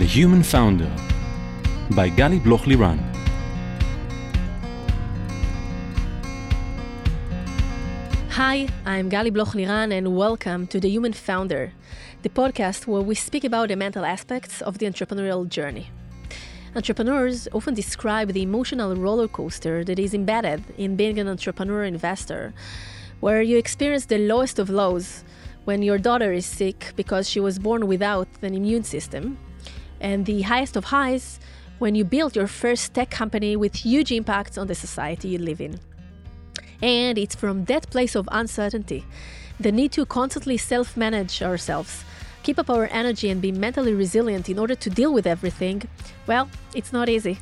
The 0.00 0.06
Human 0.06 0.42
Founder 0.42 0.90
by 1.90 2.08
Gali 2.08 2.42
Bloch 2.42 2.62
Liran. 2.62 2.98
Hi, 8.30 8.66
I'm 8.86 9.10
Gali 9.10 9.30
Bloch 9.30 9.52
Liran, 9.52 9.92
and 9.92 10.16
welcome 10.16 10.66
to 10.68 10.80
The 10.80 10.88
Human 10.88 11.12
Founder, 11.12 11.74
the 12.22 12.30
podcast 12.30 12.86
where 12.86 13.02
we 13.02 13.14
speak 13.14 13.44
about 13.44 13.68
the 13.68 13.76
mental 13.76 14.06
aspects 14.06 14.62
of 14.62 14.78
the 14.78 14.86
entrepreneurial 14.86 15.46
journey. 15.46 15.90
Entrepreneurs 16.74 17.46
often 17.52 17.74
describe 17.74 18.32
the 18.32 18.40
emotional 18.40 18.96
roller 18.96 19.28
coaster 19.28 19.84
that 19.84 19.98
is 19.98 20.14
embedded 20.14 20.64
in 20.78 20.96
being 20.96 21.18
an 21.18 21.28
entrepreneur 21.28 21.84
investor, 21.84 22.54
where 23.20 23.42
you 23.42 23.58
experience 23.58 24.06
the 24.06 24.16
lowest 24.16 24.58
of 24.58 24.70
lows 24.70 25.24
when 25.66 25.82
your 25.82 25.98
daughter 25.98 26.32
is 26.32 26.46
sick 26.46 26.94
because 26.96 27.28
she 27.28 27.38
was 27.38 27.58
born 27.58 27.86
without 27.86 28.28
an 28.40 28.54
immune 28.54 28.82
system, 28.82 29.36
and 30.00 30.26
the 30.26 30.42
highest 30.42 30.76
of 30.76 30.84
highs 30.84 31.38
when 31.78 31.94
you 31.94 32.04
build 32.04 32.36
your 32.36 32.46
first 32.46 32.94
tech 32.94 33.10
company 33.10 33.56
with 33.56 33.74
huge 33.74 34.12
impacts 34.12 34.58
on 34.58 34.66
the 34.66 34.74
society 34.74 35.28
you 35.28 35.38
live 35.38 35.60
in. 35.60 35.80
And 36.82 37.18
it's 37.18 37.34
from 37.34 37.64
that 37.66 37.90
place 37.90 38.14
of 38.14 38.28
uncertainty, 38.32 39.04
the 39.58 39.72
need 39.72 39.92
to 39.92 40.06
constantly 40.06 40.56
self 40.56 40.96
manage 40.96 41.42
ourselves, 41.42 42.04
keep 42.42 42.58
up 42.58 42.70
our 42.70 42.88
energy, 42.90 43.30
and 43.30 43.40
be 43.42 43.52
mentally 43.52 43.94
resilient 43.94 44.48
in 44.48 44.58
order 44.58 44.74
to 44.74 44.90
deal 44.90 45.12
with 45.12 45.26
everything, 45.26 45.82
well, 46.26 46.48
it's 46.74 46.92
not 46.92 47.08
easy. 47.08 47.38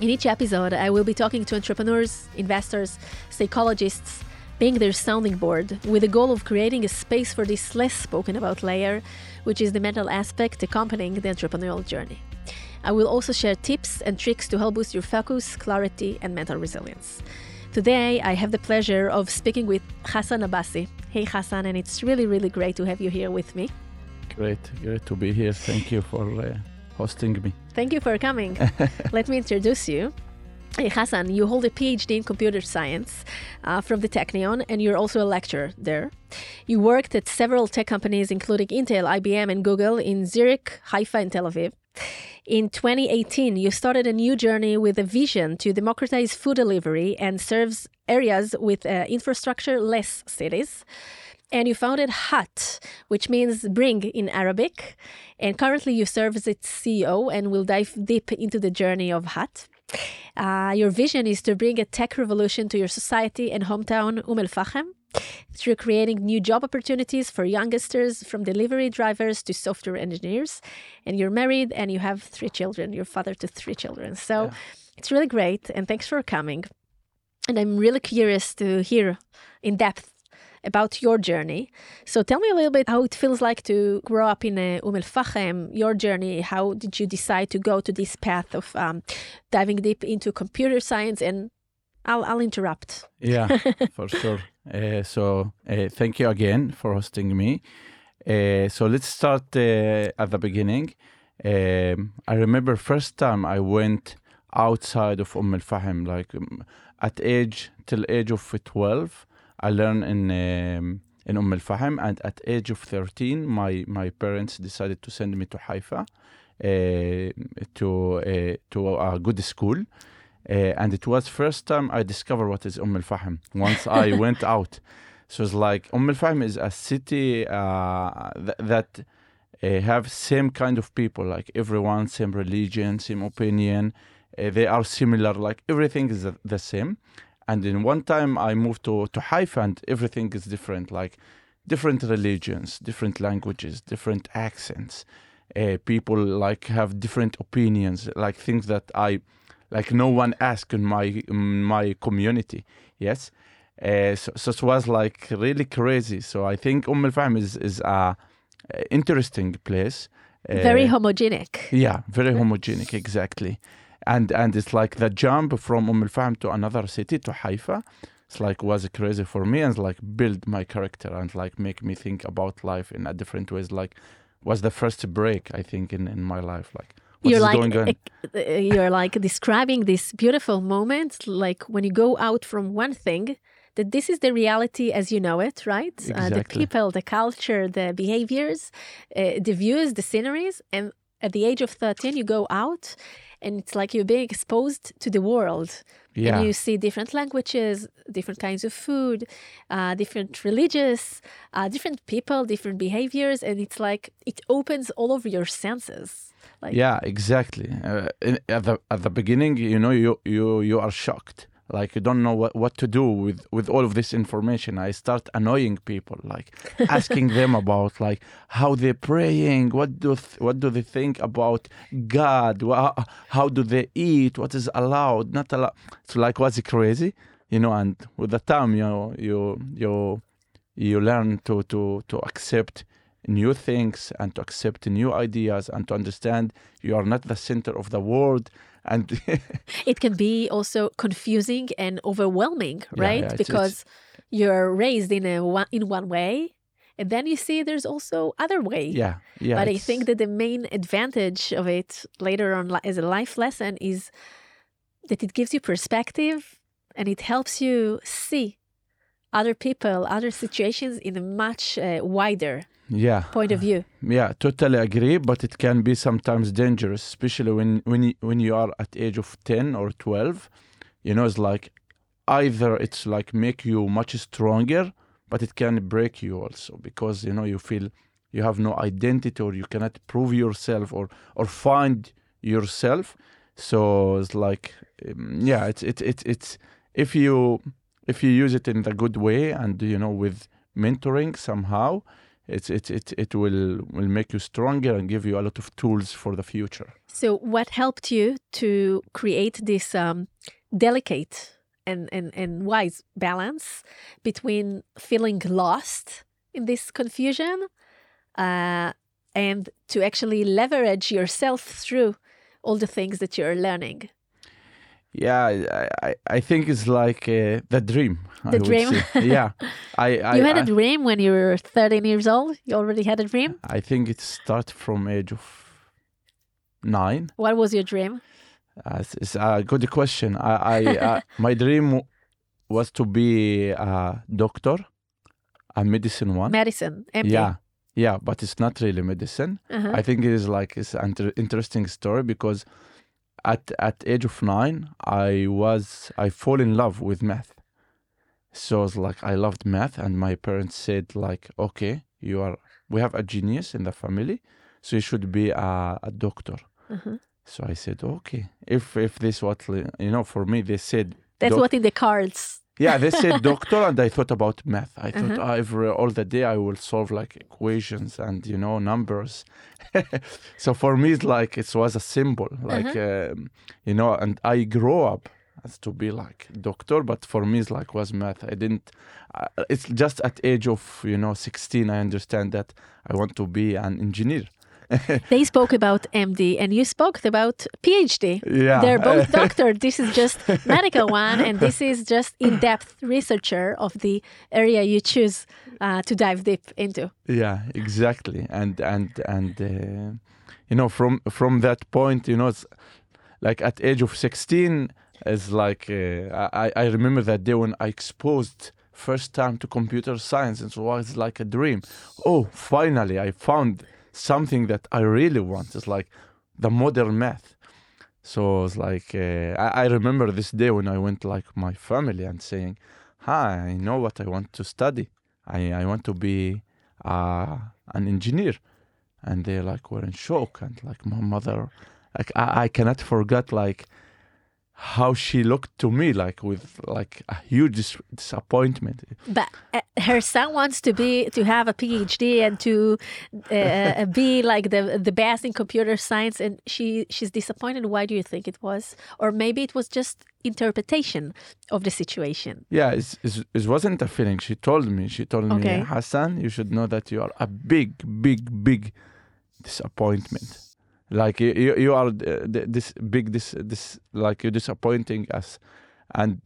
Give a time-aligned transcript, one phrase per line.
[0.00, 2.98] In each episode, I will be talking to entrepreneurs, investors,
[3.30, 4.24] psychologists,
[4.62, 8.36] being their sounding board, with the goal of creating a space for this less spoken
[8.36, 9.02] about layer,
[9.42, 12.20] which is the mental aspect accompanying the entrepreneurial journey.
[12.84, 16.58] I will also share tips and tricks to help boost your focus, clarity, and mental
[16.58, 17.24] resilience.
[17.72, 20.86] Today, I have the pleasure of speaking with Hasan Abasi.
[21.10, 23.68] Hey, Hasan, and it's really, really great to have you here with me.
[24.36, 25.52] Great, great to be here.
[25.52, 26.56] Thank you for uh,
[26.96, 27.52] hosting me.
[27.74, 28.56] Thank you for coming.
[29.12, 30.12] Let me introduce you.
[30.78, 33.26] Hey, Hasan, you hold a PhD in computer science
[33.62, 36.10] uh, from the Technion, and you're also a lecturer there.
[36.66, 41.30] You worked at several tech companies, including Intel, IBM, and Google in Zurich, Haifa, and
[41.30, 41.72] Tel Aviv.
[42.46, 47.38] In 2018, you started a new journey with a vision to democratize food delivery and
[47.38, 50.86] serves areas with uh, infrastructure less cities.
[51.52, 54.96] And you founded HAAT, which means bring in Arabic.
[55.38, 59.36] And currently you serve as its CEO, and we'll dive deep into the journey of
[59.36, 59.68] HAAT.
[60.36, 64.38] Uh, your vision is to bring a tech revolution to your society and hometown, Umm
[64.38, 64.86] el Fachem,
[65.52, 70.60] through creating new job opportunities for youngsters from delivery drivers to software engineers.
[71.04, 74.16] And you're married and you have three children, you're father to three children.
[74.16, 74.50] So Yeah.
[74.96, 75.70] it's really great.
[75.74, 76.64] And thanks for coming.
[77.48, 79.18] And I'm really curious to hear
[79.62, 80.11] in depth
[80.64, 81.70] about your journey.
[82.04, 84.80] So tell me a little bit how it feels like to grow up in uh,
[84.84, 86.40] Umm el your journey.
[86.40, 89.02] How did you decide to go to this path of um,
[89.50, 91.20] diving deep into computer science?
[91.20, 91.50] And
[92.04, 93.08] I'll, I'll interrupt.
[93.20, 93.48] Yeah,
[93.92, 94.40] for sure.
[94.72, 97.62] Uh, so uh, thank you again for hosting me.
[98.26, 100.94] Uh, so let's start uh, at the beginning.
[101.44, 104.16] Um, I remember first time I went
[104.54, 106.64] outside of Umm al Fahem, like um,
[107.00, 109.26] at age till age of twelve.
[109.62, 114.10] I learned in um, in Umm al Fahem, and at age of thirteen, my my
[114.10, 116.06] parents decided to send me to Haifa, uh,
[117.74, 119.78] to uh, to a good school.
[120.48, 123.38] Uh, and it was first time I discovered what is Umm al Fahem.
[123.54, 124.80] Once I went out,
[125.28, 129.04] so it's like Umm al Fahem is a city uh, th- that
[129.62, 133.92] uh, have same kind of people, like everyone, same religion, same opinion.
[134.36, 136.96] Uh, they are similar, like everything is the, the same.
[137.48, 141.18] And in one time I moved to to Haifa, and everything is different, like
[141.66, 145.04] different religions, different languages, different accents.
[145.54, 149.20] Uh, people like have different opinions, like things that I
[149.70, 152.64] like no one asked in my in my community.
[152.98, 153.30] Yes,
[153.82, 156.20] uh, so, so it was like really crazy.
[156.20, 158.16] So I think Umm al Fahm is is a,
[158.72, 160.08] a interesting place.
[160.48, 161.70] Uh, Very homogenic.
[161.70, 163.58] yeah, very homogenic, exactly.
[164.06, 167.82] And and it's like the jump from Umm al Fahm to another city to Haifa.
[168.26, 171.94] It's like was crazy for me and like build my character and like make me
[171.94, 173.70] think about life in a different ways.
[173.70, 173.94] Like
[174.42, 176.70] was the first break I think in in my life.
[176.78, 177.94] Like you're like going on?
[178.34, 183.36] you're like describing this beautiful moment, like when you go out from one thing.
[183.74, 185.98] That this is the reality as you know it, right?
[186.14, 188.70] Uh, the people, the culture, the behaviors,
[189.16, 190.92] uh, the views, the sceneries, and
[191.22, 192.96] at the age of thirteen, you go out,
[193.42, 195.82] and it's like you're being exposed to the world.
[196.14, 196.36] yeah.
[196.36, 199.18] And you see different languages, different kinds of food,
[199.70, 201.20] uh, different religious,
[201.54, 206.32] uh, different people, different behaviors, and it's like it opens all of your senses.
[206.60, 210.78] Like yeah exactly uh, in, at the at the beginning you know you you you
[210.78, 214.12] are shocked like you don't know what, what to do with with all of this
[214.12, 214.78] information.
[214.78, 216.56] I start annoying people like
[216.88, 221.68] asking them about like how they're praying what do th- what do they think about
[222.06, 222.94] god Wha-
[223.28, 225.72] how do they eat what is allowed not allowed
[226.04, 227.14] so like what's crazy
[227.48, 230.20] you know and with the time you know you you
[230.74, 232.84] you learn to to to accept
[233.26, 236.52] new things and to accept new ideas and to understand
[236.82, 238.50] you are not the center of the world
[238.84, 239.20] and
[239.86, 243.20] it can be also confusing and overwhelming, Yeah, right?
[243.24, 243.84] yeah, it's- because
[244.30, 246.54] you're raised in a one, in one way,
[246.98, 248.84] And then you see there's also other way.
[249.02, 249.56] Yeah, yeah.
[249.58, 253.76] but I think that the main advantage of it later on as a life lesson
[253.80, 254.10] is
[255.08, 256.58] that it gives you perspective
[256.94, 258.56] and it helps you see
[259.32, 263.84] other people, other situations in a much uh, wider yeah, point of view.
[264.02, 265.16] yeah, totally agree.
[265.16, 269.18] But it can be sometimes dangerous, especially when when you, when you are at age
[269.18, 270.50] of ten or twelve.
[271.02, 271.72] You know, it's like
[272.28, 274.92] either it's like make you much stronger,
[275.28, 277.88] but it can break you also because you know you feel
[278.32, 282.12] you have no identity or you cannot prove yourself or or find
[282.42, 283.16] yourself.
[283.54, 284.74] So it's like
[285.08, 286.58] um, yeah, it's it's it's it's
[286.94, 287.60] if you
[288.06, 292.02] if you use it in the good way and you know with mentoring somehow
[292.48, 295.74] it's it it it will will make you stronger and give you a lot of
[295.76, 300.28] tools for the future So, what helped you to create this um,
[300.76, 303.82] delicate and, and, and wise balance
[304.22, 306.24] between feeling lost
[306.54, 307.66] in this confusion
[308.36, 308.92] uh,
[309.34, 312.16] and to actually leverage yourself through
[312.62, 314.08] all the things that you're learning?
[315.12, 318.88] Yeah i i, I think it's like uh, the dream The would dream?
[319.22, 319.50] yeah
[319.98, 322.56] i i you had I, a dream when you were 13 years old?
[322.64, 323.54] You already had a dream?
[323.76, 325.42] I think it started from age of
[326.82, 328.20] nine What was your dream?
[328.86, 332.00] uh, it's, it's a good question i i uh, my dream
[332.68, 334.76] was to be a doctor
[335.76, 337.30] a medicine one Medicine, MD.
[337.32, 337.54] yeah
[337.94, 339.98] yeah but it's not really medicine Uh-huh.
[339.98, 342.64] I think it is like it's an inter- interesting story because
[343.44, 347.54] at at age of nine, I was I fall in love with math.
[348.52, 352.58] So it's like I loved math, and my parents said like, okay, you are
[352.88, 354.42] we have a genius in the family,
[354.80, 356.56] so you should be a, a doctor.
[356.90, 357.16] Uh-huh.
[357.44, 361.50] So I said, okay, if if this what you know for me they said That's
[361.50, 362.61] doc- what in the cards.
[362.78, 364.92] Yeah, they said doctor, and I thought about math.
[364.96, 365.42] I thought Uh-huh.
[365.42, 369.44] "Ah, every all the day I will solve like equations and you know numbers.
[370.56, 373.50] so for me, it's like it was a symbol, like um,
[373.84, 374.14] you know.
[374.14, 375.28] And I grow up
[375.64, 378.42] as to be like doctor, but for me, it's like was math.
[378.44, 378.90] I didn't.
[379.34, 382.72] Uh, it's just at age of you know sixteen, I understand that
[383.06, 384.44] I want to be an engineer.
[385.30, 388.42] They spoke about MD and you spoke about PhD.
[388.46, 389.72] Yeah, They're both doctor.
[389.74, 395.00] This is just medical one, and this is just in-depth researcher of the area you
[395.00, 395.46] choose
[395.80, 397.10] uh, to dive deep into.
[397.26, 399.66] yeah exactly and and and uh,
[400.68, 402.64] you know from from that point you know it's
[403.40, 404.90] like at age of 16
[405.26, 410.18] is like uh, I, I remember that day when i exposed first time to computer
[410.18, 411.82] science and so it was like a dream
[412.26, 415.74] oh finally i found something that i really want.
[415.74, 416.08] It's like
[416.58, 417.54] the modern math.
[418.22, 422.24] So it's like uh, I, I remember this day when i went like my family
[422.24, 422.78] and saying
[423.18, 425.08] hi i know what i want to study.
[425.46, 426.62] I, I want to be
[427.04, 427.58] uh,
[427.94, 428.54] an engineer.
[429.24, 431.70] And they like were in shock and like my mother
[432.16, 433.86] like I, I cannot forget like
[434.74, 440.20] how she looked to me like with like a huge dis- disappointment But uh, her
[440.20, 442.98] son wants to be to have a PhD and to
[443.50, 447.86] uh, be like the the best in computer science, and she she's disappointed.
[447.86, 448.96] Why do you think it was?
[449.18, 451.32] Or maybe it was just interpretation
[451.70, 452.64] of the situation.
[452.70, 455.78] yeah it's, it's, it wasn't a feeling she told me she told Okay.
[455.80, 457.90] me hasan you should know that you are a big
[458.26, 458.92] big big
[459.62, 460.71] disappointment
[461.12, 465.58] like you, you, you are uh, this big this this like you're disappointing us.
[466.14, 466.40] And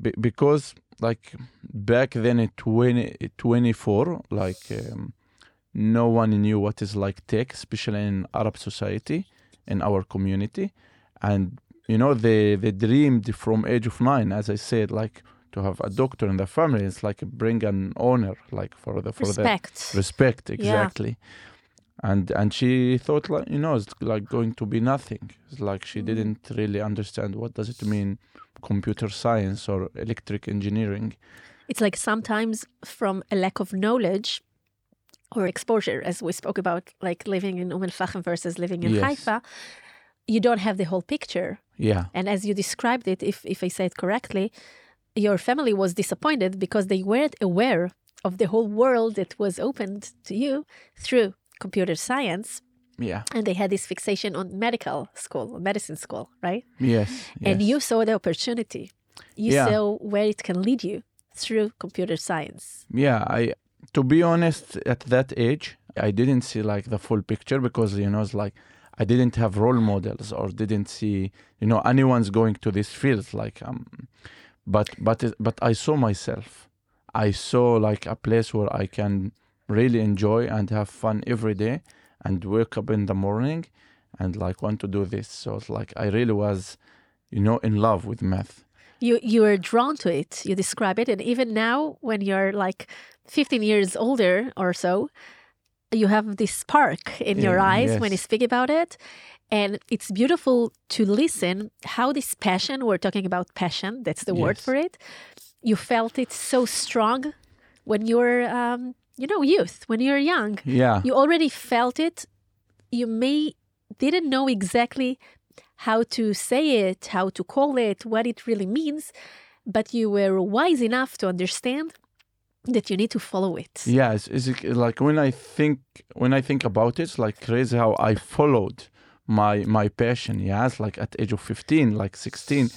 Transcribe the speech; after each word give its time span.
be, 0.00 0.12
because 0.20 0.74
like 1.00 1.32
back 1.62 2.10
then 2.12 2.40
in 2.40 2.50
20, 2.56 3.16
24 3.36 4.22
like 4.30 4.56
um, 4.70 5.12
no 5.74 6.08
one 6.08 6.30
knew 6.30 6.58
what 6.58 6.82
is 6.82 6.96
like 6.96 7.26
tech 7.26 7.52
especially 7.52 8.00
in 8.00 8.26
arab 8.34 8.56
society 8.56 9.26
in 9.66 9.82
our 9.82 10.02
community. 10.02 10.72
And 11.20 11.58
you 11.88 11.98
know 11.98 12.14
they 12.14 12.56
they 12.56 12.72
dreamed 12.72 13.34
from 13.34 13.66
age 13.66 13.86
of 13.86 14.00
nine 14.00 14.32
as 14.32 14.48
i 14.48 14.54
said 14.54 14.90
like 14.90 15.22
to 15.50 15.60
have 15.62 15.80
a 15.80 15.90
doctor 15.90 16.26
in 16.28 16.38
the 16.38 16.46
family. 16.46 16.84
It's 16.84 17.02
like 17.02 17.20
bring 17.20 17.62
an 17.62 17.92
honor 17.96 18.36
like 18.50 18.74
for 18.74 19.02
the 19.02 19.12
for 19.12 19.24
the 19.24 19.42
Respect. 19.42 19.92
respect 19.94 20.48
exactly 20.48 21.16
and 22.02 22.30
and 22.32 22.52
she 22.54 22.98
thought 22.98 23.28
like 23.28 23.48
you 23.48 23.58
know 23.58 23.74
it's 23.74 23.94
like 24.00 24.24
going 24.28 24.52
to 24.54 24.66
be 24.66 24.80
nothing 24.80 25.30
it's 25.50 25.60
like 25.60 25.84
she 25.84 26.00
didn't 26.02 26.40
really 26.56 26.80
understand 26.80 27.34
what 27.34 27.54
does 27.54 27.68
it 27.68 27.82
mean 27.84 28.18
computer 28.62 29.08
science 29.08 29.68
or 29.68 29.90
electric 29.94 30.48
engineering 30.48 31.14
It's 31.68 31.80
like 31.80 31.96
sometimes 31.96 32.66
from 32.84 33.22
a 33.30 33.36
lack 33.36 33.60
of 33.60 33.72
knowledge 33.72 34.42
or 35.36 35.46
exposure, 35.46 36.02
as 36.04 36.22
we 36.22 36.32
spoke 36.32 36.58
about, 36.58 36.84
like 37.00 37.20
living 37.26 37.56
in 37.58 37.72
Umm 37.72 37.84
al-Fahm 37.84 38.20
versus 38.22 38.58
living 38.58 38.82
in 38.82 38.92
Yes. 38.92 39.02
Haifa, 39.02 39.36
you 40.26 40.40
don't 40.40 40.62
have 40.66 40.76
the 40.76 40.84
whole 40.84 41.02
picture. 41.14 41.50
yeah 41.90 42.04
And 42.16 42.28
as 42.28 42.44
you 42.46 42.52
described 42.54 43.06
it, 43.08 43.22
if, 43.22 43.36
if 43.54 43.58
I 43.66 43.68
say 43.76 43.84
it 43.86 43.96
correctly, 43.96 44.46
your 45.26 45.38
family 45.38 45.72
was 45.82 45.90
disappointed 45.94 46.58
because 46.58 46.86
they 46.88 47.02
weren't 47.02 47.36
aware 47.40 47.84
of 48.26 48.32
the 48.40 48.48
whole 48.52 48.68
world 48.82 49.14
that 49.14 49.38
was 49.38 49.58
opened 49.58 50.02
to 50.28 50.34
you 50.44 50.64
through 51.04 51.32
computer 51.64 51.96
science. 52.08 52.48
yeah 53.10 53.22
And 53.34 53.42
they 53.46 53.54
had 53.62 53.70
this 53.70 53.84
fixation 53.92 54.32
on 54.40 54.46
medical 54.66 54.98
school, 55.14 55.46
medicine 55.68 55.96
school, 56.06 56.24
right? 56.48 56.64
yes, 56.94 57.10
And 57.48 57.56
you 57.70 57.76
saw 57.88 57.98
the 58.08 58.14
opportunity. 58.20 58.84
You 59.44 59.50
Yeah. 59.52 59.66
saw 59.68 59.82
where 60.12 60.28
it 60.34 60.40
can 60.48 60.58
lead 60.68 60.80
you 60.90 60.98
through 61.42 61.66
computer 61.84 62.16
science. 62.28 62.64
yeah 63.04 63.20
i 63.40 63.42
to 63.96 64.02
be 64.12 64.18
honest 64.32 64.64
at 64.94 65.00
that 65.14 65.28
age 65.48 65.66
i 66.08 66.10
didn't 66.20 66.42
see 66.50 66.62
like 66.74 66.84
the 66.94 66.98
full 67.06 67.22
picture 67.32 67.60
because 67.68 67.90
you 68.04 68.08
know 68.12 68.22
it's 68.26 68.34
like 68.44 68.54
i 69.00 69.04
didn't 69.12 69.34
have 69.42 69.52
role 69.66 69.80
models 69.92 70.28
or 70.38 70.46
didn't 70.62 70.88
see 70.98 71.16
you 71.60 71.66
know 71.70 71.80
anyone's 71.92 72.30
going 72.40 72.56
to 72.64 72.70
this 72.78 72.90
field 73.02 73.26
like 73.42 73.56
um 73.68 73.78
but 74.74 74.88
but 75.08 75.18
but 75.46 75.56
i 75.70 75.72
saw 75.84 75.94
myself 76.08 76.46
i 77.26 77.28
saw 77.50 77.66
like 77.88 78.04
a 78.14 78.16
place 78.26 78.48
where 78.56 78.70
i 78.82 78.86
can 78.98 79.12
really 79.68 80.00
enjoy 80.00 80.46
and 80.46 80.70
have 80.70 80.88
fun 80.88 81.22
every 81.26 81.54
day 81.54 81.82
and 82.24 82.44
wake 82.44 82.76
up 82.76 82.90
in 82.90 83.06
the 83.06 83.14
morning 83.14 83.66
and 84.18 84.36
like 84.36 84.62
want 84.62 84.80
to 84.80 84.88
do 84.88 85.04
this. 85.04 85.28
So 85.28 85.56
it's 85.56 85.68
like 85.70 85.92
I 85.96 86.06
really 86.08 86.32
was, 86.32 86.76
you 87.30 87.40
know, 87.40 87.58
in 87.58 87.76
love 87.76 88.04
with 88.04 88.22
math. 88.22 88.64
You 89.00 89.18
you 89.22 89.42
were 89.42 89.56
drawn 89.56 89.96
to 89.96 90.08
it. 90.12 90.44
You 90.46 90.54
describe 90.54 90.98
it, 90.98 91.08
and 91.08 91.20
even 91.20 91.52
now, 91.52 91.96
when 92.00 92.20
you're 92.20 92.52
like 92.52 92.86
15 93.26 93.62
years 93.62 93.96
older 93.96 94.52
or 94.56 94.72
so, 94.72 95.08
you 95.90 96.06
have 96.08 96.36
this 96.36 96.54
spark 96.54 97.20
in 97.20 97.38
your 97.40 97.58
Yeah, 97.58 97.64
eyes 97.72 97.98
when 98.00 98.10
you 98.12 98.16
yes. 98.16 98.22
speak 98.22 98.42
about 98.42 98.70
it. 98.70 98.96
And 99.50 99.78
it's 99.90 100.10
beautiful 100.10 100.72
to 100.90 101.04
listen 101.04 101.70
how 101.84 102.12
this 102.12 102.34
passion, 102.34 102.86
we're 102.86 102.96
talking 102.98 103.26
about 103.26 103.54
passion, 103.54 104.02
that's 104.02 104.24
the 104.24 104.34
word 104.34 104.58
for 104.58 104.74
it. 104.74 104.96
You 105.62 105.76
felt 105.76 106.18
it 106.18 106.32
so 106.32 106.64
strong 106.64 107.34
when 107.84 108.06
you 108.06 108.16
were, 108.18 108.44
um, 108.48 108.94
you 109.16 109.26
know, 109.26 109.42
youth, 109.42 109.84
when 109.86 110.00
you 110.00 110.12
were 110.12 110.18
young. 110.18 110.58
Yeah. 110.64 111.00
You 111.04 111.14
already 111.14 111.48
felt 111.48 111.98
it. 111.98 112.26
You 112.90 113.06
may 113.06 113.54
didn't 113.98 114.28
know 114.28 114.48
exactly 114.48 115.18
how 115.76 116.02
to 116.04 116.32
say 116.32 116.88
it, 116.88 117.06
how 117.06 117.28
to 117.30 117.44
call 117.44 117.76
it, 117.76 118.06
what 118.06 118.26
it 118.26 118.46
really 118.46 118.66
means, 118.66 119.12
but 119.66 119.92
you 119.92 120.10
were 120.10 120.40
wise 120.40 120.80
enough 120.80 121.18
to 121.18 121.28
understand 121.28 121.92
that 122.64 122.88
you 122.90 122.96
need 122.96 123.10
to 123.10 123.18
follow 123.18 123.56
it. 123.56 123.82
Yeah, 123.86 124.12
it's, 124.12 124.28
it's 124.28 124.46
like 124.62 125.00
when 125.00 125.18
I 125.18 125.30
think 125.30 125.80
when 126.14 126.32
I 126.32 126.40
think 126.40 126.64
about 126.64 127.00
it, 127.00 127.04
it's 127.04 127.18
like 127.18 127.40
crazy 127.40 127.76
how 127.76 127.96
I 127.98 128.14
followed 128.14 128.88
my 129.26 129.64
my 129.64 129.88
passion. 129.88 130.38
yes 130.40 130.80
like 130.80 130.98
at 130.98 131.16
age 131.18 131.32
of 131.32 131.40
fifteen, 131.40 131.96
like 131.96 132.16
sixteen, 132.16 132.70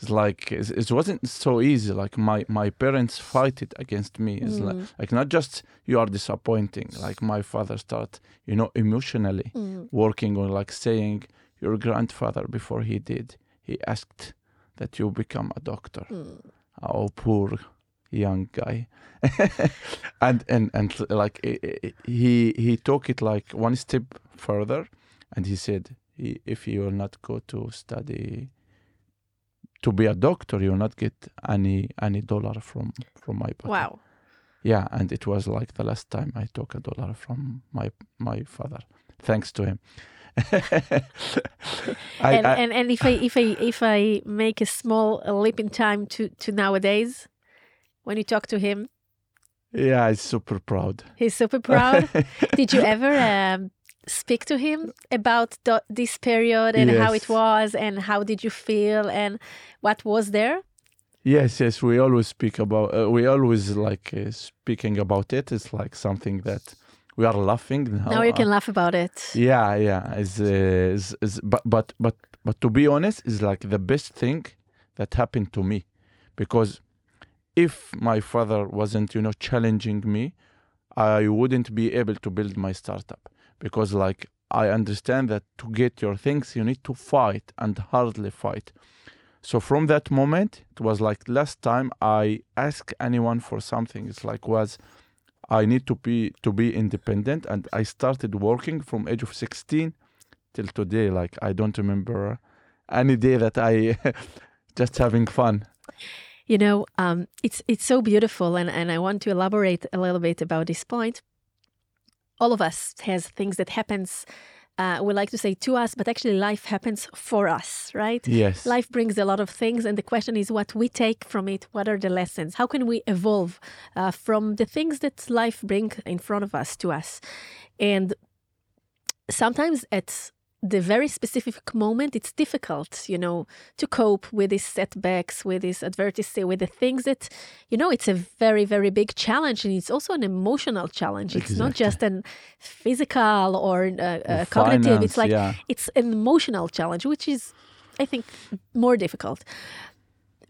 it's 0.00 0.10
like 0.10 0.50
it's, 0.50 0.70
it 0.70 0.90
wasn't 0.90 1.28
so 1.28 1.60
easy. 1.60 1.92
Like 1.92 2.16
my 2.16 2.44
my 2.48 2.70
parents 2.70 3.18
fight 3.18 3.60
it 3.60 3.74
against 3.78 4.18
me. 4.18 4.36
It's 4.36 4.58
like, 4.58 4.76
mm. 4.76 4.88
like 4.98 5.12
not 5.12 5.28
just 5.28 5.62
you 5.84 6.00
are 6.00 6.06
disappointing. 6.06 6.90
Like 6.98 7.20
my 7.20 7.42
father 7.42 7.76
start, 7.76 8.20
you 8.46 8.56
know, 8.56 8.70
emotionally 8.74 9.52
mm. 9.54 9.88
working 9.90 10.38
on 10.38 10.48
like 10.48 10.72
saying 10.72 11.24
your 11.60 11.76
grandfather 11.76 12.46
before 12.48 12.82
he 12.82 12.98
did, 12.98 13.36
he 13.62 13.78
asked 13.86 14.32
that 14.76 14.98
you 14.98 15.10
become 15.10 15.52
a 15.54 15.60
doctor. 15.60 16.06
Mm. 16.10 16.40
Oh, 16.82 17.10
poor 17.14 17.58
young 18.10 18.48
guy. 18.52 18.88
and 20.22 20.44
and 20.48 20.70
and 20.72 21.10
like 21.10 21.40
he 22.06 22.54
he 22.56 22.76
took 22.78 23.10
it 23.10 23.20
like 23.20 23.50
one 23.52 23.76
step 23.76 24.04
further, 24.34 24.88
and 25.36 25.46
he 25.46 25.56
said, 25.56 25.94
if 26.16 26.66
you 26.66 26.80
will 26.80 26.90
not 26.90 27.20
go 27.20 27.40
to 27.48 27.70
study 27.70 28.48
to 29.82 29.92
be 29.92 30.06
a 30.06 30.14
doctor, 30.14 30.60
you 30.60 30.76
not 30.76 30.96
get 30.96 31.14
any 31.48 31.88
any 32.02 32.20
dollar 32.20 32.60
from 32.60 32.92
from 33.14 33.38
my 33.38 33.52
pocket. 33.58 33.70
Wow. 33.70 33.98
Yeah, 34.62 34.88
and 34.92 35.10
it 35.12 35.26
was 35.26 35.46
like 35.46 35.72
the 35.74 35.84
last 35.84 36.10
time 36.10 36.32
I 36.36 36.46
took 36.52 36.74
a 36.74 36.80
dollar 36.80 37.14
from 37.14 37.62
my 37.72 37.90
my 38.18 38.42
father, 38.44 38.80
thanks 39.22 39.52
to 39.52 39.64
him. 39.64 39.78
I, 42.20 42.32
and, 42.34 42.46
I- 42.46 42.54
and 42.56 42.72
and 42.72 42.90
if 42.90 43.04
I 43.04 43.10
if 43.10 43.36
I 43.36 43.56
if 43.60 43.82
I 43.82 44.22
make 44.24 44.60
a 44.60 44.66
small 44.66 45.22
leap 45.42 45.60
in 45.60 45.68
time 45.68 46.06
to 46.06 46.28
to 46.28 46.52
nowadays, 46.52 47.28
when 48.04 48.16
you 48.16 48.24
talk 48.24 48.46
to 48.48 48.58
him, 48.58 48.88
yeah, 49.72 50.04
I'm 50.04 50.16
super 50.16 50.58
proud. 50.60 51.02
he's 51.16 51.34
super 51.34 51.60
proud. 51.60 52.08
Did 52.56 52.72
you 52.72 52.82
ever 52.82 53.18
um, 53.18 53.70
speak 54.10 54.44
to 54.46 54.58
him 54.58 54.92
about 55.10 55.58
th- 55.64 55.82
this 55.88 56.18
period 56.18 56.74
and 56.76 56.90
how 56.90 57.12
it 57.12 57.28
was 57.28 57.74
and 57.74 58.00
how 58.00 58.22
did 58.22 58.42
you 58.44 58.50
feel 58.50 59.08
and 59.08 59.38
what 59.80 60.04
was 60.04 60.30
there? 60.30 60.62
Yes, 61.22 61.60
yes, 61.60 61.82
we 61.82 61.98
always 61.98 62.28
speak 62.28 62.58
about. 62.58 62.94
Uh, 62.94 63.10
we 63.10 63.26
always 63.26 63.76
like 63.76 64.12
uh, 64.14 64.30
speaking 64.30 64.98
about 64.98 65.32
it. 65.32 65.52
It's 65.52 65.72
like 65.72 65.94
something 65.94 66.38
that 66.42 66.74
we 67.16 67.26
are 67.26 67.34
laughing 67.34 67.84
now. 67.84 68.10
now 68.10 68.22
you 68.22 68.32
uh, 68.32 68.36
can 68.36 68.48
laugh 68.48 68.68
about 68.68 68.94
it. 68.94 69.30
Yeah, 69.34 69.74
yeah. 69.74 70.14
Is 70.14 70.40
uh, 70.40 70.44
is 70.44 71.14
is 71.20 71.40
but 71.42 71.60
but 71.64 71.92
but 72.00 72.16
but 72.44 72.58
to 72.62 72.70
be 72.70 72.86
honest, 72.86 73.22
is 73.26 73.42
like 73.42 73.68
the 73.68 73.78
best 73.78 74.14
thing 74.14 74.46
that 74.96 75.14
happened 75.14 75.52
to 75.52 75.62
me, 75.62 75.84
because 76.36 76.80
if 77.54 77.94
my 78.00 78.20
father 78.20 78.66
wasn't, 78.66 79.14
you 79.14 79.20
know, 79.20 79.32
challenging 79.32 80.02
me, 80.06 80.32
I 80.96 81.28
wouldn't 81.28 81.74
be 81.74 81.92
able 81.94 82.14
to 82.14 82.30
build 82.30 82.56
my 82.56 82.72
startup. 82.72 83.28
Because 83.60 83.94
like 83.94 84.26
I 84.50 84.68
understand 84.68 85.28
that 85.28 85.44
to 85.58 85.70
get 85.70 86.02
your 86.02 86.16
things, 86.16 86.56
you 86.56 86.64
need 86.64 86.82
to 86.84 86.94
fight 86.94 87.52
and 87.56 87.78
hardly 87.78 88.30
fight. 88.30 88.72
So 89.42 89.60
from 89.60 89.86
that 89.86 90.10
moment, 90.10 90.62
it 90.72 90.80
was 90.80 91.00
like 91.00 91.28
last 91.28 91.62
time 91.62 91.92
I 92.02 92.40
ask 92.56 92.92
anyone 93.00 93.40
for 93.40 93.60
something. 93.60 94.08
It's 94.08 94.24
like 94.24 94.48
was 94.48 94.76
I 95.48 95.66
need 95.66 95.86
to 95.86 95.94
be 95.94 96.32
to 96.42 96.52
be 96.52 96.74
independent, 96.74 97.46
and 97.46 97.66
I 97.72 97.84
started 97.84 98.34
working 98.34 98.80
from 98.80 99.08
age 99.08 99.22
of 99.22 99.32
sixteen 99.32 99.94
till 100.52 100.66
today. 100.66 101.10
Like 101.10 101.38
I 101.40 101.52
don't 101.52 101.76
remember 101.78 102.38
any 102.90 103.16
day 103.16 103.36
that 103.36 103.56
I 103.56 103.98
just 104.76 104.98
having 104.98 105.26
fun. 105.26 105.66
You 106.46 106.58
know, 106.58 106.86
um, 106.98 107.28
it's 107.42 107.62
it's 107.68 107.84
so 107.84 108.02
beautiful, 108.02 108.56
and, 108.56 108.68
and 108.68 108.90
I 108.92 108.98
want 108.98 109.22
to 109.22 109.30
elaborate 109.30 109.86
a 109.92 109.98
little 109.98 110.20
bit 110.20 110.42
about 110.42 110.66
this 110.66 110.84
point. 110.84 111.22
All 112.40 112.52
of 112.52 112.60
us 112.60 112.94
has 113.02 113.28
things 113.28 113.56
that 113.56 113.70
happens. 113.70 114.26
Uh, 114.78 115.00
we 115.02 115.12
like 115.12 115.30
to 115.30 115.36
say 115.36 115.52
to 115.54 115.76
us, 115.76 115.94
but 115.94 116.08
actually, 116.08 116.38
life 116.38 116.64
happens 116.64 117.06
for 117.14 117.48
us, 117.48 117.90
right? 117.94 118.26
Yes. 118.26 118.64
Life 118.64 118.88
brings 118.88 119.18
a 119.18 119.26
lot 119.26 119.38
of 119.38 119.50
things, 119.50 119.84
and 119.84 119.98
the 119.98 120.02
question 120.02 120.36
is 120.36 120.50
what 120.50 120.74
we 120.74 120.88
take 120.88 121.24
from 121.24 121.48
it. 121.48 121.66
What 121.72 121.86
are 121.86 121.98
the 121.98 122.08
lessons? 122.08 122.54
How 122.54 122.66
can 122.66 122.86
we 122.86 123.02
evolve 123.06 123.60
uh, 123.94 124.10
from 124.10 124.56
the 124.56 124.64
things 124.64 125.00
that 125.00 125.28
life 125.28 125.60
brings 125.60 125.98
in 126.06 126.18
front 126.18 126.44
of 126.44 126.54
us 126.54 126.76
to 126.76 126.92
us? 126.92 127.20
And 127.78 128.14
sometimes 129.28 129.84
at 129.92 130.32
the 130.62 130.80
very 130.80 131.08
specific 131.08 131.74
moment, 131.74 132.14
it's 132.14 132.32
difficult, 132.32 133.08
you 133.08 133.16
know, 133.16 133.46
to 133.78 133.86
cope 133.86 134.30
with 134.30 134.50
these 134.50 134.64
setbacks, 134.64 135.42
with 135.44 135.62
this 135.62 135.82
adversity, 135.82 136.44
with 136.44 136.58
the 136.58 136.66
things 136.66 137.04
that, 137.04 137.30
you 137.70 137.78
know, 137.78 137.90
it's 137.90 138.08
a 138.08 138.14
very, 138.14 138.66
very 138.66 138.90
big 138.90 139.14
challenge. 139.14 139.64
And 139.64 139.74
it's 139.74 139.90
also 139.90 140.12
an 140.12 140.22
emotional 140.22 140.86
challenge. 140.88 141.34
It's 141.34 141.56
not 141.56 141.74
just 141.74 142.02
an 142.02 142.24
physical 142.58 143.56
or 143.56 143.86
uh, 143.86 144.02
uh, 144.02 144.44
cognitive. 144.50 145.02
It's 145.02 145.16
like, 145.16 145.30
yeah. 145.30 145.54
it's 145.68 145.88
an 145.96 146.12
emotional 146.12 146.68
challenge, 146.68 147.06
which 147.06 147.26
is, 147.26 147.54
I 147.98 148.04
think, 148.04 148.26
more 148.74 148.98
difficult. 148.98 149.42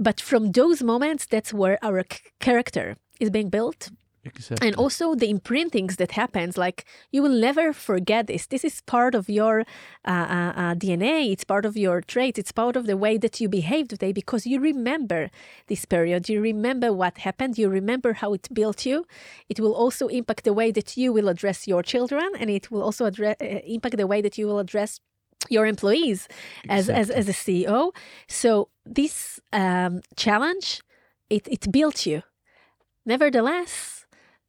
But 0.00 0.20
from 0.20 0.52
those 0.52 0.82
moments, 0.82 1.26
that's 1.26 1.54
where 1.54 1.78
our 1.82 2.02
c- 2.10 2.18
character 2.40 2.96
is 3.20 3.30
being 3.30 3.48
built 3.48 3.90
exactly. 4.24 4.66
and 4.66 4.76
also 4.76 5.14
the 5.14 5.28
imprintings 5.28 5.96
that 5.96 6.12
happens 6.12 6.56
like 6.56 6.84
you 7.10 7.22
will 7.22 7.38
never 7.48 7.72
forget 7.72 8.26
this. 8.26 8.46
This 8.46 8.64
is 8.64 8.80
part 8.82 9.14
of 9.14 9.28
your 9.28 9.60
uh, 10.04 10.10
uh, 10.10 10.52
uh, 10.56 10.74
dna 10.74 11.32
it's 11.32 11.44
part 11.44 11.64
of 11.64 11.76
your 11.76 12.00
traits. 12.00 12.38
It's 12.38 12.52
part 12.52 12.76
of 12.76 12.86
the 12.86 12.96
way 12.96 13.18
that 13.18 13.40
you 13.40 13.48
behave 13.48 13.88
today 13.88 14.12
because 14.12 14.46
you 14.46 14.60
remember 14.60 15.30
this 15.66 15.84
period. 15.84 16.28
You 16.28 16.40
remember 16.40 16.92
what 16.92 17.18
happened. 17.18 17.58
You 17.58 17.68
remember 17.68 18.14
how 18.14 18.32
it 18.32 18.48
built 18.52 18.86
you. 18.86 19.06
It 19.48 19.60
will 19.60 19.74
also 19.74 20.08
impact 20.08 20.44
the 20.44 20.52
way 20.52 20.70
that 20.72 20.96
you 20.96 21.12
will 21.12 21.28
address 21.28 21.66
your 21.66 21.82
children 21.82 22.30
and 22.38 22.50
it 22.50 22.70
will 22.70 22.82
also 22.82 23.06
address, 23.06 23.36
uh, 23.40 23.44
impact 23.44 23.96
the 23.96 24.06
way 24.06 24.20
that 24.22 24.38
you 24.38 24.46
will 24.46 24.58
address 24.58 25.00
your 25.48 25.64
employees 25.66 26.28
as, 26.68 26.90
as, 26.90 27.08
as 27.08 27.26
a 27.26 27.32
ceo 27.32 27.92
so 28.28 28.68
this 28.84 29.40
um, 29.54 30.02
challenge 30.14 30.82
it, 31.30 31.46
it 31.48 31.70
built 31.72 32.04
you. 32.04 32.22
Nevertheless 33.06 33.99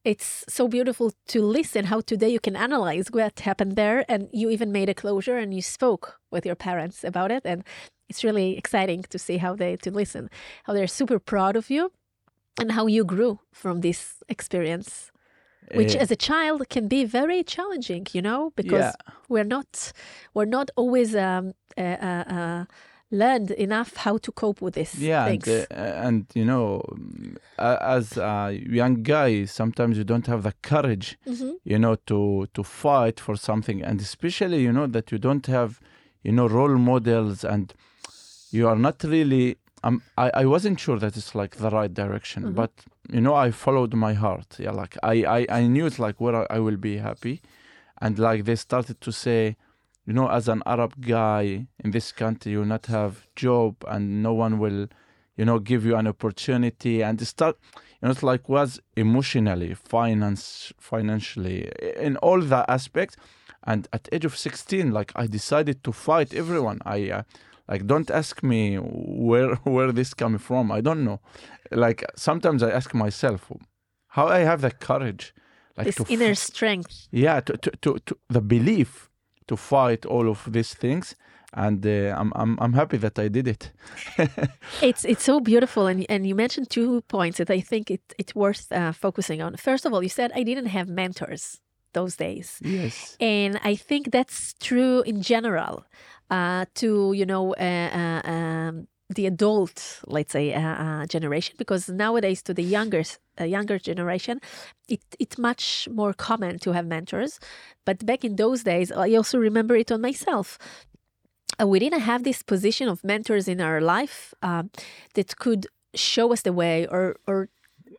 it's 0.04 0.44
so 0.48 0.68
beautiful 0.68 1.12
to 1.28 1.42
listen 1.42 1.84
how 1.84 2.00
today 2.00 2.28
you 2.28 2.40
can 2.40 2.56
analyze 2.56 3.06
what 3.12 3.40
happened 3.40 3.76
there 3.76 4.04
and 4.08 4.28
you 4.32 4.50
even 4.50 4.72
made 4.72 4.88
a 4.88 4.94
closure 4.94 5.36
and 5.38 5.54
you 5.54 5.62
spoke 5.62 6.18
with 6.30 6.44
your 6.44 6.56
parents 6.56 7.04
about 7.04 7.30
it 7.30 7.42
and 7.44 7.62
it's 8.08 8.24
really 8.24 8.56
exciting 8.58 9.02
to 9.10 9.18
see 9.18 9.38
how 9.38 9.54
they 9.54 9.76
to 9.76 9.90
listen 9.90 10.28
how 10.64 10.72
they're 10.72 10.88
super 10.88 11.18
proud 11.18 11.56
of 11.56 11.70
you 11.70 11.92
and 12.60 12.72
how 12.72 12.86
you 12.86 13.04
grew 13.04 13.38
from 13.52 13.80
this 13.80 14.22
experience 14.28 15.10
which 15.74 15.94
Eh, 15.94 15.98
as 16.02 16.10
a 16.10 16.16
child 16.16 16.68
can 16.68 16.88
be 16.88 17.04
very 17.04 17.42
challenging 17.44 18.06
you 18.12 18.22
know 18.22 18.52
because 18.56 18.94
Yeah. 18.96 19.12
we're 19.28 19.44
not 19.56 19.92
we're 20.34 20.44
not 20.58 20.70
always 20.76 21.14
um, 21.14 21.52
uh, 21.78 21.80
uh, 21.80 22.24
uh, 22.38 22.64
learned 23.12 23.50
enough 23.66 23.90
how 24.04 24.16
to 24.18 24.30
cope 24.32 24.60
with 24.64 24.74
this. 24.74 24.94
Yeah 24.98 25.26
and, 25.26 25.48
uh, 25.48 26.06
and 26.06 26.26
you 26.34 26.44
know 26.44 26.82
as 27.58 28.16
a 28.16 28.58
young 28.80 29.02
guy 29.02 29.44
sometimes 29.44 29.96
you 29.98 30.04
don't 30.12 30.26
have 30.32 30.42
the 30.42 30.54
courage 30.62 31.08
Mhm. 31.26 31.52
you 31.72 31.78
know 31.78 31.96
to 32.10 32.46
to 32.54 32.62
fight 32.64 33.20
for 33.20 33.36
something. 33.36 33.78
And 33.88 34.00
especially 34.00 34.60
you 34.66 34.72
know 34.72 34.86
that 34.96 35.06
you 35.12 35.18
don't 35.18 35.46
have 35.46 35.70
you 36.26 36.32
know 36.32 36.46
role 36.48 36.78
models 36.78 37.44
and 37.44 37.66
you 38.50 38.68
are 38.68 38.76
not 38.88 39.02
really 39.04 39.56
um, 39.84 40.00
I, 40.16 40.30
I 40.42 40.44
wasn't 40.46 40.78
sure 40.78 40.98
that 41.00 41.16
it's 41.16 41.34
like 41.34 41.56
the 41.56 41.70
right 41.78 41.92
direction 42.02 42.42
Mhm. 42.44 42.54
but 42.54 42.70
you 43.16 43.20
know 43.20 43.34
i 43.34 43.50
followed 43.50 43.94
my 43.94 44.14
heart. 44.24 44.50
Yeah 44.64 44.70
like 44.82 44.94
i 45.02 45.14
i, 45.38 45.40
I 45.60 45.62
knew 45.72 45.84
it's 45.86 45.98
like 46.06 46.16
where 46.20 46.36
I, 46.42 46.56
I 46.56 46.58
will 46.66 46.76
be 46.90 46.94
happy. 46.98 47.40
And 48.04 48.18
like 48.18 48.40
they 48.44 48.56
started 48.56 48.96
to 49.06 49.12
say 49.12 49.56
you 50.06 50.12
know 50.12 50.28
as 50.28 50.48
an 50.48 50.62
arab 50.66 50.92
guy 51.00 51.66
in 51.84 51.90
this 51.90 52.12
country 52.12 52.52
you 52.52 52.58
will 52.60 52.66
not 52.66 52.86
have 52.86 53.26
job 53.36 53.76
and 53.88 54.22
no 54.22 54.32
one 54.32 54.58
will 54.58 54.88
you 55.36 55.44
know 55.44 55.58
give 55.58 55.84
you 55.86 55.96
an 55.96 56.06
opportunity 56.06 57.02
and 57.02 57.24
start 57.26 57.56
you 58.02 58.08
know, 58.08 58.10
it's 58.10 58.22
like 58.24 58.48
was 58.48 58.80
emotionally, 58.96 59.74
finance, 59.74 60.72
financially, 60.80 61.70
in 61.96 62.16
all 62.16 62.40
the 62.40 62.68
aspects. 62.68 63.16
And 63.62 63.86
at 63.92 64.08
age 64.10 64.24
of 64.24 64.36
16, 64.36 64.90
like 64.90 65.12
I 65.14 65.28
decided 65.28 65.84
to 65.84 65.92
fight 65.92 66.34
everyone. 66.34 66.80
I 66.84 67.10
uh, 67.10 67.22
like 67.68 67.86
don't 67.86 68.10
ask 68.10 68.42
me 68.42 68.74
where 68.76 69.54
where 69.62 69.92
this 69.92 70.14
coming 70.14 70.40
from. 70.40 70.72
I 70.72 70.80
don't 70.80 71.04
know. 71.04 71.20
Like 71.70 72.04
sometimes 72.16 72.64
I 72.64 72.70
ask 72.70 72.92
myself 72.92 73.52
how 74.08 74.26
I 74.26 74.40
have 74.40 74.62
the 74.62 74.72
courage, 74.72 75.32
like 75.76 75.86
This 75.86 75.94
to 75.96 76.02
f- 76.02 76.10
inner 76.10 76.34
strength. 76.34 77.06
yeah 77.12 77.38
to, 77.38 77.56
to, 77.56 77.70
to, 77.82 77.98
to 78.06 78.16
the 78.28 78.40
belief 78.40 79.08
to 79.52 79.56
fight 79.56 80.02
all 80.06 80.26
of 80.28 80.40
these 80.52 80.72
things 80.84 81.16
and 81.54 81.84
uh, 81.86 82.20
I'm, 82.20 82.30
I'm 82.40 82.52
i'm 82.62 82.72
happy 82.72 82.98
that 83.04 83.18
i 83.18 83.28
did 83.28 83.46
it 83.54 83.62
It's 84.82 85.04
it's 85.04 85.24
so 85.24 85.40
beautiful, 85.40 85.86
and 85.86 86.06
and 86.08 86.26
you 86.26 86.34
mentioned 86.34 86.68
two 86.70 87.02
points 87.02 87.36
that 87.38 87.50
I 87.50 87.60
think 87.70 87.90
it 87.90 88.00
it's 88.18 88.34
worth 88.34 88.62
uh, 88.72 88.92
focusing 88.92 89.42
on. 89.42 89.56
First 89.56 89.86
of 89.86 89.92
all, 89.92 90.02
you 90.02 90.08
said 90.08 90.30
I 90.34 90.42
didn't 90.44 90.70
have 90.76 90.88
mentors 90.88 91.60
those 91.92 92.16
days, 92.16 92.58
yes 92.60 93.16
and 93.20 93.60
I 93.72 93.76
think 93.88 94.10
that's 94.10 94.54
true 94.68 95.02
in 95.02 95.22
general. 95.22 95.84
Uh, 96.30 96.64
to 96.74 97.12
you 97.12 97.26
know, 97.26 97.54
uh, 97.60 97.90
uh, 98.02 98.20
um, 98.34 98.88
the 99.14 99.26
adult, 99.26 100.00
let's 100.06 100.32
say, 100.32 100.54
uh, 100.54 100.60
uh, 100.60 101.06
generation, 101.06 101.54
because 101.58 101.88
nowadays 101.88 102.42
to 102.42 102.54
the 102.54 102.62
younger 102.62 103.02
uh, 103.40 103.44
younger 103.44 103.78
generation, 103.78 104.40
it 104.88 105.00
it's 105.18 105.38
much 105.38 105.88
more 105.90 106.12
common 106.12 106.58
to 106.60 106.72
have 106.72 106.86
mentors. 106.86 107.40
But 107.84 108.04
back 108.06 108.24
in 108.24 108.36
those 108.36 108.62
days, 108.64 108.92
I 108.92 109.14
also 109.14 109.38
remember 109.38 109.76
it 109.76 109.90
on 109.92 110.00
myself. 110.00 110.58
Uh, 111.60 111.66
we 111.66 111.78
didn't 111.78 112.00
have 112.00 112.24
this 112.24 112.42
position 112.42 112.88
of 112.88 113.04
mentors 113.04 113.48
in 113.48 113.60
our 113.60 113.80
life 113.80 114.34
um, 114.42 114.70
that 115.14 115.36
could 115.36 115.66
show 115.94 116.32
us 116.32 116.42
the 116.42 116.52
way 116.52 116.86
or 116.86 117.16
or 117.26 117.48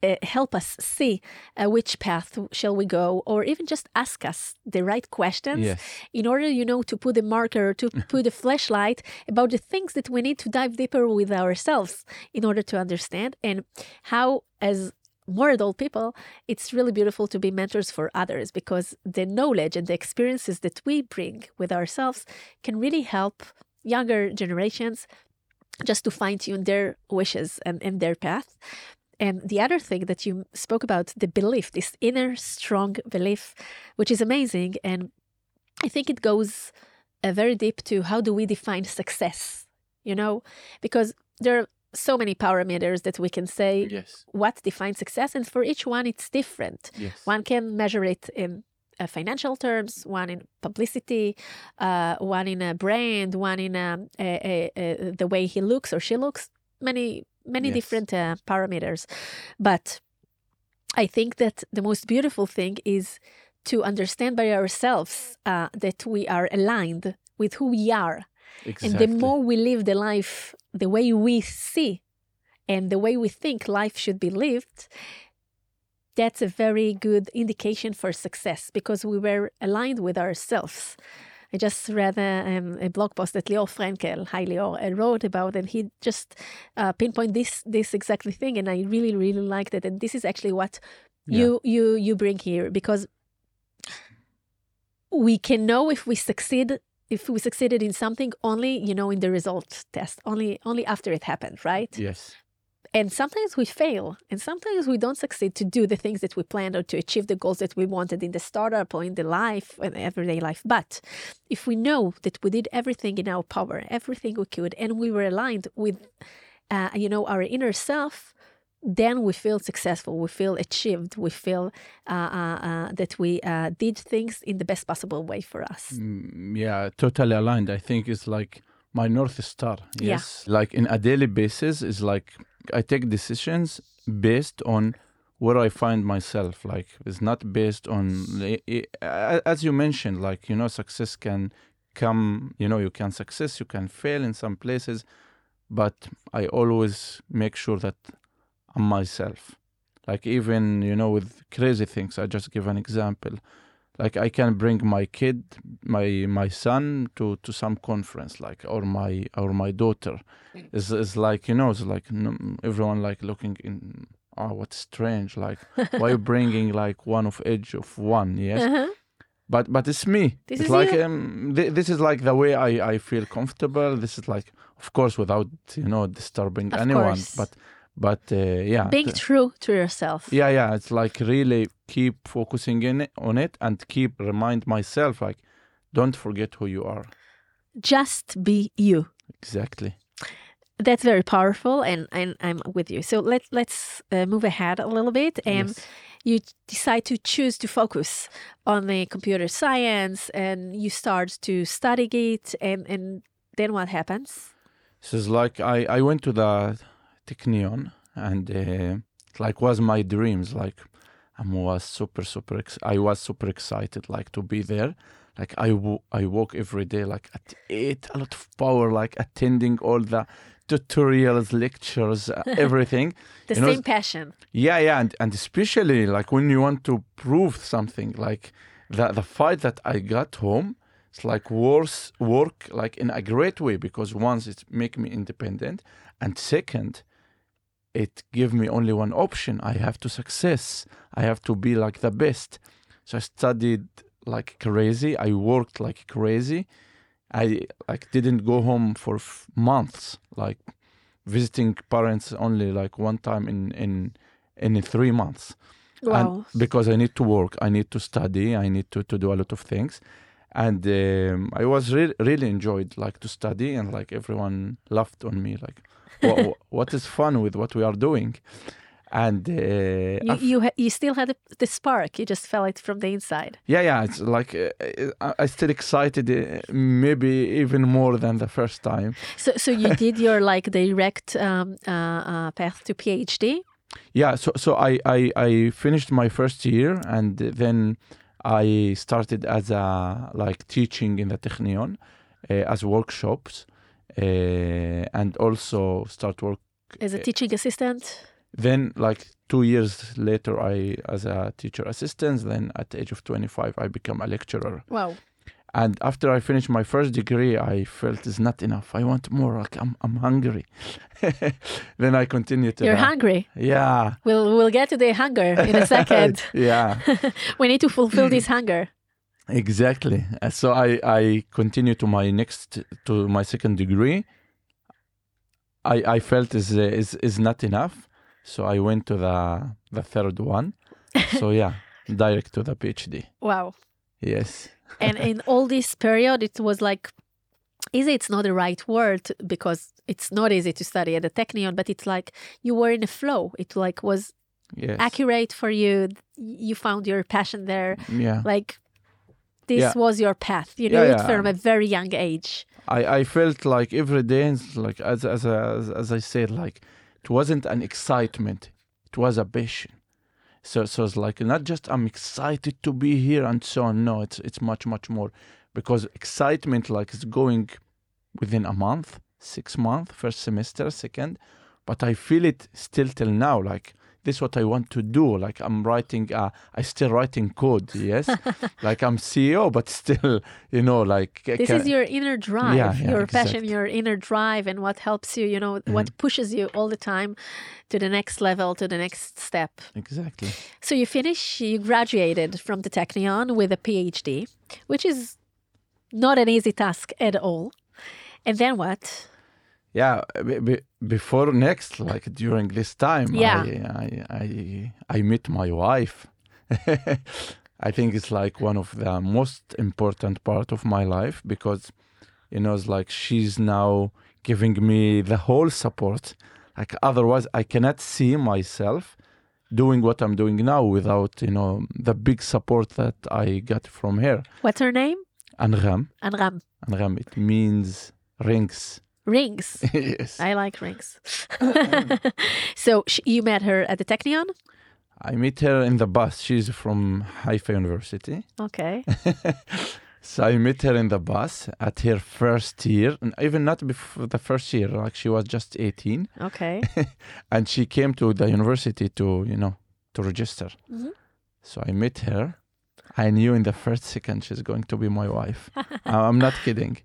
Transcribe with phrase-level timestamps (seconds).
[0.04, 1.22] uh, help us see
[1.56, 5.82] uh, which path shall we go or even just ask us the right questions yes.
[6.14, 9.94] in order you know to put the marker to put a flashlight about the things
[9.94, 13.64] that we need to dive deeper with ourselves in order to understand and
[14.04, 14.92] how as
[15.26, 16.16] more adult people
[16.48, 20.82] it's really beautiful to be mentors for others because the knowledge and the experiences that
[20.86, 22.26] we bring with ourselves
[22.62, 23.44] can really help
[23.84, 25.08] younger generations
[25.86, 28.58] just to fine tune their wishes and, and their path
[29.24, 30.34] and the other thing that you
[30.66, 33.42] spoke about, the belief, this inner strong belief,
[34.00, 34.72] which is amazing.
[34.84, 35.02] And
[35.86, 36.52] I think it goes
[37.24, 39.66] uh, very deep to how do we define success,
[40.04, 40.44] you know?
[40.82, 45.36] Because there are so many parameters that we can say yes what defines success.
[45.36, 46.92] And for each one, it's different.
[47.06, 48.64] yes One can measure it in
[49.00, 51.28] uh, financial terms, one in publicity,
[51.88, 55.94] uh, one in a brand, one in um, a, a, a, the way he looks
[55.94, 56.50] or she looks.
[56.82, 57.72] Many, many Yes.
[57.72, 59.06] different uh, parameters.
[59.60, 60.00] But
[60.96, 63.20] I think that the most beautiful thing is
[63.66, 68.24] to understand by ourselves uh, that we are aligned with who we are.
[68.66, 72.02] exactly And the more we live the life the way we see
[72.68, 74.88] and the way we think life should be lived,
[76.16, 80.96] that's a very good indication for success because we were aligned with ourselves.
[81.54, 85.24] I just read a, um, a blog post that Lior Frankel, hi Lior, uh, wrote
[85.24, 86.36] about, and he just
[86.78, 89.86] uh, pinpoint this this exactly thing, and I really really liked it.
[89.86, 90.80] And this is actually what
[91.28, 93.08] you you you bring here because
[95.12, 99.20] we can know if we succeed if we succeeded in something only you know in
[99.20, 102.36] the result test only only after it happened right yes
[102.94, 106.44] and sometimes we fail and sometimes we don't succeed to do the things that we
[106.44, 109.24] planned or to achieve the goals that we wanted in the startup or in the
[109.24, 110.62] life in everyday life.
[110.66, 111.02] But
[111.50, 115.12] if we know that we did everything in our power everything we could and we
[115.12, 115.98] were aligned with
[116.72, 118.34] uh, you know our inner self
[118.82, 121.72] then we feel successful we feel achieved we feel
[122.10, 125.84] uh, uh, uh, that we uh, did things in the best possible way for us.
[125.94, 127.70] Mm, yeah totally aligned.
[127.70, 128.62] I think it's like
[128.94, 130.14] my north star Yeah.
[130.14, 130.44] yes?
[130.48, 132.34] Like in a daily basis is like
[132.74, 133.82] i take decisions
[134.20, 134.96] based on
[135.40, 138.62] where i find myself like it's not based on i-
[139.02, 141.52] i- as you mentioned like you know success can
[141.96, 145.04] come you know you can success you can fail in some places
[145.70, 147.96] but i always make sure that
[148.76, 149.56] i'm myself.
[150.08, 153.32] Like even you know with crazy things i just give an example
[154.00, 155.44] like i can bring my kid
[155.84, 160.20] my my son to to some conference like or my or my daughter.
[160.72, 164.06] Is is like you know it's like mm, everyone like looking in
[164.38, 165.60] oh what's strange like
[166.00, 168.38] why you bringing like one of age of one?
[168.38, 168.62] Yes.
[168.62, 168.88] Uh-huh.
[169.50, 170.38] but but it's me.
[170.48, 173.98] This it's is like um th- this is like the way i i feel comfortable.
[173.98, 174.48] This is like
[174.82, 177.36] of course without you know disturbing Of anyone course.
[177.36, 177.50] but
[177.96, 180.30] but uh, yeah being true to yourself.
[180.32, 185.22] Yeah yeah it's like really keep focusing in it, on it and keep remind myself
[185.22, 185.38] like
[185.94, 187.06] don't forget who you are.
[187.80, 189.08] Just be you.
[189.42, 189.96] Exactly.
[190.80, 193.02] That's very powerful and, and i'm with you.
[193.04, 195.88] So let, let's uh, move ahead a little bit and Yes.
[196.24, 198.28] you decide to choose to focus
[198.66, 203.22] on the computer science and you start to study it and, and
[203.56, 204.50] then what happens?
[205.02, 206.80] So it's like I, I went to the
[207.28, 210.54] Technion and uh, it like was my dreams.
[210.54, 210.82] Like
[211.38, 214.96] I was super super ex- I was super excited like to be there.
[215.38, 215.70] Like I
[216.12, 220.28] I walk every day like at eight, a lot of power, like attending all the
[220.68, 223.14] tutorials, lectures, uh, everything.
[223.48, 227.04] the You know, same passion Yeah, yeah, and, and especially like when you want to
[227.16, 228.54] prove something, like
[228.90, 230.76] the the fight that I got home,
[231.10, 235.84] it's like worse work like in a great way because once it make me independent,
[236.22, 237.04] and second,
[237.94, 239.60] it give me only one option.
[239.62, 240.86] I have to success.
[241.14, 242.60] I have to be like the best.
[243.06, 243.88] So I studied
[244.26, 245.18] like crazy.
[245.18, 246.68] I worked like crazy.
[247.34, 250.18] I like didn't go home for f- months.
[250.36, 250.60] Like
[251.26, 254.14] visiting parents only like one time in in
[254.58, 255.56] in three months.
[256.02, 256.14] Wow.
[256.16, 259.32] And because I need to work, I need to study, I need to, to do
[259.32, 260.02] a lot of things.
[260.52, 265.42] And um, I was re- really enjoyed like to study and like everyone laughed on
[265.42, 265.82] me like
[266.22, 268.36] what, what is fun with what we are doing.
[269.12, 272.18] And uh, you you, ha- you still had the, spark.
[272.18, 273.60] You just felt it from the inside.
[273.68, 274.70] yeah, yeah, it's like uh,
[275.22, 279.14] I, I still excited uh, maybe even more than the first time.
[279.38, 283.60] So so you did your like direct um, uh, uh, path to PhD.
[284.14, 287.98] Yeah, so so I, I I finished my first year and then
[288.44, 291.98] I started as a like teaching in the Technion
[292.50, 293.73] uh, as workshops uh,
[294.18, 296.60] Uh, and also start work.
[297.02, 298.26] As a uh, teaching assistant.
[298.56, 302.44] Then like two years later, I as a teacher assistant.
[302.44, 304.84] Then at the age of twenty five, I become a lecturer.
[304.90, 305.16] Wow.
[305.76, 308.94] And after I finished my first degree, I felt it's not enough.
[308.94, 309.58] I want more.
[309.58, 310.66] Like I'm I'm hungry.
[311.98, 312.86] then I continued to.
[312.86, 313.48] You're the- hungry.
[313.56, 314.16] Yeah.
[314.24, 316.44] We'll we'll get to the hunger in a second.
[316.54, 317.00] yeah.
[317.60, 318.90] we need to fulfill this hunger.
[319.50, 320.26] Exactly.
[320.42, 324.24] Uh, So I I continue to my next to my second degree.
[325.86, 328.08] I I felt is uh, is is not enough,
[328.44, 330.74] so I went to the the third one.
[331.40, 331.74] so yeah,
[332.08, 333.26] direct to the PhD.
[333.42, 333.74] Wow.
[334.22, 334.70] Yes.
[335.02, 337.10] and in all this period it was like
[337.92, 341.76] easy it's not the right word because it's not easy to study at the technion
[341.76, 344.32] but it's like you were in a flow it like was
[344.76, 344.98] Yes.
[345.00, 348.42] accurate for you you found your passion there Yeah.
[348.46, 348.80] like
[349.68, 349.94] this Yeah.
[349.96, 353.64] was your path you Yeah, knew it from a very young age I, I felt
[353.64, 356.82] like every day, like as as as, as I said, like
[357.24, 358.72] it wasn't an excitement,
[359.06, 359.94] it was a passion.
[360.64, 364.04] So so it's like not just I'm excited to be here and so on.
[364.04, 365.32] No, it's it's much much more
[365.74, 367.70] because excitement like is going
[368.42, 371.40] within a month, six month, first semester, second,
[371.86, 373.62] but I feel it still till now.
[373.62, 373.94] Like
[374.24, 375.38] this, is what I want to do.
[375.38, 377.94] Like I'm writing, uh, I still writing code.
[377.96, 378.28] Yes,
[378.82, 382.94] like I'm CEO, but still, you know, like this ca- is your inner drive Yeah,
[382.96, 386.18] yeah, your passion your inner drive and what helps you you know what Mm-hmm.
[386.18, 387.36] pushes you all the time
[387.90, 390.50] to the next level to the next step exactly.
[390.82, 394.48] So you finish, you graduated from the Technion with a PhD,
[394.88, 395.38] which is
[396.12, 397.72] not an easy task at all.
[398.46, 399.28] And then what?
[399.94, 403.62] Yeah, b- b- before next, like during this time, Yeah.
[403.62, 404.44] I, I
[405.10, 406.28] I I met my wife.
[407.80, 411.92] I think it's like one of the most important part of my life because
[412.50, 414.12] you know it's like she's now
[414.44, 416.36] giving me the whole support.
[416.78, 419.16] Like otherwise, I cannot see myself
[419.74, 424.18] doing what I'm doing now without you know the big support that I got from
[424.20, 424.44] her.
[424.62, 425.18] What's her name?
[425.60, 426.62] Anram, Anram.
[426.88, 429.02] Anram, it means rings.
[429.26, 429.78] Rings.
[429.94, 430.40] yes.
[430.40, 431.20] I like rings.
[432.76, 434.46] so sh- you met her at the Technion?
[435.22, 436.42] I meet her in the bus.
[436.42, 438.44] She's from Haifa University.
[438.60, 439.04] Okay.
[440.26, 444.26] So I met her in the bus at her first year, and even not before
[444.28, 446.28] the first year, like she was just 18.
[446.42, 446.82] Okay.
[447.52, 449.76] And she came to the university to, you know,
[450.14, 450.70] to register.
[450.92, 451.12] Mhm.
[451.62, 452.56] So I met her.
[453.18, 455.70] I knew in the first second she's going to be my wife.
[456.06, 456.98] I'm not kidding.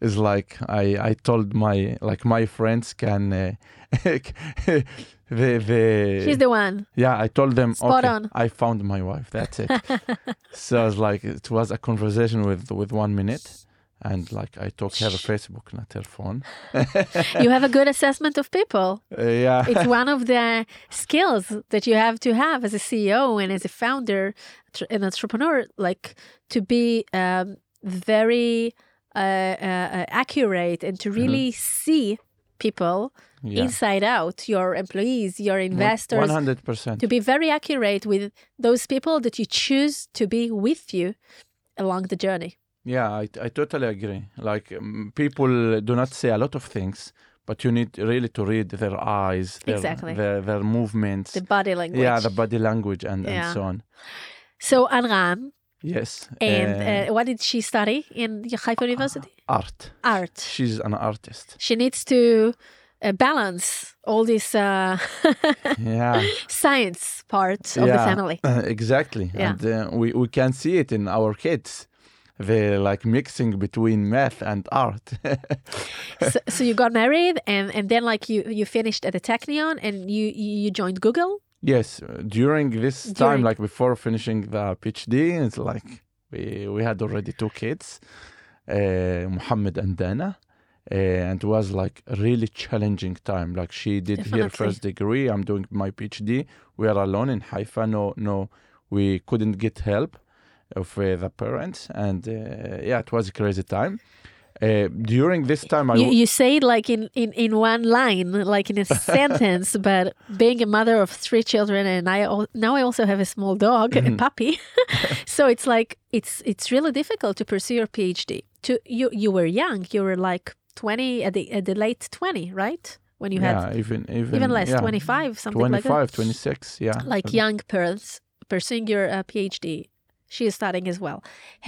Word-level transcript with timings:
It's 0.00 0.16
like 0.16 0.56
I, 0.68 0.96
I 1.10 1.14
told 1.14 1.54
my 1.54 1.98
like 2.00 2.24
my 2.24 2.46
friends 2.46 2.94
can 2.94 3.32
uh, 3.32 3.52
the 4.04 4.84
the 5.28 6.22
She's 6.24 6.38
the 6.38 6.48
one. 6.48 6.86
yeah, 6.96 7.18
I 7.20 7.28
told 7.28 7.56
them, 7.56 7.74
Spot 7.74 8.04
okay, 8.04 8.08
on. 8.08 8.30
I 8.32 8.48
found 8.48 8.82
my 8.84 9.02
wife. 9.02 9.28
That's 9.30 9.58
it. 9.60 9.70
so 10.52 10.82
I 10.82 10.84
was 10.86 10.98
like, 10.98 11.24
it 11.24 11.50
was 11.50 11.70
a 11.70 11.78
conversation 11.78 12.42
with 12.42 12.70
with 12.70 12.92
one 12.92 13.14
minute, 13.14 13.66
and 14.02 14.30
like 14.32 14.56
I 14.58 14.70
took 14.70 14.94
her 14.96 15.10
Facebook, 15.10 15.72
not 15.72 15.92
her 15.92 16.02
phone. 16.02 16.42
You 17.44 17.50
have 17.50 17.64
a 17.64 17.68
good 17.68 17.88
assessment 17.88 18.38
of 18.38 18.50
people. 18.50 19.02
Uh, 19.16 19.22
yeah, 19.24 19.64
It's 19.68 19.86
one 20.00 20.08
of 20.08 20.26
the 20.26 20.66
skills 20.90 21.52
that 21.70 21.86
you 21.86 21.94
have 21.94 22.18
to 22.20 22.34
have 22.34 22.64
as 22.64 22.74
a 22.74 22.78
CEO 22.78 23.42
and 23.42 23.52
as 23.52 23.64
a 23.64 23.68
founder, 23.68 24.34
tr- 24.72 24.84
an 24.90 25.04
entrepreneur, 25.04 25.64
like 25.76 26.14
to 26.48 26.60
be 26.62 27.04
um, 27.12 27.56
very 27.82 28.74
uh, 29.14 29.18
uh, 29.18 29.88
uh, 29.98 30.04
accurate 30.08 30.82
and 30.84 30.98
to 31.00 31.10
really 31.10 31.52
see 31.52 32.18
people 32.58 33.12
Mm-hmm. 33.42 33.56
yeah. 33.56 33.62
inside 33.64 34.04
out, 34.04 34.48
your 34.50 34.74
employees, 34.74 35.40
your 35.40 35.58
investors, 35.58 36.18
One 36.18 36.28
hundred 36.28 36.62
percent. 36.62 37.00
to 37.00 37.06
be 37.08 37.20
very 37.20 37.48
accurate 37.50 38.04
with 38.04 38.32
those 38.58 38.86
people 38.86 39.18
that 39.20 39.38
you 39.38 39.46
choose 39.46 40.08
to 40.12 40.26
be 40.26 40.50
with 40.50 40.92
you 40.92 41.14
along 41.78 42.02
the 42.08 42.16
journey. 42.16 42.58
Yeah, 42.84 43.10
I 43.22 43.28
I 43.46 43.48
totally 43.50 43.86
agree. 43.88 44.22
Like 44.38 44.72
um, 44.76 45.12
people 45.14 45.80
do 45.80 45.94
not 45.94 46.08
say 46.14 46.30
a 46.30 46.38
lot 46.38 46.54
of 46.54 46.64
things, 46.64 47.12
but 47.46 47.62
you 47.64 47.72
need 47.72 47.98
really 47.98 48.28
to 48.28 48.44
read 48.44 48.68
their 48.70 48.96
eyes, 48.98 49.58
their, 49.64 49.76
Exactly. 49.76 50.14
their 50.14 50.40
their 50.40 50.62
movements. 50.62 51.32
The 51.32 51.42
body 51.42 51.74
language. 51.74 52.02
yeah, 52.02 52.20
the 52.20 52.30
body 52.30 52.58
language 52.58 53.04
and, 53.04 53.24
Yeah. 53.24 53.32
and 53.44 53.52
so 53.54 53.62
on. 53.62 53.82
so 54.58 54.86
Anram, 54.88 55.52
Yes. 55.82 56.28
and 56.40 56.74
uh, 56.82 57.10
uh, 57.10 57.14
what 57.14 57.26
did 57.26 57.40
she 57.42 57.60
study 57.60 58.04
in 58.14 58.44
Haifa 58.64 58.84
University? 58.84 59.30
art. 59.46 59.90
Art. 60.04 60.38
She's 60.40 60.80
an 60.80 60.94
artist. 60.94 61.56
she 61.58 61.76
needs 61.76 62.04
to 62.04 62.52
uh, 63.02 63.12
balance 63.12 63.94
all 64.06 64.24
this 64.26 64.54
uh, 64.54 64.98
Yeah. 65.78 66.22
science 66.48 67.24
part 67.28 67.76
of 67.76 67.86
the 67.88 67.98
family. 67.98 68.40
Exactly 68.64 69.30
Yeah. 69.34 69.50
and 69.50 69.64
uh, 69.66 69.90
we, 70.00 70.12
we 70.12 70.28
can 70.28 70.52
see 70.52 70.78
it 70.78 70.92
in 70.92 71.08
our 71.08 71.34
kids 71.34 71.86
the 72.48 72.78
like 72.78 73.04
mixing 73.04 73.58
between 73.58 74.08
math 74.08 74.42
and 74.42 74.66
art. 74.72 75.06
so, 76.32 76.38
so 76.48 76.64
you 76.64 76.74
got 76.74 76.92
married, 76.92 77.36
and 77.46 77.70
and 77.76 77.88
then 77.88 78.02
like 78.12 78.28
you 78.32 78.42
you 78.58 78.64
finished 78.66 79.04
at 79.04 79.12
the 79.12 79.20
Technion, 79.20 79.78
and 79.82 80.10
you 80.10 80.24
you 80.34 80.70
joined 80.70 81.00
Google. 81.00 81.32
yes, 81.62 82.00
during 82.26 82.70
this 82.70 82.98
During- 83.04 83.14
time, 83.16 83.40
like 83.48 83.58
before 83.58 83.94
finishing 83.96 84.38
the 84.54 84.76
PhD, 84.80 85.14
it's 85.46 85.58
like 85.58 85.88
we 86.32 86.42
we 86.74 86.80
had 86.88 87.02
already 87.02 87.32
two 87.32 87.50
kids, 87.50 88.00
uh, 88.68 89.26
Muhammad 89.36 89.78
and 89.78 89.96
Dana. 89.96 90.30
Uh, 90.92 90.96
and 91.30 91.44
it 91.44 91.46
was 91.46 91.70
like 91.82 92.02
a 92.06 92.16
really 92.16 92.48
challenging 92.48 93.16
time. 93.32 93.54
Like 93.54 93.70
she 93.70 94.00
did 94.00 94.26
her 94.34 94.48
first 94.48 94.80
degree, 94.82 95.28
I'm 95.32 95.44
doing 95.44 95.66
my 95.70 95.90
PhD. 95.92 96.46
We 96.78 96.88
are 96.88 96.98
alone 97.08 97.28
in 97.34 97.40
Haifa. 97.42 97.86
No, 97.86 98.14
no, 98.16 98.48
we 98.88 99.20
couldn't 99.28 99.58
get 99.58 99.80
help 99.80 100.16
of 100.76 100.96
uh, 100.98 101.16
the 101.16 101.30
parents, 101.30 101.88
and 101.94 102.26
uh, 102.28 102.32
yeah, 102.82 102.98
it 103.00 103.12
was 103.12 103.28
a 103.28 103.32
crazy 103.32 103.62
time. 103.62 103.98
Uh, 104.62 104.88
during 105.02 105.46
this 105.46 105.64
time, 105.64 105.90
I 105.90 105.94
You, 105.96 106.10
you 106.10 106.26
say 106.26 106.56
it 106.56 106.62
like 106.62 106.90
in, 106.90 107.08
in, 107.14 107.32
in 107.32 107.56
one 107.56 107.82
line, 107.82 108.32
like 108.44 108.68
in 108.68 108.76
a 108.78 108.84
sentence, 109.14 109.74
but 109.78 110.14
being 110.36 110.60
a 110.62 110.66
mother 110.66 111.00
of 111.00 111.08
three 111.10 111.42
children, 111.42 111.86
and 111.86 112.06
I 112.08 112.20
al- 112.20 112.46
now 112.52 112.76
I 112.76 112.82
also 112.82 113.06
have 113.06 113.20
a 113.20 113.24
small 113.24 113.56
dog, 113.56 113.92
Mm-hmm. 113.92 114.14
a 114.14 114.16
puppy, 114.16 114.60
so 115.26 115.46
it's 115.46 115.66
like 115.66 115.96
it's 116.12 116.42
it's 116.44 116.70
really 116.70 116.92
difficult 116.92 117.36
to 117.38 117.44
pursue 117.44 117.74
your 117.74 117.86
PhD. 117.86 118.42
To 118.62 118.78
you 118.84 119.08
you 119.12 119.30
were 119.32 119.46
young, 119.46 119.86
you 119.92 120.02
were 120.02 120.16
like 120.16 120.54
twenty 120.74 121.24
at 121.24 121.32
the 121.32 121.50
at 121.52 121.64
the 121.64 121.74
late 121.74 122.08
twenty, 122.10 122.52
right? 122.52 122.98
When 123.18 123.32
you 123.32 123.40
had 123.40 123.76
even 123.76 124.04
even 124.10 124.34
even 124.34 124.50
less, 124.50 124.68
yeah, 124.68 124.80
twenty 124.80 125.00
five, 125.00 125.38
something 125.38 125.60
like 125.72 125.84
25, 125.84 126.10
that. 126.10 126.14
26, 126.14 126.80
yeah. 126.80 127.00
Like 127.06 127.32
young 127.32 127.60
parents 127.68 128.20
pursuing 128.48 128.86
your 128.88 129.08
uh, 129.08 129.22
PhD. 129.22 129.86
She 130.34 130.44
is 130.46 130.54
studying 130.54 130.88
as 130.88 130.98
well. 131.00 131.18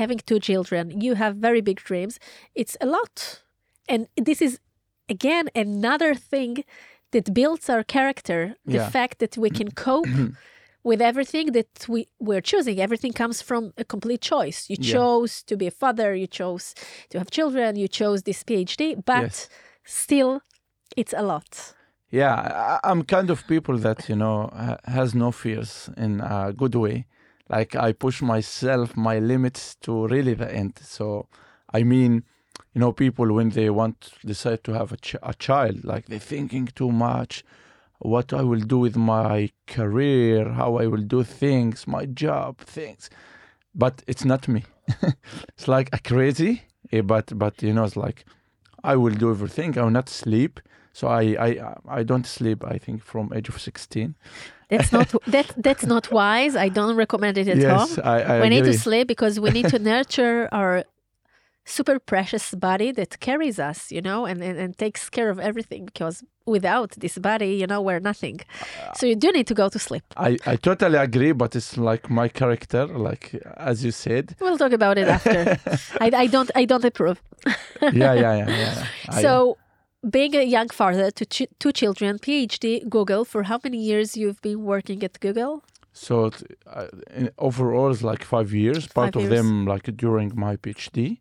Having 0.02 0.20
two 0.24 0.38
children, 0.50 1.00
you 1.04 1.12
have 1.22 1.32
very 1.48 1.60
big 1.60 1.78
dreams. 1.90 2.14
It's 2.54 2.76
a 2.80 2.86
lot. 2.86 3.42
And 3.88 4.06
this 4.28 4.40
is, 4.40 4.52
again, 5.16 5.46
another 5.54 6.14
thing 6.14 6.64
that 7.10 7.34
builds 7.34 7.68
our 7.68 7.82
character. 7.96 8.40
The 8.64 8.78
Yeah. 8.78 8.90
fact 8.96 9.18
that 9.18 9.36
we 9.36 9.50
can 9.50 9.68
cope 9.86 10.16
with 10.84 11.00
everything 11.02 11.46
that 11.52 11.72
we, 11.88 12.00
we're 12.28 12.40
choosing. 12.52 12.78
Everything 12.80 13.12
comes 13.12 13.42
from 13.42 13.62
a 13.76 13.84
complete 13.84 14.20
choice. 14.32 14.58
You 14.70 14.76
Yeah. 14.78 14.92
chose 14.94 15.42
to 15.48 15.56
be 15.56 15.66
a 15.66 15.70
father, 15.82 16.08
you 16.22 16.28
chose 16.40 16.64
to 17.10 17.18
have 17.18 17.30
children, 17.30 17.76
you 17.76 17.88
chose 17.88 18.22
this 18.22 18.42
PhD, 18.44 18.94
but 19.04 19.22
Yes. 19.22 19.48
still, 19.84 20.32
it's 20.96 21.14
a 21.16 21.22
lot. 21.22 21.74
Yeah, 22.10 22.34
I, 22.84 22.90
I'm 22.90 23.02
kind 23.04 23.30
of 23.30 23.38
people 23.46 23.76
that 23.78 24.08
you 24.08 24.16
know 24.16 24.36
ha- 24.52 24.78
has 24.84 25.14
no 25.14 25.32
fears 25.32 25.90
in 25.96 26.20
a 26.20 26.52
good 26.52 26.74
way. 26.74 27.06
Like 27.52 27.76
I 27.76 27.92
push 27.92 28.22
myself, 28.22 28.96
my 28.96 29.18
limits 29.18 29.76
to 29.82 30.06
really 30.08 30.34
the 30.34 30.50
end. 30.52 30.78
So, 30.82 31.28
I 31.72 31.82
mean, 31.82 32.24
you 32.72 32.80
know, 32.80 32.92
people 32.92 33.30
when 33.32 33.50
they 33.50 33.68
want 33.68 34.12
decide 34.24 34.64
to 34.64 34.72
have 34.72 34.92
a, 34.92 34.96
ch- 34.96 35.16
a 35.22 35.34
child, 35.34 35.84
like 35.84 36.06
they're 36.06 36.18
thinking 36.18 36.66
too 36.74 36.90
much. 36.90 37.44
What 37.98 38.32
I 38.32 38.42
will 38.42 38.60
do 38.60 38.78
with 38.78 38.96
my 38.96 39.50
career, 39.66 40.50
how 40.52 40.76
I 40.78 40.86
will 40.86 41.02
do 41.02 41.22
things, 41.22 41.86
my 41.86 42.06
job, 42.06 42.58
things. 42.58 43.10
But 43.74 44.02
it's 44.06 44.24
not 44.24 44.48
me. 44.48 44.64
it's 45.48 45.68
like 45.68 45.90
a 45.92 45.98
crazy, 45.98 46.62
eh, 46.90 47.02
but 47.02 47.38
but 47.38 47.62
you 47.62 47.72
know, 47.72 47.84
it's 47.84 47.96
like 47.96 48.24
I 48.82 48.96
will 48.96 49.14
do 49.14 49.30
everything. 49.30 49.78
I 49.78 49.82
will 49.82 49.90
not 49.90 50.08
sleep. 50.08 50.58
So 50.92 51.08
I 51.08 51.22
I 51.48 51.74
I 51.88 52.02
don't 52.02 52.26
sleep. 52.26 52.64
I 52.64 52.78
think 52.78 53.02
from 53.02 53.32
age 53.34 53.48
of 53.48 53.60
sixteen. 53.60 54.14
That's 54.68 54.92
not 54.92 55.08
that 55.26 55.52
that's 55.56 55.84
not 55.86 56.10
wise. 56.10 56.56
I 56.56 56.68
don't 56.68 56.96
recommend 56.96 57.36
it 57.38 57.48
at 57.48 57.58
yes, 57.58 57.98
all. 57.98 58.04
I, 58.04 58.22
I 58.22 58.40
we 58.40 58.48
need 58.48 58.64
to 58.64 58.78
sleep 58.78 59.08
because 59.08 59.38
we 59.38 59.50
need 59.50 59.68
to 59.68 59.78
nurture 59.78 60.48
our 60.52 60.84
super 61.64 61.98
precious 61.98 62.54
body 62.54 62.92
that 62.92 63.20
carries 63.20 63.58
us, 63.58 63.92
you 63.92 64.00
know, 64.00 64.24
and, 64.24 64.42
and, 64.42 64.58
and 64.58 64.76
takes 64.76 65.08
care 65.08 65.30
of 65.30 65.38
everything 65.38 65.84
because 65.84 66.24
without 66.44 66.90
this 66.98 67.18
body, 67.18 67.54
you 67.54 67.66
know, 67.66 67.80
we're 67.80 68.00
nothing. 68.00 68.40
Uh, 68.60 68.92
so 68.94 69.06
you 69.06 69.14
do 69.14 69.30
need 69.32 69.46
to 69.46 69.54
go 69.54 69.68
to 69.68 69.78
sleep. 69.78 70.02
I, 70.16 70.38
I 70.46 70.56
totally 70.56 70.98
agree, 70.98 71.32
but 71.32 71.54
it's 71.54 71.76
like 71.76 72.10
my 72.10 72.28
character, 72.28 72.86
like 72.86 73.34
as 73.56 73.84
you 73.84 73.92
said. 73.92 74.34
We'll 74.40 74.58
talk 74.58 74.72
about 74.72 74.98
it 74.98 75.08
after. 75.08 75.58
I, 76.00 76.10
I 76.14 76.26
don't 76.26 76.50
I 76.54 76.64
don't 76.64 76.84
approve. 76.84 77.22
Yeah, 77.80 78.14
yeah, 78.14 78.14
yeah, 78.14 78.48
yeah. 78.48 78.86
So 79.20 79.56
being 80.10 80.34
a 80.34 80.42
young 80.42 80.68
father 80.68 81.10
to 81.10 81.24
ch- 81.26 81.48
two 81.58 81.72
children, 81.72 82.18
PhD, 82.18 82.88
Google, 82.88 83.24
for 83.24 83.44
how 83.44 83.58
many 83.62 83.78
years 83.78 84.16
you've 84.16 84.40
been 84.42 84.64
working 84.64 85.02
at 85.04 85.18
Google? 85.20 85.62
so 85.94 86.30
uh, 86.66 86.86
overall, 87.38 87.90
it's 87.90 88.02
like 88.02 88.24
five 88.24 88.52
years. 88.52 88.86
Part 88.86 89.12
Five 89.14 89.16
of 89.16 89.22
years. 89.30 89.34
them 89.36 89.66
like 89.66 89.94
during 89.96 90.32
my 90.34 90.56
PhD, 90.56 91.18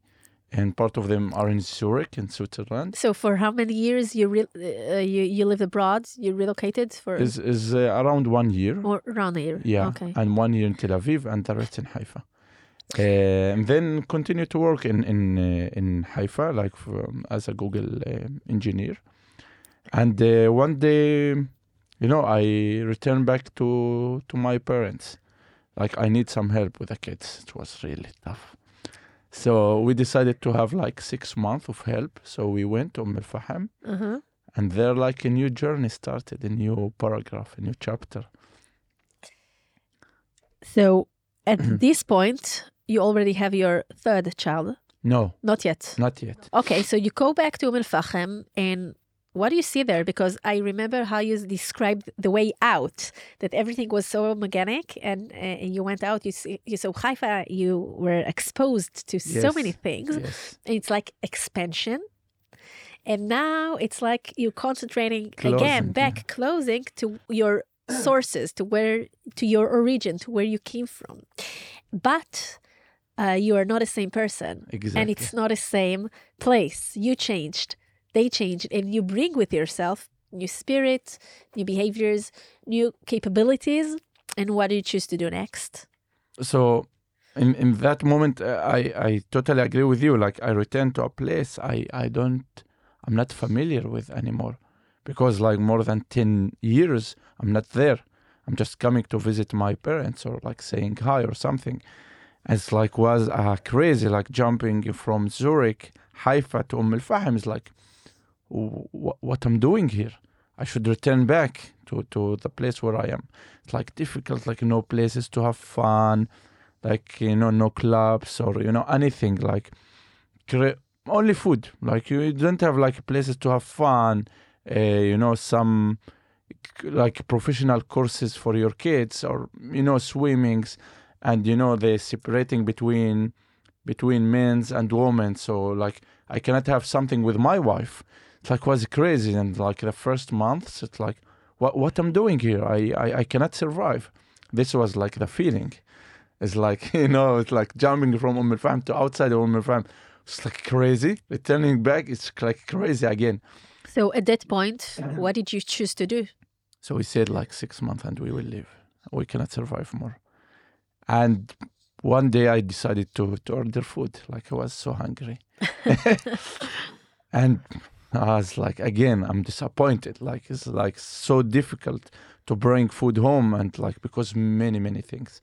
and 0.53 0.75
part 0.77 0.95
of 0.97 1.07
them 1.09 1.33
are 1.33 1.49
in 1.49 1.59
Zurich 1.59 2.17
in 2.17 2.29
Switzerland. 2.29 2.95
So 2.95 3.13
for 3.13 3.35
how 3.37 3.51
many 3.51 3.73
years 3.73 4.15
you 4.15 4.27
re- 4.29 4.47
uh, 4.55 4.97
you 4.99 5.23
you 5.23 5.45
lived 5.45 5.61
abroad? 5.61 6.03
You 6.17 6.33
relocated 6.33 6.93
for 6.93 7.15
Is 7.17 7.37
is 7.37 7.73
uh, 7.75 7.79
around 8.01 8.27
one 8.27 8.49
year. 8.51 8.75
or 8.83 9.01
around 9.07 9.35
a 9.37 9.41
year? 9.41 9.59
Yeah, 9.65 9.87
Okay. 9.89 10.13
and 10.15 10.37
one 10.37 10.53
year 10.53 10.67
in 10.67 10.75
Tel 10.75 10.91
Aviv 10.99 11.25
and 11.25 11.43
the 11.45 11.53
rest 11.55 11.77
in 11.77 11.85
Haifa. 11.85 12.23
Uh, 12.99 13.53
and 13.53 13.67
then 13.67 14.03
continue 14.03 14.45
to 14.45 14.59
work 14.59 14.85
in 14.85 15.03
in 15.03 15.37
uh, 15.37 15.69
in 15.79 16.03
Haifa, 16.03 16.51
like 16.51 16.75
from, 16.75 17.25
as 17.29 17.47
a 17.47 17.53
Google 17.53 18.01
uh, 18.05 18.27
engineer. 18.49 18.97
And 19.93 20.21
uh, 20.21 20.51
one 20.51 20.75
day, 20.79 21.29
you 21.99 22.07
know, 22.07 22.21
I 22.25 22.81
returned 22.85 23.25
back 23.25 23.53
to 23.55 24.21
to 24.27 24.37
my 24.37 24.57
parents. 24.59 25.17
Like 25.79 25.97
I 25.97 26.09
need 26.09 26.29
some 26.29 26.49
help 26.49 26.79
with 26.79 26.89
the 26.89 26.97
kids. 26.97 27.43
It 27.47 27.55
was 27.55 27.81
really 27.83 28.09
tough. 28.25 28.55
So 29.31 29.79
we 29.79 29.93
decided 29.93 30.41
to 30.41 30.51
have 30.53 30.73
like 30.73 31.01
six 31.01 31.37
months 31.37 31.69
of 31.69 31.81
help. 31.85 32.19
So 32.23 32.49
we 32.49 32.65
went 32.65 32.93
to 32.95 33.01
Umm 33.01 33.15
Faham, 33.21 33.69
Uh-huh. 33.85 34.19
and 34.55 34.71
there 34.73 34.93
like 34.93 35.23
a 35.27 35.29
new 35.29 35.49
journey 35.49 35.89
started, 35.89 36.43
a 36.43 36.49
new 36.49 36.91
paragraph, 36.97 37.55
a 37.57 37.61
new 37.61 37.73
chapter. 37.79 38.25
So 40.63 41.07
at 41.45 41.59
Mm-hmm. 41.59 41.77
this 41.79 42.03
point, 42.03 42.70
you 42.87 42.99
already 43.01 43.33
have 43.33 43.53
your 43.53 43.83
third 43.95 44.35
child. 44.37 44.75
No, 45.03 45.33
Not 45.41 45.65
yet. 45.65 45.95
not 45.97 46.21
yet. 46.21 46.49
Okay, 46.53 46.83
so 46.83 46.95
you 46.95 47.09
go 47.09 47.33
back 47.33 47.57
to 47.59 47.67
Umm 47.67 47.75
al 47.75 47.83
Fahim, 47.83 48.45
and 48.55 48.95
what 49.33 49.49
do 49.49 49.55
you 49.55 49.63
see 49.63 49.81
there? 49.81 50.03
Because 50.03 50.37
I 50.43 50.57
remember 50.57 51.05
how 51.05 51.19
you 51.19 51.37
described 51.39 52.11
the 52.17 52.29
way 52.29 52.51
out, 52.61 53.11
that 53.39 53.53
everything 53.53 53.89
was 53.89 54.05
so 54.05 54.25
organic, 54.25 54.97
and, 55.01 55.31
uh, 55.31 55.35
and 55.63 55.73
you 55.73 55.83
went 55.83 56.03
out, 56.03 56.23
you, 56.25 56.31
see, 56.31 56.59
you 56.65 56.77
saw 56.77 56.91
Haifa, 56.93 57.45
you 57.49 57.79
were 57.97 58.19
exposed 58.19 59.07
to 59.07 59.19
so 59.19 59.51
many 59.53 59.71
things. 59.71 60.17
Yes. 60.21 60.59
It's 60.65 60.89
like 60.89 61.13
expansion. 61.23 62.01
And 63.03 63.27
now 63.27 63.77
it's 63.77 64.01
like 64.03 64.33
you're 64.37 64.51
concentrating 64.51 65.31
Closing, 65.31 65.59
again, 65.59 65.91
back 65.91 66.27
closing 66.27 66.85
to 66.97 67.19
your 67.29 67.63
sources, 67.89 68.53
to 68.53 68.63
where, 68.63 69.07
to 69.37 69.45
your 69.47 69.67
origin, 69.67 70.19
to 70.19 70.29
where 70.29 70.43
you 70.45 70.59
came 70.59 70.85
from. 70.85 71.23
But 71.91 72.59
uh, 73.17 73.37
you 73.39 73.55
are 73.55 73.65
not 73.65 73.79
the 73.79 73.85
same 73.85 74.09
person. 74.09 74.67
Exactly. 74.71 75.01
And 75.01 75.09
it's 75.09 75.33
not 75.33 75.49
the 75.49 75.55
same 75.55 76.09
place. 76.39 76.95
You 76.95 77.15
changed, 77.15 77.75
they 78.13 78.29
changed, 78.29 78.67
and 78.71 78.93
you 78.93 79.01
bring 79.01 79.33
with 79.33 79.53
yourself 79.53 80.09
new 80.31 80.47
spirit, 80.47 81.19
new 81.55 81.65
behaviors, 81.65 82.31
new 82.65 82.93
capabilities. 83.05 83.97
And 84.37 84.51
what 84.51 84.69
do 84.69 84.75
you 84.75 84.81
choose 84.81 85.07
to 85.07 85.17
do 85.17 85.29
next? 85.29 85.87
so 86.39 86.85
in 87.35 87.55
in 87.55 87.73
that 87.77 88.03
moment 88.03 88.41
uh, 88.41 88.61
i 88.63 88.79
i 88.95 89.21
totally 89.31 89.61
agree 89.61 89.83
with 89.83 90.01
you 90.03 90.17
like 90.17 90.41
i 90.41 90.49
return 90.49 90.91
to 90.91 91.03
a 91.03 91.09
place 91.09 91.59
i 91.59 91.85
i 91.93 92.07
don't 92.07 92.63
i'm 93.05 93.15
not 93.15 93.31
familiar 93.31 93.87
with 93.87 94.09
anymore 94.09 94.57
because 95.03 95.39
like 95.39 95.59
more 95.59 95.83
than 95.83 96.05
10 96.09 96.53
years 96.61 97.15
i'm 97.39 97.51
not 97.51 97.69
there 97.69 97.99
i'm 98.47 98.55
just 98.55 98.79
coming 98.79 99.03
to 99.03 99.17
visit 99.19 99.53
my 99.53 99.75
parents 99.75 100.25
or 100.25 100.39
like 100.43 100.61
saying 100.61 100.97
hi 100.97 101.23
or 101.23 101.33
something 101.33 101.81
it's 102.49 102.71
like 102.71 102.97
was 102.97 103.29
uh, 103.29 103.55
crazy 103.63 104.07
like 104.09 104.29
jumping 104.31 104.93
from 104.93 105.29
zurich 105.29 105.91
haifa 106.23 106.63
to 106.69 106.79
umm 106.79 106.93
al-fahim. 106.93 107.35
Is 107.35 107.45
like 107.45 107.71
w- 108.49 108.87
what 109.19 109.45
i'm 109.45 109.59
doing 109.59 109.89
here? 109.89 110.13
I 110.57 110.63
should 110.63 110.87
return 110.87 111.25
back 111.25 111.73
to 111.87 112.03
to 112.11 112.37
the 112.37 112.49
place 112.49 112.81
where 112.83 112.95
i 112.95 113.07
am. 113.07 113.27
It's 113.63 113.73
like 113.73 113.95
difficult 113.95 114.47
like 114.47 114.61
no 114.61 114.81
places 114.81 115.29
to 115.29 115.43
have 115.43 115.57
fun 115.57 116.27
like 116.83 117.21
you 117.21 117.35
know 117.35 117.51
no 117.51 117.69
clubs 117.69 118.39
or 118.39 118.61
you 118.61 118.71
know 118.71 118.85
anything 118.89 119.35
like 119.35 119.71
only 121.07 121.33
food. 121.33 121.69
Like 121.81 122.09
you 122.09 122.33
don't 122.33 122.61
have 122.61 122.77
like 122.77 123.05
places 123.05 123.37
to 123.37 123.49
have 123.49 123.63
fun 123.63 124.27
uh, 124.69 124.79
you 124.79 125.17
know 125.17 125.35
some 125.35 125.97
like 126.83 127.27
professional 127.27 127.81
courses 127.81 128.35
for 128.35 128.55
your 128.55 128.71
kids 128.71 129.23
or 129.23 129.49
you 129.71 129.83
know 129.83 129.97
swimmings 129.97 130.77
and 131.21 131.45
you 131.45 131.55
know 131.55 131.75
they're 131.75 131.97
separating 131.97 132.65
between 132.65 133.33
between 133.85 134.29
men's 134.29 134.71
and 134.71 134.91
women 134.91 135.35
so 135.35 135.61
like 135.67 136.01
i 136.29 136.39
cannot 136.39 136.67
have 136.67 136.85
something 136.85 137.23
with 137.23 137.37
my 137.37 137.57
wife 137.57 138.03
it's 138.39 138.49
like 138.49 138.65
was 138.67 138.85
crazy 138.85 139.33
and 139.33 139.57
like 139.57 139.79
the 139.81 139.91
first 139.91 140.31
months 140.31 140.83
it's 140.83 140.99
like 140.99 141.17
what 141.57 141.77
what 141.77 141.97
i'm 141.99 142.11
doing 142.11 142.39
here 142.39 142.63
i 142.65 142.91
i, 142.97 143.13
I 143.19 143.23
cannot 143.23 143.55
survive 143.55 144.11
this 144.53 144.73
was 144.73 144.95
like 144.95 145.17
the 145.19 145.27
feeling 145.27 145.73
It's 146.41 146.55
like 146.55 146.93
you 147.01 147.07
know, 147.07 147.37
it's 147.37 147.51
like 147.51 147.77
jumping 147.77 148.17
from 148.17 148.37
Umm 148.37 148.51
al 148.51 148.81
to 148.81 148.95
outside 148.95 149.31
of 149.31 149.41
Umm 149.41 149.55
al 149.55 149.83
It's 150.25 150.43
like 150.43 150.63
crazy. 150.63 151.19
Returning 151.29 151.83
back, 151.83 152.09
it's 152.09 152.31
like 152.41 152.65
crazy 152.67 153.05
again. 153.05 153.41
So 153.87 154.11
at 154.13 154.25
that 154.25 154.47
point, 154.47 154.99
what 155.15 155.35
did 155.35 155.53
you 155.53 155.61
choose 155.61 155.93
to 155.95 156.07
do? 156.07 156.27
So 156.81 156.95
we 156.95 157.03
said 157.03 157.29
like 157.29 157.53
six 157.53 157.81
months 157.81 158.03
and 158.03 158.19
we 158.19 158.31
will 158.31 158.43
leave. 158.55 158.69
We 159.11 159.25
cannot 159.25 159.51
survive 159.51 159.93
more. 159.93 160.17
And 161.11 161.53
one 162.03 162.29
day 162.29 162.47
I 162.47 162.61
decided 162.61 163.13
to, 163.15 163.35
to 163.43 163.53
order 163.53 163.81
food. 163.81 164.21
Like 164.29 164.49
I 164.49 164.55
was 164.55 164.71
so 164.71 164.93
hungry. 164.93 165.39
and 167.33 167.59
I 168.13 168.37
was 168.37 168.57
like, 168.57 168.79
again, 168.79 169.25
I'm 169.27 169.41
disappointed. 169.41 170.21
Like 170.21 170.49
it's 170.49 170.67
like 170.67 170.97
so 170.97 171.41
difficult 171.41 172.09
to 172.45 172.55
bring 172.55 172.87
food 172.87 173.17
home 173.17 173.53
and 173.53 173.77
like 173.77 174.01
because 174.01 174.33
many, 174.37 174.79
many 174.79 175.01
things. 175.01 175.41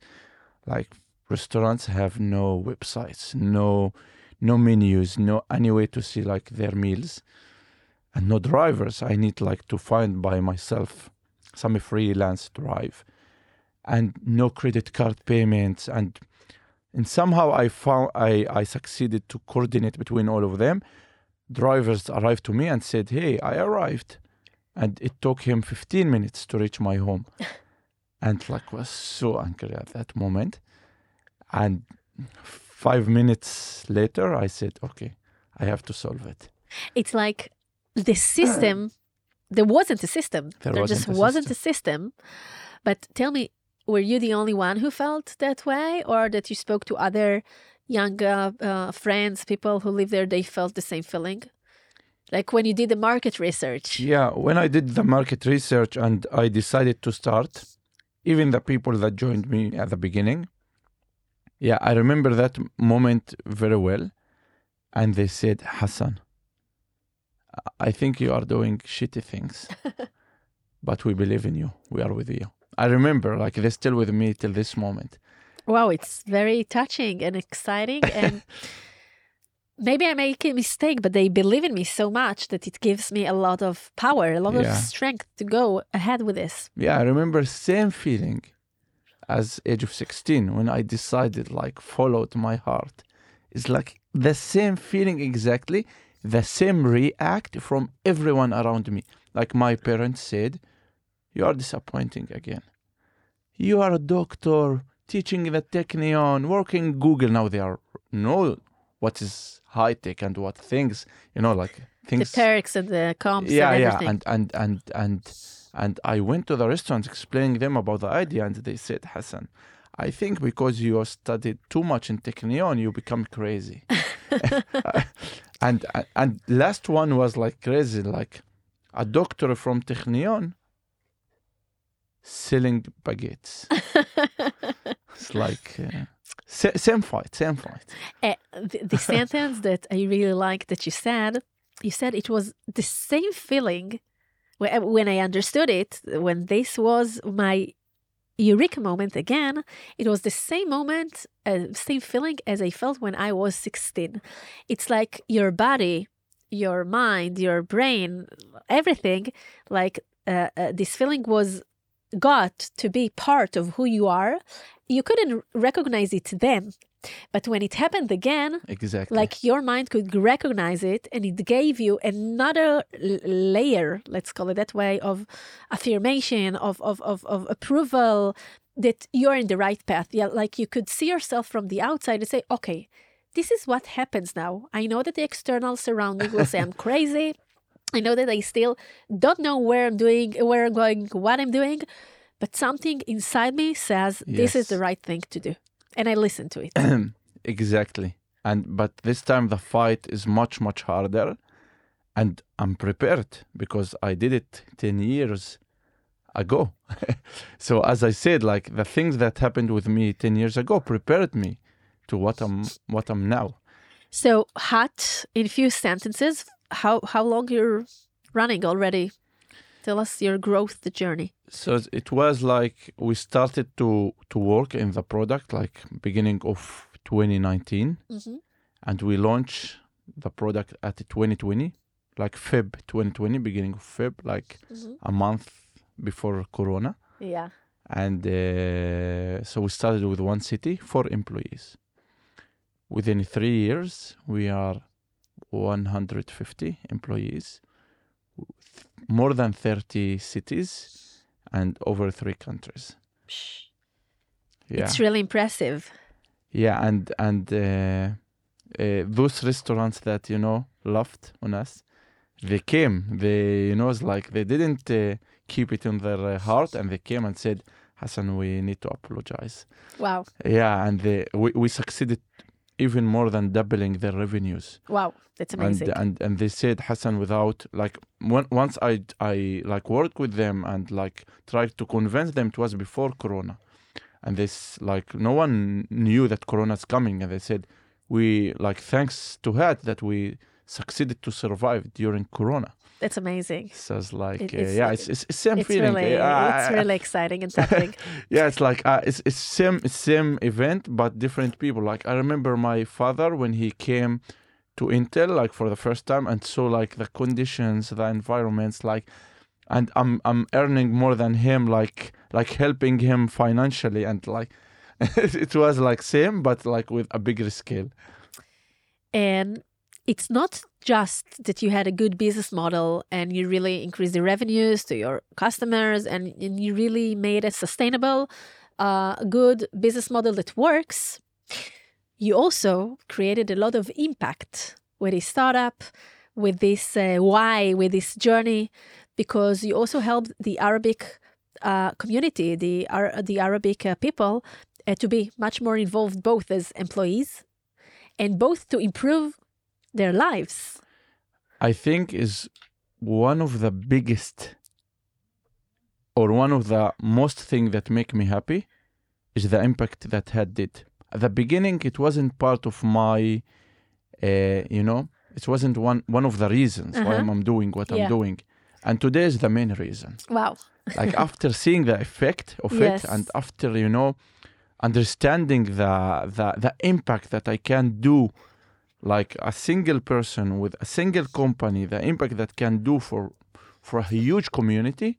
Like 0.65 0.95
restaurants 1.29 1.85
have 1.85 2.19
no 2.19 2.59
websites, 2.65 3.35
no 3.35 3.93
no 4.41 4.57
menus, 4.57 5.19
no 5.19 5.43
any 5.51 5.69
way 5.69 5.85
to 5.85 6.01
see 6.01 6.23
like 6.23 6.49
their 6.49 6.71
meals. 6.71 7.21
And 8.15 8.27
no 8.27 8.39
drivers. 8.39 9.03
I 9.03 9.15
need 9.15 9.39
like 9.39 9.67
to 9.67 9.77
find 9.77 10.19
by 10.19 10.39
myself 10.39 11.11
some 11.53 11.77
freelance 11.77 12.49
drive 12.49 13.05
and 13.85 14.13
no 14.25 14.49
credit 14.49 14.93
card 14.93 15.23
payments 15.25 15.87
and 15.87 16.19
and 16.93 17.07
somehow 17.07 17.51
I 17.53 17.69
found 17.69 18.09
I, 18.15 18.45
I 18.49 18.63
succeeded 18.63 19.29
to 19.29 19.39
coordinate 19.45 19.97
between 19.97 20.27
all 20.27 20.43
of 20.43 20.57
them. 20.57 20.81
Drivers 21.51 22.09
arrived 22.09 22.43
to 22.45 22.53
me 22.53 22.67
and 22.67 22.83
said, 22.83 23.11
Hey, 23.11 23.39
I 23.41 23.57
arrived. 23.57 24.17
And 24.75 24.99
it 24.99 25.13
took 25.21 25.41
him 25.41 25.61
15 25.61 26.09
minutes 26.09 26.45
to 26.47 26.57
reach 26.57 26.79
my 26.79 26.95
home. 26.95 27.27
and 28.21 28.47
like 28.49 28.73
was 28.73 28.89
so 28.89 29.39
angry 29.39 29.73
at 29.73 29.87
that 29.89 30.15
moment. 30.15 30.59
And 31.51 31.83
five 32.41 33.07
minutes 33.07 33.87
later 33.87 34.33
I 34.33 34.47
said, 34.47 34.79
Okay, 34.83 35.15
I 35.57 35.65
have 35.65 35.83
to 35.83 35.93
solve 35.93 36.25
it. 36.25 36.49
It's 36.95 37.13
like 37.13 37.51
the 37.95 38.15
system 38.15 38.91
there 39.51 39.65
wasn't 39.65 40.03
a 40.03 40.07
system. 40.07 40.51
There, 40.61 40.73
there 40.73 40.81
wasn't 40.81 40.99
just 40.99 41.09
a 41.09 41.19
wasn't 41.19 41.49
a 41.49 41.55
system. 41.55 42.13
But 42.83 43.07
tell 43.13 43.31
me, 43.31 43.51
were 43.89 43.99
you 43.99 44.19
the 44.19 44.33
only 44.33 44.53
one 44.53 44.77
who 44.77 44.91
felt 44.91 45.35
that 45.39 45.65
way, 45.65 46.03
or 46.05 46.29
that 46.29 46.49
you 46.49 46.55
spoke 46.55 46.85
to 46.85 46.95
other 46.95 47.43
young 47.87 48.21
uh, 48.21 48.51
uh, 48.61 48.91
friends, 48.91 49.45
people 49.45 49.79
who 49.81 49.89
live 49.89 50.09
there, 50.11 50.25
they 50.25 50.43
felt 50.43 50.75
the 50.75 50.81
same 50.81 51.03
feeling? 51.03 51.43
Like 52.31 52.53
when 52.53 52.65
you 52.65 52.75
did 52.75 52.89
the 52.89 52.95
market 52.95 53.39
research. 53.39 53.99
Yeah, 53.99 54.29
when 54.29 54.57
I 54.57 54.67
did 54.67 54.89
the 54.89 55.03
market 55.03 55.45
research 55.45 55.97
and 55.97 56.27
I 56.31 56.47
decided 56.47 57.01
to 57.01 57.11
start, 57.11 57.63
even 58.23 58.51
the 58.51 58.61
people 58.61 58.93
that 58.93 59.15
joined 59.15 59.49
me 59.49 59.75
at 59.75 59.89
the 59.89 59.97
beginning, 59.97 60.47
yeah, 61.59 61.79
I 61.81 61.93
remember 61.93 62.33
that 62.35 62.57
moment 62.77 63.33
very 63.45 63.77
well. 63.77 64.11
And 64.93 65.15
they 65.15 65.27
said, 65.27 65.61
Hasan, 65.61 66.19
I 67.79 67.91
think 67.91 68.21
you 68.21 68.31
are 68.33 68.45
doing 68.45 68.77
shitty 68.79 69.23
things, 69.23 69.67
but 70.83 71.05
we 71.05 71.13
believe 71.13 71.45
in 71.45 71.55
you. 71.55 71.71
We 71.89 72.01
are 72.01 72.13
with 72.13 72.29
you. 72.29 72.51
I 72.79 72.85
remember, 72.85 73.31
like, 73.43 73.55
they're 73.61 73.71
still 73.81 73.95
with 73.95 74.09
me 74.21 74.33
till 74.33 74.53
this 74.53 74.77
moment. 74.77 75.11
Wow, 75.67 75.89
it's 75.89 76.23
very 76.39 76.63
touching 76.63 77.17
and 77.25 77.35
exciting. 77.35 78.03
And 78.21 78.41
maybe 79.77 80.05
I 80.05 80.13
make 80.13 80.45
a 80.45 80.53
mistake, 80.53 81.01
but 81.01 81.13
they 81.13 81.29
believe 81.29 81.65
in 81.65 81.73
me 81.73 81.83
so 81.83 82.09
much 82.09 82.47
that 82.47 82.67
it 82.67 82.79
gives 82.79 83.11
me 83.11 83.27
a 83.27 83.33
lot 83.33 83.61
of 83.61 83.75
power, 83.95 84.27
a 84.33 84.39
lot 84.39 84.53
Yeah. 84.53 84.61
of 84.61 84.77
strength 84.91 85.27
to 85.37 85.43
go 85.43 85.81
ahead 85.93 86.21
with 86.21 86.35
this. 86.35 86.69
Yeah, 86.75 86.97
I 86.99 87.03
remember 87.03 87.43
same 87.45 87.91
feeling 87.91 88.41
as 89.27 89.61
age 89.65 89.83
of 89.83 89.93
16 89.93 90.55
when 90.55 90.69
I 90.69 90.81
decided, 90.81 91.51
like, 91.51 91.77
followed 91.81 92.35
my 92.35 92.55
heart. 92.55 93.03
It's 93.51 93.67
like 93.69 93.99
the 94.13 94.33
same 94.33 94.75
feeling 94.75 95.19
exactly 95.21 95.85
the 96.23 96.43
same 96.43 96.79
react 96.85 97.59
from 97.61 97.91
everyone 98.05 98.53
around 98.53 98.91
me. 98.91 99.01
Like 99.33 99.53
my 99.53 99.75
parents 99.75 100.21
said, 100.21 100.59
You 101.33 101.45
are 101.45 101.53
disappointing 101.53 102.27
again. 102.31 102.63
You 103.55 103.81
are 103.81 103.93
a 103.93 103.99
doctor 103.99 104.83
teaching 105.07 105.45
in 105.45 105.53
the 105.53 105.61
Technion, 105.61 106.47
working 106.47 106.99
Google. 106.99 107.29
Now 107.29 107.47
they 107.47 107.59
are 107.59 107.79
know 108.11 108.57
what 108.99 109.21
is 109.21 109.61
high 109.65 109.93
tech 109.93 110.21
and 110.21 110.37
what 110.37 110.57
things, 110.57 111.05
you 111.35 111.41
know, 111.41 111.53
like 111.53 111.81
things. 112.05 112.31
The 112.31 112.41
perks 112.41 112.75
and 112.75 112.87
the 112.87 113.15
comps 113.19 113.51
yeah, 113.51 113.71
and 113.71 113.81
yeah. 113.81 113.99
And, 113.99 114.23
and, 114.25 114.51
and, 114.53 114.81
and, 114.95 115.33
and 115.73 115.99
I 116.03 116.19
went 116.19 116.47
to 116.47 116.55
the 116.55 116.67
restaurants 116.67 117.07
explaining 117.07 117.59
them 117.59 117.77
about 117.77 118.01
the 118.01 118.07
idea, 118.07 118.45
and 118.45 118.55
they 118.55 118.75
said, 118.75 119.05
Hasan, 119.13 119.47
I 119.97 120.11
think 120.11 120.41
because 120.41 120.81
you 120.81 121.03
studied 121.05 121.59
too 121.69 121.83
much 121.83 122.09
in 122.09 122.19
Technion, 122.19 122.79
you 122.79 122.91
become 122.91 123.25
crazy. 123.25 123.83
and 125.61 125.85
and 126.15 126.39
last 126.47 126.87
one 126.89 127.17
was 127.17 127.35
like 127.35 127.61
crazy, 127.61 128.01
like 128.01 128.41
a 128.93 129.05
doctor 129.05 129.55
from 129.55 129.81
Technion 129.81 130.53
selling 132.21 132.85
baguettes. 133.03 133.67
it's 135.15 135.35
like 135.35 135.79
uh, 135.79 136.05
sa- 136.45 136.75
same 136.75 137.01
fight, 137.01 137.35
same 137.35 137.55
fight. 137.55 137.85
Uh, 138.21 138.35
the, 138.53 138.79
the 138.83 138.97
sentence 139.13 139.61
that 139.61 139.87
I 139.91 140.03
really 140.03 140.33
like 140.33 140.67
that 140.67 140.85
you 140.85 140.91
said, 140.91 141.41
you 141.81 141.91
said 141.91 142.15
it 142.15 142.29
was 142.29 142.53
the 142.73 142.83
same 142.83 143.31
feeling 143.33 143.99
when, 144.57 144.85
when 144.85 145.07
I 145.07 145.19
understood 145.19 145.69
it, 145.69 146.01
when 146.05 146.45
this 146.45 146.77
was 146.77 147.19
my 147.23 147.73
eureka 148.37 148.79
moment 148.79 149.15
again, 149.15 149.63
it 149.97 150.07
was 150.07 150.21
the 150.21 150.31
same 150.31 150.69
moment, 150.69 151.25
uh, 151.45 151.65
same 151.73 151.99
feeling 151.99 152.37
as 152.47 152.61
I 152.61 152.69
felt 152.69 153.01
when 153.01 153.15
I 153.15 153.33
was 153.33 153.55
16. 153.55 154.21
It's 154.67 154.89
like 154.89 155.21
your 155.27 155.51
body, 155.51 156.07
your 156.49 156.85
mind, 156.85 157.37
your 157.37 157.61
brain, 157.61 158.27
everything, 158.69 159.27
like 159.69 159.99
uh, 160.25 160.49
uh, 160.55 160.71
this 160.73 160.95
feeling 160.95 161.23
was 161.23 161.61
got 162.17 162.57
to 162.77 162.89
be 162.89 163.09
part 163.09 163.55
of 163.55 163.71
who 163.75 163.85
you 163.85 164.07
are. 164.07 164.39
You 164.87 165.03
couldn't 165.03 165.43
recognize 165.53 166.13
it 166.13 166.31
then. 166.39 166.71
But 167.31 167.47
when 167.47 167.61
it 167.61 167.75
happened 167.75 168.11
again, 168.11 168.59
Exactly. 168.67 169.15
like 169.15 169.41
your 169.43 169.61
mind 169.61 169.89
could 169.89 170.13
recognize 170.13 170.83
it 170.83 171.07
and 171.13 171.25
it 171.25 171.45
gave 171.45 171.79
you 171.79 171.97
another 172.03 172.83
l- 173.01 173.19
layer 173.23 174.01
let's 174.07 174.33
call 174.33 174.49
it 174.49 174.55
that 174.55 174.73
way 174.73 174.99
of 174.99 175.25
affirmation 175.71 176.55
of, 176.55 176.81
of, 176.81 177.01
of, 177.01 177.25
of 177.25 177.47
approval 177.49 178.35
that 178.75 179.07
you're 179.13 179.35
in 179.35 179.47
the 179.47 179.57
right 179.57 179.85
path 179.85 180.07
yeah 180.11 180.27
like 180.27 180.57
you 180.59 180.67
could 180.67 180.89
see 180.89 181.07
yourself 181.07 181.47
from 181.47 181.67
the 181.67 181.81
outside 181.81 182.19
and 182.21 182.29
say 182.29 182.41
okay 182.49 182.87
this 183.35 183.51
is 183.51 183.65
what 183.67 183.85
happens 183.87 184.35
now 184.35 184.65
i 184.73 184.85
know 184.85 185.01
that 185.03 185.15
the 185.15 185.23
external 185.23 185.75
surrounding 185.77 186.31
will 186.31 186.45
say 186.45 186.59
i'm 186.59 186.73
crazy 186.85 187.35
i 187.93 187.99
know 187.99 188.15
that 188.15 188.29
i 188.29 188.39
still 188.39 188.77
don't 189.17 189.39
know 189.39 189.57
where 189.57 189.87
i'm 189.87 189.97
doing 189.97 190.33
where 190.45 190.65
i'm 190.65 190.73
going 190.73 191.07
what 191.11 191.39
i'm 191.39 191.51
doing 191.51 191.81
but 192.39 192.55
something 192.55 193.01
inside 193.07 193.53
me 193.55 193.73
says 193.73 194.23
this 194.27 194.55
is 194.55 194.67
the 194.67 194.79
right 194.79 195.01
thing 195.01 195.21
to 195.29 195.39
do 195.39 195.55
and 195.97 196.07
i 196.07 196.13
listen 196.13 196.49
to 196.49 196.61
it 196.61 196.71
exactly. 197.43 198.15
And 198.43 198.77
but 198.77 198.97
this 198.97 199.21
time 199.21 199.49
the 199.49 199.57
fight 199.57 200.07
is 200.09 200.25
much 200.25 200.61
much 200.61 200.83
harder, 200.83 201.37
and 202.15 202.41
I'm 202.57 202.75
prepared 202.75 203.39
because 203.55 203.95
I 204.01 204.13
did 204.13 204.33
it 204.33 204.63
ten 204.77 204.99
years 204.99 205.57
ago. 206.35 206.73
so 207.57 207.81
as 207.81 208.03
I 208.03 208.11
said, 208.11 208.43
like 208.43 208.75
the 208.75 208.85
things 208.85 209.17
that 209.17 209.39
happened 209.39 209.71
with 209.71 209.87
me 209.87 210.13
ten 210.13 210.35
years 210.35 210.57
ago 210.57 210.79
prepared 210.79 211.35
me 211.35 211.59
to 212.07 212.17
what 212.17 212.41
I'm 212.41 212.63
what 212.87 213.09
I'm 213.09 213.27
now. 213.27 213.55
So, 214.11 214.47
HAAT 214.57 215.25
in 215.35 215.47
few 215.47 215.69
sentences, 215.69 216.45
how 216.71 216.99
how 217.13 217.23
long 217.23 217.47
you're 217.49 217.85
running 218.33 218.65
already? 218.65 219.11
Tell 219.83 219.99
us 219.99 220.21
your 220.21 220.37
growth 220.37 220.81
the 220.81 220.89
journey. 220.91 221.33
So 221.49 221.79
it 221.91 222.11
was 222.11 222.41
like 222.43 222.93
we 222.97 223.15
started 223.15 223.67
to 223.77 224.13
to 224.29 224.39
work 224.39 224.75
in 224.75 224.91
the 224.91 225.03
product 225.03 225.53
like 225.53 225.81
beginning 226.01 226.41
of 226.43 226.87
2019, 227.05 227.97
Mm-hmm. 228.09 228.35
and 228.87 229.01
we 229.01 229.17
launched 229.17 229.77
the 230.17 230.29
product 230.29 230.73
at 230.83 230.97
2020, 231.09 231.73
like 232.17 232.35
Feb 232.37 232.75
2020, 232.87 233.37
beginning 233.39 233.73
of 233.73 233.83
Feb, 233.83 234.13
like 234.23 234.59
Mm-hmm. 234.71 234.93
a 235.01 235.11
month 235.11 235.49
before 236.03 236.45
Corona. 236.51 236.95
Yeah. 237.19 237.49
And 237.89 238.25
uh, 238.27 239.43
so 239.43 239.61
we 239.61 239.69
started 239.69 240.03
with 240.03 240.19
one 240.19 240.41
city, 240.41 240.75
four 240.75 241.07
employees. 241.11 241.77
Within 242.89 243.23
three 243.23 243.57
years, 243.65 244.15
we 244.27 244.49
are 244.49 244.81
150 245.51 246.79
employees, 246.89 247.61
more 249.07 249.33
than 249.33 249.53
30 249.53 250.17
cities, 250.19 251.23
and 251.51 251.77
over 251.85 252.11
three 252.11 252.35
countries. 252.35 252.95
Yeah, 254.67 254.83
It's 254.83 254.99
really 254.99 255.19
impressive. 255.19 255.91
yeah, 256.51 256.79
and 256.87 257.11
and 257.17 257.51
uh, 257.53 258.09
uh, 258.79 259.03
those 259.07 259.43
restaurants 259.43 259.99
that 260.01 260.29
you 260.29 260.37
know 260.37 260.65
loved 260.83 261.31
on 261.41 261.53
us, 261.53 261.83
they 262.41 262.59
came. 262.59 263.03
They 263.17 263.67
you 263.69 263.75
know 263.75 263.89
it's 263.89 264.03
like 264.03 264.31
they 264.31 264.43
didn't 264.43 264.89
uh, 264.91 265.15
keep 265.47 265.71
it 265.71 265.85
in 265.85 265.97
their 265.99 266.19
uh, 266.35 266.39
heart, 266.39 266.75
and 266.75 266.89
they 266.89 266.99
came 266.99 267.25
and 267.25 267.37
said, 267.37 267.63
Hasan, 267.95 268.37
we 268.37 268.61
need 268.61 268.79
to 268.81 268.89
apologize. 268.89 269.65
Wow. 269.99 270.25
Yeah, 270.45 270.85
and 270.87 271.01
they, 271.01 271.25
we, 271.33 271.51
we 271.55 271.67
succeeded 271.67 272.19
even 272.79 273.05
more 273.05 273.29
than 273.29 273.51
doubling 273.51 273.93
their 273.99 274.13
revenues. 274.13 274.79
Wow. 274.87 275.13
That's 275.37 275.53
amazing. 275.53 275.89
And, 275.89 275.97
and 275.97 276.21
and 276.21 276.37
they 276.37 276.49
said 276.49 276.81
Hasan 276.81 277.17
without 277.17 277.65
like 277.71 277.97
one, 278.19 278.45
once 278.51 278.77
I 278.81 279.03
I 279.21 279.61
like 279.63 279.89
worked 279.89 280.19
with 280.19 280.33
them 280.33 280.65
and 280.65 280.91
like 280.91 281.25
tried 281.47 281.77
to 281.77 281.85
convince 281.85 282.31
them 282.31 282.47
it 282.47 282.57
was 282.57 282.75
before 282.75 283.11
Corona, 283.17 283.57
and 284.21 284.35
this 284.35 284.77
like 284.81 285.15
no 285.15 285.31
one 285.31 285.87
knew 285.89 286.27
that 286.27 286.45
Corona's 286.45 286.83
coming, 286.83 287.23
and 287.23 287.31
they 287.31 287.39
said 287.39 287.67
we 288.09 288.53
like 288.59 288.81
thanks 288.81 289.37
to 289.43 289.51
that 289.53 289.81
that 289.83 290.01
we 290.01 290.37
succeeded 290.65 291.21
to 291.23 291.31
survive 291.31 291.93
during 291.93 292.27
Corona. 292.37 292.73
That's 292.99 293.17
amazing. 293.17 293.71
So 293.73 293.97
it's 293.97 294.11
like 294.13 294.41
It- 294.41 294.53
uh, 294.53 294.71
yeah, 294.71 294.91
it's 294.91 295.07
it's, 295.07 295.25
it's 295.29 295.39
same 295.39 295.59
It's 295.59 295.67
feeling. 295.67 295.93
really, 295.95 296.17
Uh, 296.17 296.49
it's 296.59 296.69
really 296.71 296.95
exciting 296.95 297.43
and 297.43 297.51
something. 297.51 297.93
yeah, 298.29 298.47
it's 298.47 298.59
like 298.59 298.81
uh, 298.85 299.01
it's 299.03 299.21
it's 299.25 299.37
same 299.37 299.79
it's 299.85 299.95
same 299.95 300.37
event 300.41 300.87
but 300.89 301.17
different 301.17 301.57
people. 301.59 301.81
Like 301.91 302.05
I 302.07 302.13
remember 302.13 302.57
my 302.57 302.83
father 302.85 303.35
when 303.35 303.53
he 303.53 303.71
came 303.71 304.19
to 304.77 304.85
Intel 304.89 305.29
like 305.41 305.53
for 305.53 305.69
the 305.69 305.75
first 305.75 306.05
time 306.05 306.27
and 306.27 306.43
saw 306.43 306.65
like 306.79 306.95
the 306.97 307.07
conditions, 307.07 307.89
the 307.89 308.03
environments, 308.03 308.83
like, 308.83 309.05
and 309.69 309.89
I'm 309.95 310.19
I'm 310.25 310.45
earning 310.53 310.91
more 310.93 311.15
than 311.15 311.33
him, 311.35 311.67
like 311.67 312.11
like 312.33 312.53
helping 312.63 312.99
him 312.99 313.27
financially 313.27 314.03
and 314.05 314.25
like 314.27 314.49
it 315.43 315.55
was 315.55 315.79
like 315.79 316.01
same 316.01 316.41
but 316.41 316.65
like 316.65 316.91
with 316.91 317.07
a 317.11 317.19
bigger 317.19 317.49
scale. 317.49 317.89
And 319.13 319.63
it's 320.09 320.27
not 320.27 320.63
just 320.83 321.43
that 321.43 321.61
you 321.61 321.69
had 321.69 321.85
a 321.85 321.91
good 321.91 322.17
business 322.17 322.51
model 322.51 323.03
and 323.11 323.31
you 323.31 323.47
really 323.47 323.83
increased 323.83 324.13
the 324.13 324.23
revenues 324.23 324.83
to 324.85 324.95
your 324.95 325.21
customers 325.37 326.07
and, 326.07 326.33
and 326.41 326.59
you 326.59 326.73
really 326.73 327.13
made 327.13 327.45
a 327.45 327.51
sustainable, 327.51 328.27
uh, 328.79 329.13
good 329.25 329.67
business 329.79 330.09
model 330.09 330.33
that 330.33 330.57
works. 330.57 331.21
You 332.17 332.33
also 332.33 332.97
created 333.07 333.51
a 333.51 333.55
lot 333.55 333.75
of 333.75 333.91
impact 333.95 334.77
with 334.99 335.13
this 335.13 335.27
startup, 335.27 335.83
with 336.35 336.57
this 336.57 336.97
uh, 336.97 337.17
why, 337.19 337.75
with 337.75 337.91
this 337.91 338.15
journey, 338.15 338.71
because 339.15 339.63
you 339.63 339.75
also 339.75 339.99
helped 339.99 340.31
the 340.39 340.57
Arabic 340.57 341.19
uh, 341.61 341.91
community, 341.91 342.55
the 342.55 342.87
Ar- 342.89 343.21
the 343.21 343.39
Arabic 343.39 343.85
uh, 343.85 343.93
people, 343.93 344.43
uh, 344.87 344.95
to 344.95 345.07
be 345.07 345.29
much 345.37 345.61
more 345.61 345.77
involved, 345.77 346.23
both 346.23 346.49
as 346.49 346.71
employees 346.71 347.43
and 348.17 348.39
both 348.39 348.67
to 348.69 348.79
improve 348.79 349.35
their 349.93 350.13
lives. 350.13 350.79
I 351.61 351.73
think 351.73 352.13
is 352.13 352.49
one 352.99 353.41
of 353.41 353.59
the 353.59 353.71
biggest 353.71 354.55
or 356.15 356.31
one 356.31 356.51
of 356.51 356.67
the 356.67 356.93
most 357.01 357.39
thing 357.39 357.71
that 357.71 357.89
make 357.89 358.13
me 358.13 358.25
happy 358.25 358.67
is 359.35 359.49
the 359.49 359.61
impact 359.61 360.09
that 360.09 360.29
HAAT 360.29 360.53
did. 360.53 360.85
At 361.11 361.21
the 361.21 361.29
beginning, 361.29 361.81
it 361.85 361.97
wasn't 361.97 362.37
part 362.37 362.65
of 362.65 362.83
my, 362.83 363.41
uh, 364.21 364.61
you 364.69 364.83
know, 364.83 365.09
it 365.35 365.47
wasn't 365.47 365.77
one 365.77 366.03
one 366.07 366.25
of 366.25 366.37
the 366.37 366.49
reasons 366.49 366.95
why 366.97 367.15
Uh-huh. 367.15 367.31
I'm 367.31 367.43
doing 367.43 367.71
what 367.71 367.89
Yeah. 367.89 367.95
I'm 368.03 368.09
doing, 368.09 368.37
and 368.83 368.99
today 368.99 369.25
is 369.31 369.37
the 369.39 369.49
main 369.49 369.71
reason. 369.73 370.17
Wow. 370.29 370.57
Like 371.01 371.13
after 371.17 371.53
seeing 371.53 371.85
the 371.85 371.97
effect 372.07 372.47
of 372.63 372.71
Yes. 372.73 373.03
it, 373.03 373.09
and 373.13 373.23
after 373.41 373.69
you 373.83 373.89
know, 373.89 374.15
understanding 374.87 375.63
the 375.81 375.93
the 376.37 376.47
the 376.65 376.73
impact 376.91 377.29
that 377.31 377.47
I 377.47 377.57
can 377.57 377.85
do 378.09 378.17
like 379.01 379.35
a 379.39 379.51
single 379.51 379.99
person 379.99 380.59
with 380.59 380.75
a 380.81 380.85
single 380.85 381.25
company 381.25 381.85
the 381.85 382.01
impact 382.05 382.37
that 382.37 382.55
can 382.55 382.83
do 382.83 382.99
for 382.99 383.31
for 383.81 383.99
a 383.99 384.03
huge 384.03 384.51
community 384.51 385.17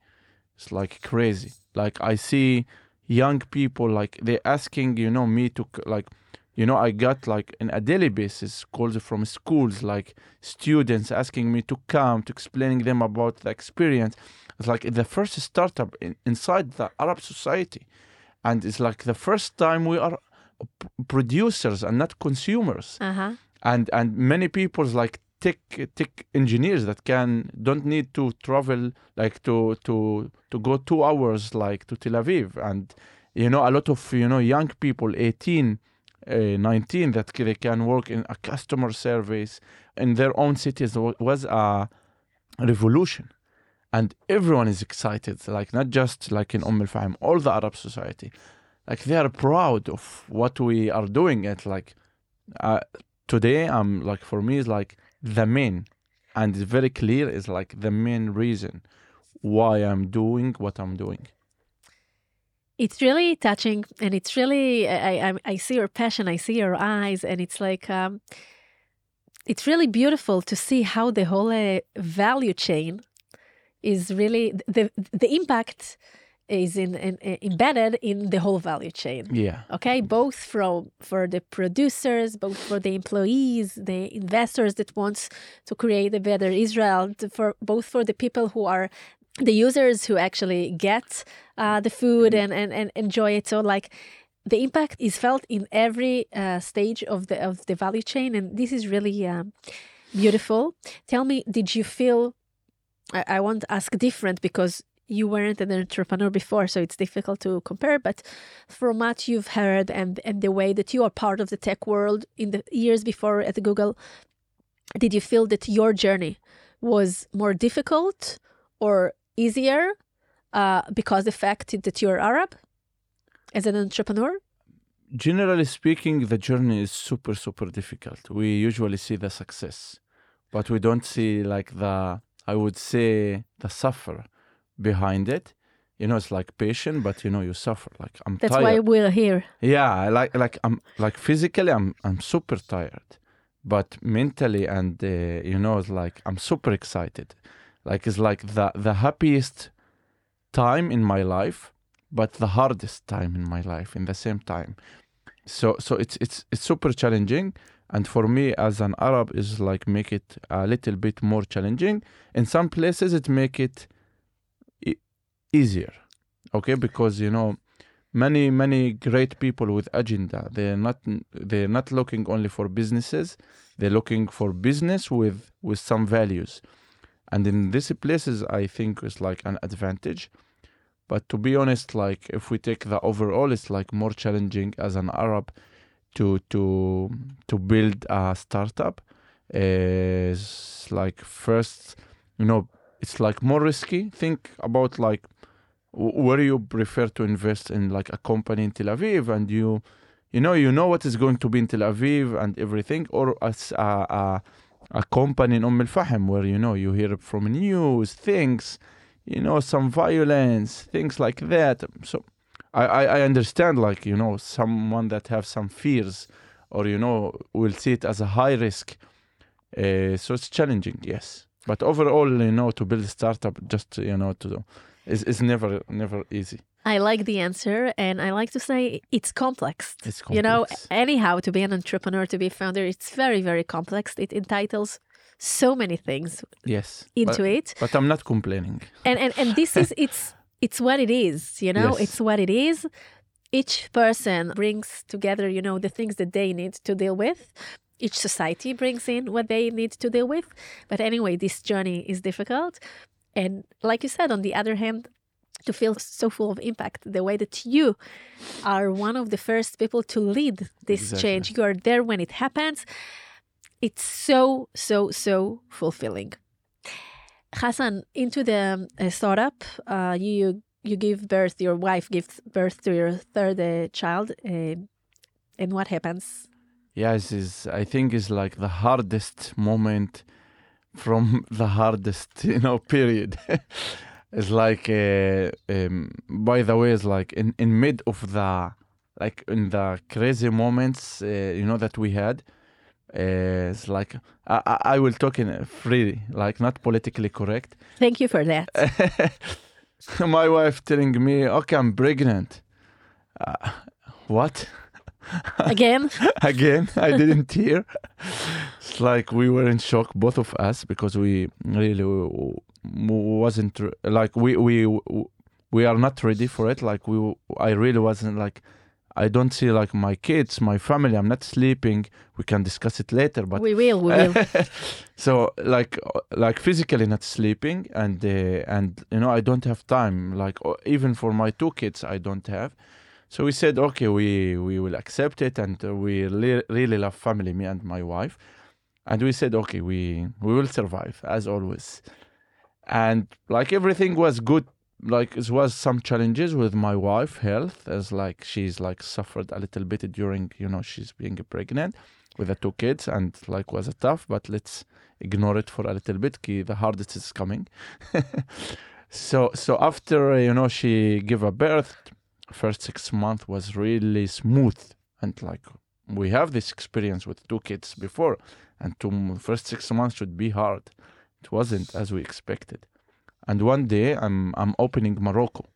it's 0.56 0.70
like 0.70 1.00
crazy. 1.00 1.52
Like 1.74 1.98
i 2.00 2.14
see 2.16 2.66
young 3.06 3.40
people 3.50 3.88
like 3.88 4.18
they're 4.22 4.46
asking 4.46 4.98
you 4.98 5.10
know 5.10 5.26
me 5.26 5.48
to 5.50 5.66
like 5.86 6.06
you 6.54 6.66
know 6.66 6.76
i 6.76 6.90
got 6.90 7.26
like 7.26 7.56
on 7.60 7.70
a 7.72 7.80
daily 7.80 8.08
basis 8.08 8.64
calls 8.66 8.96
from 8.98 9.24
schools 9.24 9.82
like 9.82 10.14
students 10.40 11.10
asking 11.10 11.50
me 11.52 11.62
to 11.62 11.76
come 11.86 12.22
to 12.22 12.32
explaining 12.32 12.80
them 12.80 13.02
about 13.02 13.36
the 13.40 13.50
experience. 13.50 14.16
It's 14.58 14.68
like 14.68 14.82
the 14.82 15.04
first 15.04 15.40
startup 15.40 15.96
in, 16.00 16.16
inside 16.26 16.72
the 16.72 16.90
arab 16.98 17.20
society. 17.20 17.86
And 18.44 18.64
it's 18.64 18.80
like 18.80 19.04
the 19.04 19.14
first 19.14 19.56
time 19.56 19.84
we 19.84 19.98
are 19.98 20.18
producers 21.08 21.82
and 21.82 21.98
not 21.98 22.18
consumers. 22.18 22.98
Uh 23.00 23.12
huh. 23.12 23.32
And 23.62 23.90
and 23.92 24.16
many 24.16 24.48
people's 24.48 24.94
like 24.94 25.20
tech 25.40 25.58
tech 25.94 26.26
engineers 26.34 26.84
that 26.84 27.04
can 27.04 27.50
don't 27.62 27.84
need 27.84 28.12
to 28.14 28.32
travel 28.42 28.92
like 29.16 29.42
to 29.42 29.74
to 29.84 30.30
to 30.50 30.58
go 30.58 30.76
two 30.76 31.02
hours 31.02 31.54
like 31.54 31.86
to 31.86 31.96
Tel 31.96 32.12
Aviv. 32.12 32.56
And 32.56 32.94
you 33.34 33.48
know 33.50 33.66
a 33.66 33.70
lot 33.70 33.88
of 33.88 34.12
you 34.12 34.28
know 34.28 34.38
young 34.38 34.68
people 34.80 35.12
18 35.16 35.78
uh, 36.26 36.34
19 36.34 37.12
that 37.12 37.28
they 37.28 37.54
can 37.54 37.86
work 37.86 38.10
in 38.10 38.26
a 38.28 38.36
customer 38.36 38.92
service 38.92 39.60
in 39.96 40.14
their 40.14 40.38
own 40.38 40.56
cities 40.56 40.96
wa- 40.96 41.14
was 41.18 41.44
a 41.44 41.88
revolution. 42.58 43.30
And 43.92 44.14
everyone 44.28 44.68
is 44.68 44.82
excited 44.82 45.46
like 45.48 45.72
not 45.72 45.88
just 45.88 46.30
like 46.30 46.54
in 46.54 46.62
Umm 46.62 46.80
al-Fahm 46.82 47.16
all 47.20 47.40
the 47.40 47.50
Arab 47.50 47.74
society. 47.76 48.30
Like 48.86 49.04
they 49.04 49.16
are 49.16 49.28
proud 49.28 49.88
of 49.88 50.24
what 50.28 50.60
we 50.60 50.90
are 50.90 51.06
doing 51.06 51.44
it 51.44 51.64
like 51.66 51.94
uh, 52.60 52.80
today 53.34 53.62
i'm 53.78 53.90
like 54.10 54.22
for 54.30 54.40
me 54.48 54.54
is 54.62 54.68
like 54.78 54.90
the 55.22 55.46
main 55.46 55.76
and 56.34 56.48
it's 56.56 56.64
very 56.78 56.90
clear 56.90 57.24
is 57.38 57.46
like 57.58 57.70
the 57.86 57.90
main 58.06 58.24
reason 58.30 58.74
why 59.56 59.74
i'm 59.90 60.04
doing 60.20 60.54
what 60.58 60.78
i'm 60.82 60.96
doing. 60.96 61.24
It's 62.84 63.02
really 63.02 63.36
touching, 63.36 63.84
and 64.00 64.14
it's 64.14 64.32
really 64.38 64.88
I, 64.88 65.12
I 65.28 65.30
I 65.52 65.56
see 65.64 65.74
your 65.80 65.88
passion, 66.02 66.24
I 66.34 66.38
see 66.38 66.56
your 66.64 66.74
eyes, 66.74 67.20
and 67.30 67.38
it's 67.44 67.60
like 67.60 67.84
um, 67.90 68.12
it's 69.44 69.66
really 69.66 69.86
beautiful 69.86 70.40
to 70.50 70.56
see 70.56 70.80
how 70.94 71.10
the 71.10 71.26
whole 71.32 71.50
uh, 71.52 71.80
value 71.98 72.54
chain 72.54 72.92
is 73.82 74.00
really 74.22 74.54
the 74.76 74.90
the 75.22 75.30
impact 75.38 75.98
is 76.50 76.76
in, 76.76 76.94
in, 76.94 77.18
embedded 77.42 77.98
in 78.02 78.30
the 78.30 78.40
whole 78.40 78.58
value 78.58 78.90
chain. 78.90 79.26
yeah. 79.32 79.62
Okay? 79.70 80.00
Both 80.00 80.36
from 80.36 80.90
for 81.00 81.26
the 81.26 81.40
producers 81.40 82.36
both 82.36 82.58
for 82.58 82.78
the 82.78 82.94
employees 82.94 83.74
the 83.76 84.14
investors 84.14 84.74
that 84.74 84.94
wants 84.96 85.28
to 85.66 85.74
create 85.74 86.14
a 86.14 86.20
better 86.20 86.50
israel 86.66 87.14
for 87.32 87.54
both 87.62 87.84
for 87.84 88.04
the 88.04 88.14
people 88.14 88.48
who 88.48 88.64
are 88.64 88.90
the 89.38 89.52
users 89.52 90.04
who 90.06 90.16
actually 90.16 90.70
get 90.72 91.24
uh, 91.56 91.80
the 91.80 91.90
food 91.90 92.34
and, 92.34 92.52
and 92.52 92.72
and 92.72 92.90
enjoy 92.94 93.32
it. 93.32 93.46
So 93.46 93.60
like 93.60 93.92
the 94.44 94.62
impact 94.62 94.96
is 94.98 95.16
felt 95.16 95.44
in 95.48 95.66
every 95.70 96.26
uh, 96.34 96.60
stage 96.60 97.02
of 97.04 97.28
the 97.28 97.42
of 97.42 97.66
the 97.66 97.74
value 97.74 98.02
chain 98.02 98.34
and 98.34 98.56
this 98.56 98.72
is 98.72 98.86
really 98.86 99.26
um, 99.26 99.52
beautiful. 100.12 100.74
Tell 101.06 101.24
me 101.24 101.44
did 101.50 101.74
you 101.74 101.84
feel 101.84 102.34
I, 103.12 103.24
I 103.36 103.40
want 103.40 103.62
to 103.62 103.72
ask 103.72 103.96
different 103.96 104.40
because 104.40 104.82
you 105.10 105.28
weren't 105.28 105.60
an 105.60 105.72
entrepreneur 105.72 106.30
before, 106.30 106.66
so 106.66 106.80
it's 106.80 106.96
difficult 106.96 107.40
to 107.40 107.60
compare. 107.62 107.98
But 107.98 108.22
from 108.68 108.98
what 109.00 109.28
you've 109.28 109.48
heard 109.48 109.90
and 109.90 110.20
and 110.24 110.40
the 110.40 110.52
way 110.52 110.72
that 110.72 110.94
you 110.94 111.04
are 111.04 111.10
part 111.10 111.40
of 111.40 111.48
the 111.50 111.56
tech 111.56 111.86
world 111.86 112.24
in 112.36 112.50
the 112.52 112.62
years 112.70 113.04
before 113.04 113.40
at 113.40 113.62
Google, 113.62 113.96
did 114.98 115.12
you 115.14 115.20
feel 115.20 115.46
that 115.48 115.68
your 115.68 115.92
journey 115.92 116.38
was 116.80 117.28
more 117.32 117.54
difficult 117.54 118.38
or 118.78 119.12
easier 119.36 119.92
uh, 120.52 120.82
because 120.94 121.24
the 121.24 121.38
fact 121.44 121.74
that 121.82 122.00
you're 122.00 122.18
Arab 122.18 122.54
as 123.54 123.66
an 123.66 123.76
entrepreneur? 123.76 124.32
generally 125.16 125.64
speaking 125.64 126.26
the 126.26 126.38
journey 126.38 126.82
is 126.82 126.92
super 126.92 127.34
super 127.34 127.66
difficult 127.66 128.30
we 128.30 128.56
usually 128.56 128.96
see 128.96 129.16
the 129.16 129.28
success 129.28 129.98
but 130.52 130.70
we 130.70 130.78
don't 130.78 131.04
see 131.04 131.42
like 131.42 131.76
the 131.76 132.20
i 132.46 132.54
would 132.54 132.76
say 132.76 133.42
the 133.58 133.68
suffer 133.68 134.24
behind 134.80 135.28
it. 135.28 135.54
You 135.98 136.06
know 136.06 136.16
it's 136.16 136.30
like 136.30 136.56
patient 136.56 137.02
but 137.02 137.24
you 137.24 137.30
know 137.30 137.42
you 137.42 137.54
suffer. 137.54 137.90
Like 137.98 138.18
i'm 138.26 138.38
tired. 138.38 138.40
That's 138.40 138.54
tired. 138.54 138.64
why 138.64 138.78
we're 138.80 139.10
here. 139.10 139.44
yeah 139.60 140.08
like 140.08 140.34
like 140.34 140.58
i'm 140.64 140.80
like 140.98 141.16
physically 141.18 141.72
i'm 141.72 141.94
i'm 142.04 142.20
super 142.20 142.56
tired. 142.56 143.10
But 143.62 143.98
mentally 144.00 144.66
and 144.66 145.02
uh, 145.04 145.06
you 145.52 145.58
know 145.58 145.78
it's 145.78 145.90
like 145.90 146.22
i'm 146.26 146.38
super 146.38 146.72
excited. 146.72 147.34
Like 147.84 148.06
it's 148.06 148.18
like 148.18 148.54
the 148.54 148.72
the 148.74 148.94
happiest 148.94 149.70
time 150.52 150.90
in 150.90 151.04
my 151.04 151.22
life 151.22 151.72
but 152.12 152.32
the 152.34 152.48
hardest 152.48 153.06
time 153.06 153.34
in 153.36 153.48
my 153.48 153.60
life 153.60 153.94
in 153.94 154.04
the 154.06 154.14
same 154.14 154.40
time. 154.40 154.76
So 155.46 155.76
so 155.78 155.96
it's 155.96 156.16
it's 156.20 156.44
it's 156.52 156.62
super 156.62 156.92
challenging. 156.92 157.54
And 157.92 158.06
for 158.06 158.28
me 158.28 158.54
as 158.54 158.80
an 158.80 158.94
arab 159.00 159.32
is 159.34 159.58
like 159.58 159.88
make 159.88 160.12
it 160.12 160.38
a 160.48 160.66
little 160.66 160.96
bit 160.96 161.22
more 161.22 161.42
challenging. 161.42 162.02
In 162.34 162.46
some 162.46 162.68
places 162.68 163.12
it 163.12 163.28
make 163.28 163.58
it 163.58 163.88
easier 165.52 165.92
okay 166.54 166.74
because 166.74 167.20
you 167.20 167.30
know 167.30 167.56
many 168.12 168.50
many 168.50 168.92
great 168.92 169.38
people 169.40 169.72
with 169.72 169.88
agenda 169.92 170.48
they're 170.52 170.76
not 170.76 170.98
they're 171.32 171.68
not 171.68 171.92
looking 171.92 172.28
only 172.28 172.48
for 172.48 172.68
businesses 172.68 173.36
they're 173.78 173.90
looking 173.90 174.26
for 174.28 174.52
business 174.52 175.10
with 175.10 175.50
with 175.62 175.78
some 175.78 176.06
values 176.06 176.60
and 177.32 177.46
in 177.46 177.70
these 177.70 177.92
places 178.00 178.44
i 178.44 178.66
think 178.66 179.02
is 179.04 179.20
like 179.20 179.42
an 179.44 179.58
advantage 179.62 180.30
But 181.08 181.28
to 181.28 181.38
be 181.38 181.56
honest, 181.56 181.94
like 181.94 182.30
if 182.38 182.50
we 182.50 182.58
take 182.58 182.84
the 182.92 183.00
overall, 183.00 183.52
it's 183.52 183.68
like 183.70 183.92
more 183.92 184.12
challenging 184.12 184.74
as 184.78 184.96
an 184.96 185.10
Arab 185.12 185.50
to 186.16 186.38
to 186.50 187.10
to 187.48 187.58
build 187.58 188.06
a 188.10 188.34
startup. 188.36 189.00
Is 189.52 190.86
like 190.90 191.20
first, 191.24 191.96
you 192.38 192.44
know, 192.44 192.68
it's 193.00 193.18
like 193.18 193.42
more 193.42 193.60
risky. 193.60 194.10
Think 194.10 194.50
about 194.60 194.98
like 194.98 195.22
where 195.92 196.40
you 196.40 196.58
prefer 196.58 197.08
to 197.08 197.24
invest 197.24 197.70
in 197.70 197.90
like 197.90 198.10
a 198.12 198.18
company 198.18 198.64
in 198.64 198.70
Tel 198.70 198.86
Aviv? 198.86 199.28
And 199.28 199.50
you 199.50 199.82
you 200.32 200.40
know 200.40 200.52
you 200.52 200.70
know 200.70 200.86
what 200.86 201.04
is 201.04 201.16
going 201.16 201.38
to 201.38 201.48
be 201.48 201.58
in 201.58 201.66
Tel 201.66 201.80
Aviv 201.80 202.40
and 202.40 202.58
everything 202.58 203.06
or 203.10 203.36
as 203.42 203.72
a, 203.72 203.82
a, 203.82 204.42
a 204.92 205.04
company 205.04 205.56
in 205.56 205.64
Umm 205.64 205.80
Al 205.80 205.86
Fahm 205.86 206.28
where 206.28 206.44
you 206.44 206.58
know 206.58 206.74
you 206.74 206.92
hear 206.92 207.16
from 207.16 207.46
news 207.46 208.12
things 208.12 208.78
you 209.24 209.40
know 209.40 209.60
some 209.60 209.90
violence 209.90 210.82
things 210.82 211.18
like 211.18 211.40
that. 211.48 211.84
So 212.04 212.24
I, 212.72 212.86
I, 212.86 213.04
I 213.18 213.20
understand 213.22 213.78
like 213.78 214.06
you 214.06 214.16
know 214.16 214.36
someone 214.36 215.08
that 215.08 215.28
have 215.28 215.46
some 215.46 215.68
fears 215.68 216.28
or 216.70 216.86
you 216.86 216.98
know 216.98 217.32
will 217.52 217.72
see 217.72 217.92
it 217.92 218.04
as 218.04 218.20
a 218.20 218.26
high 218.26 218.54
risk 218.54 218.96
uh, 219.76 220.16
so 220.16 220.34
it's 220.34 220.48
challenging 220.48 220.98
yes. 221.02 221.46
But 221.66 221.82
overall 221.82 222.28
you 222.28 222.52
know 222.52 222.70
to 222.70 222.84
build 222.84 223.02
a 223.02 223.08
startup 223.08 223.58
just 223.68 223.98
you 223.98 224.16
know 224.16 224.32
to 224.34 224.64
is 225.10 225.22
is 225.24 225.40
never 225.42 225.70
never 225.88 226.24
easy 226.30 226.58
I 226.94 226.96
like 227.10 227.22
the 227.26 227.38
answer, 227.40 227.92
and 227.98 228.22
I 228.22 228.30
like 228.40 228.52
to 228.52 228.60
say 228.68 229.02
it's 229.12 229.32
complex. 229.32 229.96
It's 230.08 230.22
complex. 230.22 230.36
You 230.36 230.42
know, 230.48 230.58
anyhow, 230.90 231.38
to 231.40 231.52
be 231.52 231.62
an 231.62 231.72
entrepreneur, 231.74 232.24
to 232.32 232.38
be 232.38 232.46
a 232.46 232.54
founder, 232.60 232.84
it's 232.92 233.14
very, 233.14 233.42
very 233.42 233.64
complex. 233.76 234.14
It 234.16 234.32
entitles 234.32 234.98
so 235.38 235.74
many 235.82 235.96
things 235.96 236.44
yes 236.66 236.88
into 237.16 237.42
but, 237.42 237.56
it, 237.58 237.74
but 237.80 237.94
i'm 237.94 238.06
not 238.06 238.22
complaining 238.24 238.78
and 239.06 239.18
and 239.18 239.32
and 239.40 239.48
this 239.56 239.74
is 239.74 239.88
it's 240.04 240.34
it's 240.60 240.80
what 240.80 241.00
it 241.00 241.10
is. 241.10 241.62
You 241.62 241.72
know, 241.72 241.90
Yes. 241.92 242.00
it's 242.00 242.20
what 242.20 242.38
it 242.38 242.50
is. 242.50 242.86
Each 243.52 243.90
person 243.92 244.52
brings 244.54 245.04
together, 245.08 245.48
you 245.48 245.62
know, 245.62 245.78
the 245.78 245.88
things 245.88 246.16
that 246.16 246.32
they 246.32 246.52
need 246.52 246.74
to 246.84 246.94
deal 246.94 247.16
with. 247.16 247.52
Each 247.98 248.18
society 248.18 248.72
brings 248.72 249.08
in 249.08 249.32
what 249.32 249.48
they 249.48 249.70
need 249.70 249.92
to 249.92 250.08
deal 250.08 250.28
with. 250.28 250.46
But 250.88 251.00
anyway, 251.00 251.36
this 251.36 251.60
journey 251.60 252.00
is 252.08 252.20
difficult. 252.20 252.78
And 253.40 253.52
like 253.90 254.00
you 254.04 254.10
said, 254.18 254.28
on 254.30 254.42
the 254.42 254.54
other 254.60 254.76
hand, 254.84 255.00
to 255.66 255.72
feel 255.72 255.94
so 255.98 256.26
full 256.36 256.50
of 256.54 256.58
impact, 256.70 257.00
the 257.16 257.22
way 257.28 257.36
that 257.36 257.54
you 257.74 257.86
are 258.64 258.86
one 259.08 259.16
of 259.22 259.26
the 259.30 259.36
first 259.48 259.78
people 259.78 260.02
to 260.14 260.20
lead 260.38 260.56
this 260.90 261.02
Exactly. 261.02 261.22
change, 261.22 261.46
you 261.56 261.62
are 261.68 261.76
there 261.88 262.02
when 262.10 262.20
it 262.20 262.32
happens. 262.44 262.78
It's 263.86 264.04
so, 264.26 264.68
so, 264.74 265.10
so 265.10 265.60
fulfilling. 265.68 266.32
Hasan, 267.60 268.02
into 268.14 268.40
the 268.44 268.62
uh, 268.98 269.10
startup, 269.10 269.64
uh, 269.86 270.16
you 270.18 270.62
you 270.82 270.96
give 270.96 271.28
birth. 271.28 271.56
Your 271.60 271.76
wife 271.76 272.08
gives 272.16 272.40
birth 272.52 272.76
to 272.84 272.90
your 273.00 273.12
third 273.34 273.58
uh, 273.60 273.88
child, 274.00 274.32
uh, 274.44 274.76
and 275.58 275.72
what 275.76 275.88
happens? 275.88 276.24
yes 276.94 277.32
is 277.32 277.66
i 277.82 277.84
think 277.84 278.12
is 278.12 278.28
like 278.30 278.56
the 278.56 278.72
hardest 278.82 279.38
moment 279.56 280.24
from 280.96 281.44
the 281.50 281.66
hardest 281.66 282.28
you 282.44 282.58
know 282.60 282.78
period. 282.78 283.36
It's 284.32 284.50
like 284.50 284.88
uh, 284.88 285.50
um, 285.68 286.12
by 286.28 286.62
the 286.62 286.76
way 286.76 286.92
it's 286.92 287.04
like 287.04 287.32
in 287.32 287.52
in 287.58 287.80
mid 287.80 288.00
of 288.06 288.32
the 288.32 288.70
like 289.20 289.42
in 289.48 289.70
the 289.70 289.98
crazy 290.08 290.50
moments 290.50 291.20
uh, 291.20 291.26
you 291.26 291.64
know 291.64 291.76
that 291.76 291.98
we 291.98 292.12
had 292.12 292.44
uh, 293.12 293.70
it's 293.72 293.88
like 293.88 294.14
I, 294.46 294.78
I 294.94 294.98
will 295.00 295.12
talk 295.12 295.40
in 295.40 295.64
freely 295.64 296.22
like 296.30 296.60
not 296.60 296.80
politically 296.80 297.28
correct. 297.28 297.74
Thank 297.98 298.20
you 298.20 298.28
for 298.28 298.44
that. 298.44 298.68
my 300.20 300.48
wife 300.48 300.84
telling 300.84 301.12
me 301.24 301.48
okay 301.48 301.76
i'm 301.76 301.92
pregnant. 301.92 302.62
Uh, 303.40 303.70
what 304.28 304.68
Again, 305.58 306.10
again 306.42 306.88
i 306.96 307.10
didn't 307.10 307.52
hear. 307.52 307.84
It's 308.78 309.00
like 309.00 309.32
we 309.32 309.48
were 309.50 309.68
in 309.68 309.78
shock 309.78 310.12
both 310.14 310.38
of 310.38 310.54
us 310.54 310.84
because 310.84 311.16
we 311.16 311.50
really 311.64 312.04
wasn't 312.84 313.80
like 314.02 314.34
we 314.36 314.56
we 314.56 314.86
we 315.70 315.84
are 315.84 315.98
not 315.98 316.22
ready 316.24 316.46
for 316.46 316.70
it. 316.70 316.82
Like 316.82 317.06
we 317.06 317.34
i 317.58 317.70
really 317.70 317.98
wasn't 317.98 318.38
like 318.38 318.62
i 319.16 319.28
don't 319.28 319.52
see 319.52 319.70
like 319.70 319.92
my 319.92 320.14
kids 320.14 320.60
my 320.60 320.78
family 320.78 321.16
i'm 321.16 321.28
not 321.28 321.44
sleeping. 321.44 322.06
We 322.36 322.44
can 322.44 322.62
discuss 322.62 323.00
it 323.00 323.12
later 323.12 323.44
but 323.46 323.60
we 323.60 323.74
will, 323.74 324.00
we 324.00 324.12
will. 324.12 324.34
so 325.16 325.52
like 325.58 325.98
like 326.34 326.58
physically 326.58 327.06
not 327.06 327.22
sleeping 327.22 327.90
and 327.94 328.24
uh, 328.24 328.64
and 328.76 329.04
you 329.10 329.20
know 329.20 329.30
i 329.30 329.40
don't 329.40 329.64
have 329.64 329.86
time. 329.86 330.34
Like 330.36 330.58
even 330.86 331.14
for 331.14 331.32
my 331.32 331.50
two 331.50 331.72
kids 331.72 332.02
i 332.04 332.18
don't 332.18 332.46
have 332.46 332.74
so 333.30 333.44
we 333.44 333.52
said 333.52 333.78
okay 333.78 334.08
we 334.08 334.56
we 334.58 334.80
will 334.80 334.96
accept 334.96 335.40
it 335.40 335.56
and 335.56 335.84
uh, 335.84 335.94
we 335.94 336.26
li- 336.26 336.64
really 336.68 336.98
love 336.98 337.14
family 337.14 337.52
me 337.52 337.64
and 337.64 337.84
my 337.84 338.02
wife. 338.02 338.36
And 339.06 339.22
we 339.22 339.30
said 339.30 339.54
okay 339.54 339.80
we 339.80 340.26
we 340.42 340.52
will 340.52 340.66
survive 340.66 341.20
as 341.22 341.46
always. 341.46 342.02
And 342.88 343.28
like 343.48 343.72
everything 343.72 344.16
was 344.16 344.40
good 344.40 344.66
like 345.02 345.36
it 345.36 345.48
was 345.48 345.74
some 345.74 346.00
challenges 346.00 346.56
with 346.56 346.74
my 346.74 346.96
wife 346.96 347.38
health 347.38 347.88
as 347.88 348.10
like 348.10 348.42
she's 348.42 348.80
like 348.80 349.00
suffered 349.00 349.52
a 349.52 349.60
little 349.60 349.84
bit 349.84 350.02
during 350.10 350.50
you 350.58 350.68
know 350.68 350.82
she's 350.82 351.12
being 351.12 351.36
pregnant 351.48 351.94
with 352.36 352.48
the 352.48 352.56
two 352.56 352.72
kids 352.78 353.06
and 353.06 353.38
like 353.46 353.72
was 353.72 353.86
a 353.86 353.94
tough 353.94 354.26
but 354.28 354.48
let's 354.48 354.84
ignore 355.20 355.56
it 355.56 355.70
for 355.70 355.86
a 355.86 355.94
little 355.94 356.18
bit 356.18 356.36
the 356.66 356.74
hardest 356.74 357.14
is 357.14 357.30
coming. 357.30 357.68
So 359.12 359.50
so 359.54 359.76
after 359.80 360.38
you 360.38 360.54
know 360.54 360.68
she 360.68 361.20
gave 361.20 361.42
a 361.42 361.50
birth 361.50 361.96
first 362.52 362.82
six 362.82 363.12
months 363.12 363.48
was 363.48 363.76
really 363.76 364.26
smooth. 364.26 364.78
And 365.22 365.40
like 365.42 365.64
we 366.08 366.30
have 366.30 366.52
this 366.52 366.72
experience 366.72 367.26
with 367.26 367.46
two 367.48 367.60
kids 367.60 367.94
before 367.94 368.38
and 368.80 368.98
two 368.98 369.36
first 369.38 369.66
six 369.66 369.90
months 369.90 370.16
should 370.16 370.36
be 370.36 370.50
hard. 370.50 370.90
It 371.42 371.52
wasn't 371.52 371.94
as 371.94 372.12
we 372.12 372.20
expected. 372.20 372.86
And 373.46 373.62
one 373.62 373.86
day 373.86 374.14
i'm 374.16 374.54
i'm 374.56 374.74
opening 374.78 375.16
morocco. 375.20 375.66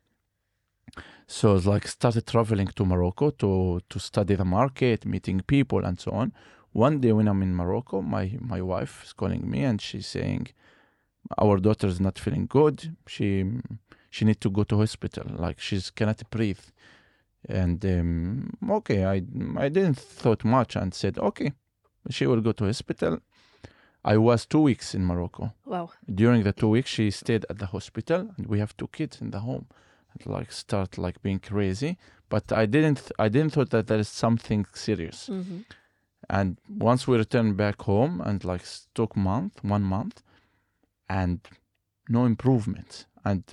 So 1.27 1.55
it's 1.55 1.65
like 1.65 1.87
started 1.87 2.27
traveling 2.27 2.67
to 2.75 2.85
morocco 2.85 3.31
to 3.31 3.81
to 3.89 3.99
study 3.99 4.35
the 4.35 4.45
market 4.45 5.05
meeting 5.05 5.41
people 5.41 5.85
and 5.85 5.99
so 5.99 6.11
on. 6.11 6.33
One 6.71 6.99
day 6.99 7.11
when 7.13 7.27
i'm 7.27 7.41
in 7.41 7.55
morocco 7.55 8.01
my 8.01 8.37
my 8.39 8.61
wife 8.61 9.03
is 9.05 9.13
calling 9.13 9.49
me 9.49 9.63
and 9.63 9.81
she's 9.81 10.07
saying 10.07 10.47
our 11.37 11.57
daughter 11.57 11.87
is 11.87 11.99
not 11.99 12.19
feeling 12.19 12.45
good. 12.45 12.95
She 13.07 13.45
she 14.15 14.23
need 14.23 14.39
to 14.39 14.49
go 14.49 14.63
to 14.63 14.77
hospital. 14.77 15.25
Like 15.45 15.59
she's 15.59 15.89
cannot 15.89 16.21
breathe. 16.29 16.65
And 17.47 17.79
um, 17.85 18.57
okay 18.79 18.99
i 19.05 19.17
i 19.65 19.67
didn't 19.75 19.99
thought 20.21 20.43
much 20.57 20.75
and 20.75 20.89
said 21.01 21.19
okay 21.19 21.49
she 22.09 22.25
will 22.29 22.41
go 22.41 22.53
to 22.53 22.65
hospital. 22.65 23.19
I 24.13 24.17
was 24.17 24.45
two 24.45 24.61
weeks 24.69 24.95
in 24.95 25.03
morocco. 25.05 25.43
Wow. 25.65 25.89
during 26.21 26.41
the 26.43 26.53
two 26.53 26.69
weeks 26.75 26.89
she 26.89 27.11
stayed 27.11 27.45
at 27.51 27.57
the 27.59 27.67
hospital 27.75 28.21
and 28.35 28.47
we 28.47 28.57
have 28.63 28.75
two 28.77 28.87
kids 28.97 29.21
in 29.21 29.29
the 29.31 29.41
home. 29.41 29.65
And 30.11 30.21
like 30.35 30.51
start 30.51 30.97
like 30.97 31.17
being 31.21 31.39
crazy 31.51 31.91
but 32.33 32.45
i 32.61 32.65
didn't 32.65 32.99
i 33.19 33.27
didn't 33.33 33.51
thought 33.53 33.71
that 33.75 33.87
there 33.87 33.99
is 34.05 34.09
something 34.25 34.65
serious. 34.73 35.27
Hmm 35.27 35.59
and 36.37 36.57
once 36.89 37.01
we 37.07 37.17
returned 37.17 37.55
back 37.55 37.77
home 37.91 38.13
and 38.27 38.43
like 38.51 38.63
took 38.95 39.15
month 39.15 39.53
one 39.75 39.83
month 39.83 40.23
and 41.07 41.39
no 42.09 42.25
improvement. 42.25 43.05
And 43.23 43.43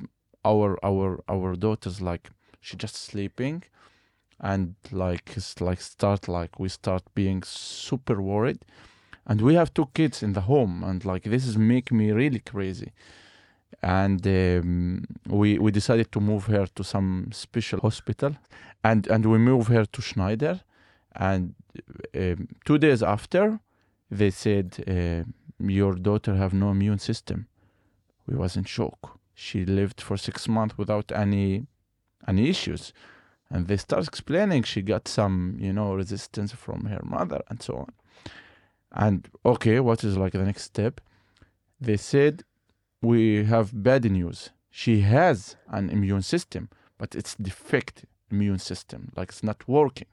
our 0.45 0.79
our 0.85 1.23
our 1.29 1.55
daughter's 1.55 2.01
like 2.01 2.31
she 2.61 2.77
just 2.77 2.97
sleeping 2.97 3.65
and 4.43 4.75
like 4.91 5.33
it's 5.37 5.61
like 5.61 5.81
start 5.81 6.29
like 6.29 6.59
we 6.59 6.69
start 6.69 7.03
being 7.15 7.43
super 7.45 8.21
worried. 8.21 8.59
And 9.25 9.41
we 9.41 9.55
have 9.55 9.73
two 9.73 9.89
kids 9.95 10.23
in 10.23 10.33
the 10.33 10.43
home 10.43 10.83
and 10.83 11.05
like 11.05 11.23
this 11.23 11.47
is 11.47 11.57
make 11.57 11.93
me 11.93 12.11
really 12.11 12.41
crazy. 12.41 12.93
And 13.83 14.27
um, 14.27 15.07
we 15.29 15.59
we 15.59 15.71
decided 15.71 16.11
to 16.13 16.21
move 16.21 16.47
her 16.47 16.67
to 16.67 16.83
some 16.83 17.29
special 17.33 17.81
hospital 17.81 18.37
and 18.83 19.07
and 19.07 19.25
we 19.27 19.39
move 19.39 19.69
her 19.69 19.85
to 19.85 20.03
schneider. 20.03 20.61
And 21.15 21.55
um, 22.17 22.49
two 22.65 22.79
days 22.79 23.03
after 23.03 23.61
they 24.11 24.31
said 24.31 24.85
uh, 24.89 25.23
your 25.59 25.95
daughter 25.95 26.35
have 26.35 26.53
no 26.53 26.71
immune 26.71 26.99
system. 26.99 27.47
We 28.27 28.37
was 28.37 28.57
in 28.57 28.65
shock 28.65 29.22
she 29.35 29.65
lived 29.65 30.01
for 30.01 30.17
six 30.17 30.49
months 30.49 30.77
without 30.79 31.13
any 31.13 31.67
any 32.27 32.49
issues. 32.49 32.93
And 33.51 33.69
they 33.69 33.77
start 33.77 34.07
explaining 34.07 34.63
she 34.63 34.83
got 34.83 35.09
some 35.09 35.57
you 35.61 35.73
know 35.73 35.95
resistance 35.95 36.53
from 36.53 36.87
her 36.87 37.01
mother 37.05 37.43
and 37.49 37.63
so 37.63 37.77
on. 37.77 37.93
And 38.93 39.29
okay 39.45 39.81
what 39.81 40.05
is 40.05 40.17
like 40.17 40.33
the 40.33 40.45
next 40.45 40.63
step? 40.63 41.01
They 41.81 41.97
said 41.97 42.45
we 43.01 43.45
have 43.45 43.83
bad 43.83 44.05
news. 44.11 44.51
She 44.71 45.01
has 45.01 45.57
an 45.69 45.91
immune 45.91 46.23
system 46.23 46.69
but 46.99 47.15
it's 47.15 47.35
defect 47.35 48.05
immune 48.31 48.59
system 48.59 49.13
like 49.17 49.31
it's 49.31 49.43
not 49.43 49.67
working. 49.69 50.09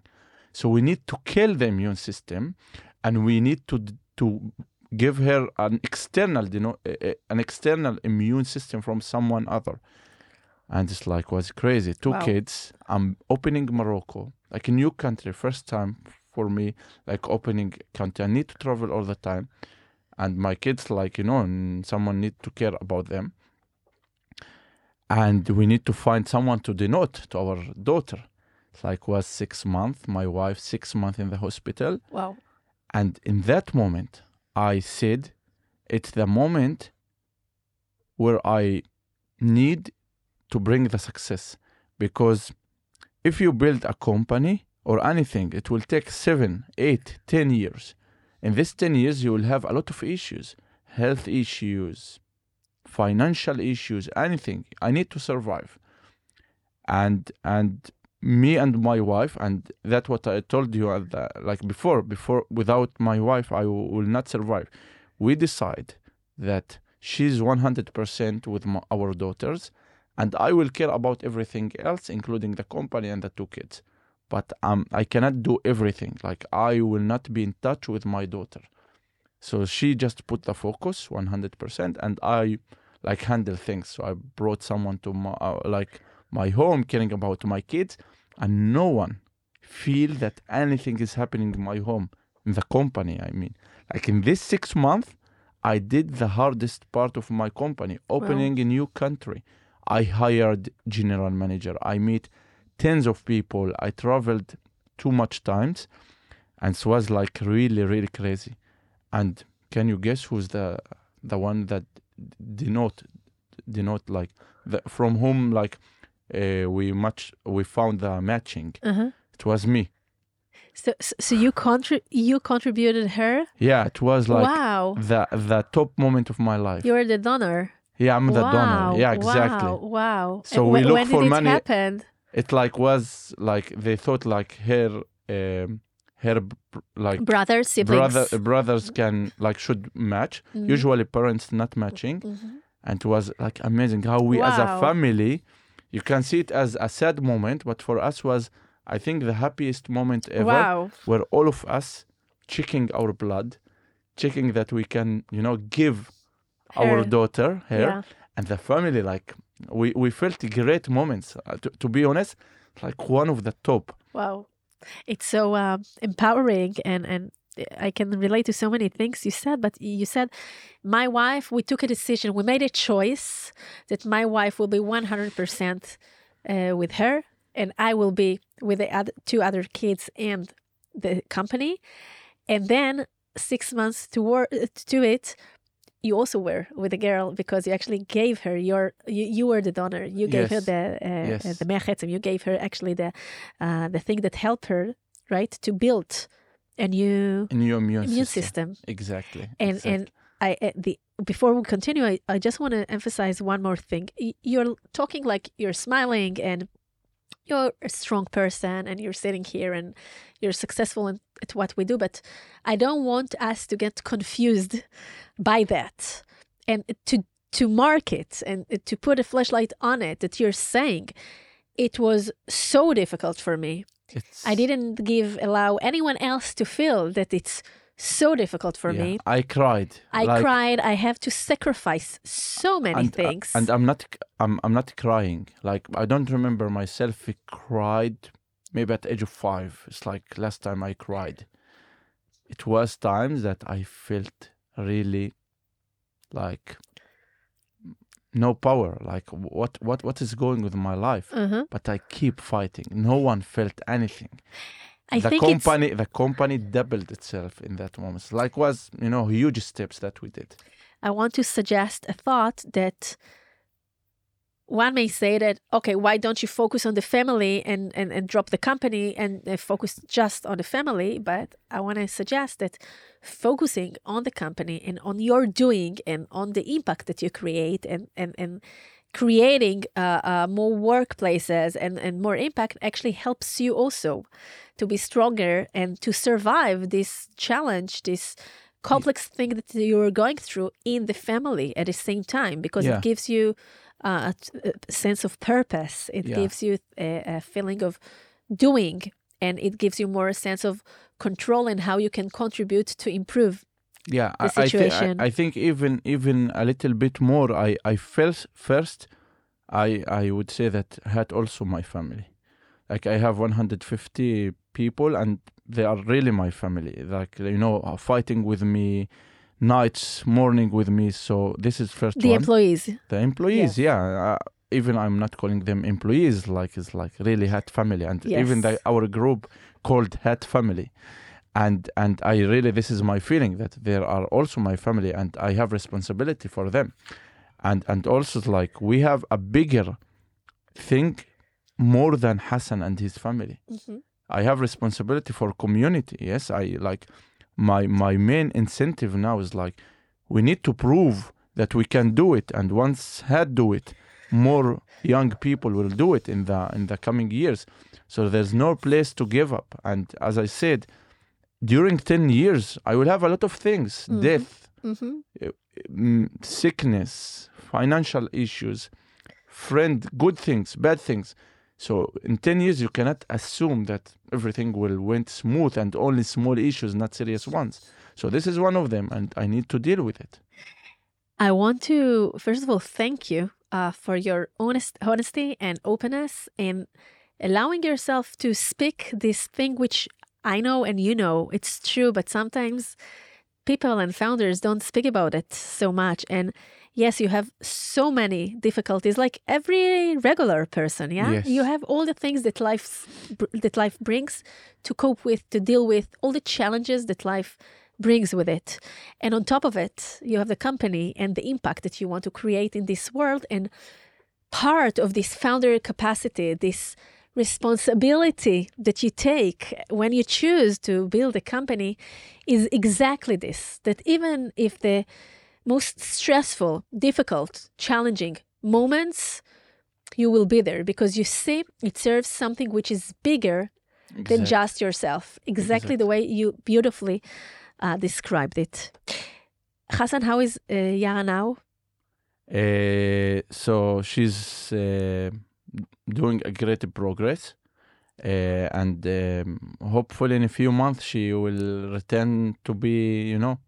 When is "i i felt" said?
307.68-308.46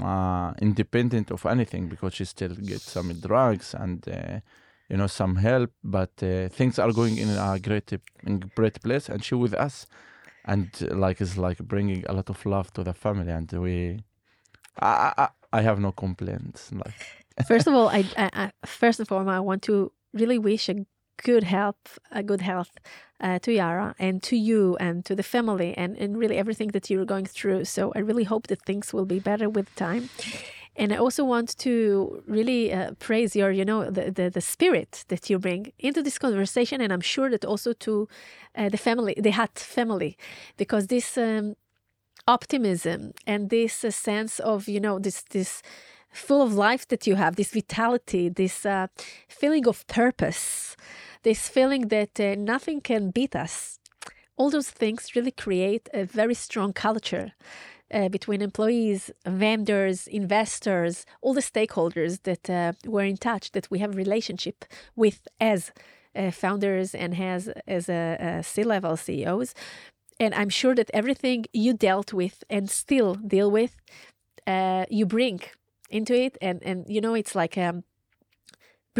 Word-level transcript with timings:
uh, 0.00 0.52
independent 0.60 1.30
of 1.30 1.46
anything 1.46 1.88
because 1.88 2.14
she 2.14 2.24
still 2.24 2.54
gets 2.54 2.90
some 2.90 3.12
drugs 3.14 3.74
and 3.74 4.06
uh, 4.08 4.40
you 4.88 4.96
know 4.96 5.06
some 5.06 5.36
help. 5.36 5.70
But 5.82 6.10
uh, 6.22 6.48
things 6.48 6.78
are 6.78 6.92
going 6.92 7.18
in 7.18 7.28
a 7.30 7.58
great 7.58 7.92
in 8.24 8.40
great 8.54 8.80
place, 8.82 9.08
and 9.08 9.24
she 9.24 9.34
with 9.34 9.54
us, 9.54 9.86
and 10.44 10.68
uh, 10.82 10.94
like 10.94 11.20
is 11.20 11.36
like 11.36 11.58
bringing 11.58 12.04
a 12.06 12.12
lot 12.12 12.30
of 12.30 12.44
love 12.46 12.72
to 12.74 12.84
the 12.84 12.94
family, 12.94 13.32
and 13.32 13.50
we, 13.52 14.00
I, 14.78 15.12
I, 15.16 15.28
I 15.52 15.60
have 15.62 15.80
no 15.80 15.92
complaints. 15.92 16.70
Like 16.72 16.94
First 17.46 17.66
of 17.66 17.74
all, 17.74 17.88
I, 17.88 18.04
I, 18.16 18.30
I 18.32 18.66
first 18.66 18.98
and 18.98 19.08
foremost, 19.08 19.34
I 19.34 19.40
want 19.40 19.62
to 19.62 19.92
really 20.12 20.38
wish 20.38 20.68
a 20.68 20.86
good 21.22 21.44
health, 21.44 21.98
a 22.10 22.22
good 22.22 22.42
health 22.42 22.72
uh, 23.20 23.38
to 23.40 23.52
Yara 23.52 23.94
and 23.98 24.22
to 24.22 24.36
you 24.36 24.76
and 24.80 25.04
to 25.04 25.14
the 25.14 25.22
family 25.22 25.74
and, 25.76 25.96
and 25.96 26.18
really 26.18 26.36
everything 26.36 26.68
that 26.68 26.90
you're 26.90 27.04
going 27.04 27.26
through. 27.26 27.64
So 27.64 27.92
I 27.94 28.00
really 28.00 28.24
hope 28.24 28.46
that 28.48 28.62
things 28.62 28.92
will 28.92 29.06
be 29.06 29.18
better 29.18 29.48
with 29.48 29.74
time. 29.74 30.08
And 30.76 30.92
I 30.92 30.96
also 30.96 31.24
want 31.24 31.58
to 31.58 32.22
really 32.26 32.72
uh, 32.72 32.92
praise 32.98 33.36
your, 33.36 33.50
you 33.50 33.64
know, 33.64 33.90
the, 33.90 34.10
the, 34.10 34.30
the 34.30 34.40
spirit 34.40 35.04
that 35.08 35.28
you 35.28 35.38
bring 35.38 35.72
into 35.78 36.02
this 36.02 36.18
conversation. 36.18 36.80
And 36.80 36.92
I'm 36.92 37.00
sure 37.00 37.28
that 37.30 37.44
also 37.44 37.72
to 37.72 38.08
uh, 38.56 38.68
the 38.68 38.78
family, 38.78 39.14
the 39.16 39.30
HAAT 39.30 39.58
family, 39.58 40.16
because 40.56 40.86
this 40.86 41.18
um, 41.18 41.56
optimism 42.26 43.12
and 43.26 43.50
this 43.50 43.84
uh, 43.84 43.90
sense 43.90 44.38
of, 44.38 44.68
you 44.68 44.80
know, 44.80 44.98
this, 44.98 45.22
this, 45.30 45.62
full 46.12 46.42
of 46.42 46.54
life 46.54 46.88
that 46.88 47.06
you 47.06 47.14
have, 47.14 47.36
this 47.36 47.52
vitality, 47.52 48.28
this 48.28 48.66
uh, 48.66 48.88
feeling 49.28 49.66
of 49.66 49.86
purpose, 49.86 50.76
this 51.22 51.48
feeling 51.48 51.88
that 51.88 52.18
uh, 52.20 52.34
nothing 52.36 52.80
can 52.80 53.10
beat 53.10 53.36
us. 53.36 53.78
All 54.36 54.50
those 54.50 54.70
things 54.70 55.14
really 55.14 55.32
create 55.32 55.88
a 55.92 56.04
very 56.04 56.34
strong 56.34 56.72
culture 56.72 57.32
uh, 57.92 58.08
between 58.08 58.40
employees, 58.40 59.10
vendors, 59.26 60.06
investors, 60.06 61.04
all 61.20 61.34
the 61.34 61.40
stakeholders 61.40 62.22
that 62.22 62.48
uh, 62.48 62.72
we're 62.86 63.04
in 63.04 63.16
touch, 63.16 63.52
that 63.52 63.70
we 63.70 63.80
have 63.80 63.96
relationship 63.96 64.64
with 64.96 65.26
as 65.40 65.72
uh, 66.16 66.30
founders 66.30 66.94
and 66.94 67.20
as 67.20 67.48
as 67.66 67.88
a, 67.88 68.16
a 68.20 68.42
C-level 68.42 68.96
CEOs. 68.96 69.54
And 70.18 70.34
I'm 70.34 70.50
sure 70.50 70.74
that 70.74 70.90
everything 70.92 71.46
you 71.52 71.72
dealt 71.72 72.12
with 72.12 72.44
and 72.50 72.68
still 72.68 73.14
deal 73.14 73.50
with, 73.50 73.76
uh, 74.46 74.84
you 74.90 75.06
bring 75.06 75.40
into 75.88 76.14
it 76.14 76.38
and 76.40 76.62
and 76.62 76.84
you 76.88 77.00
know 77.00 77.14
it's 77.14 77.34
like 77.34 77.56
a 77.56 77.82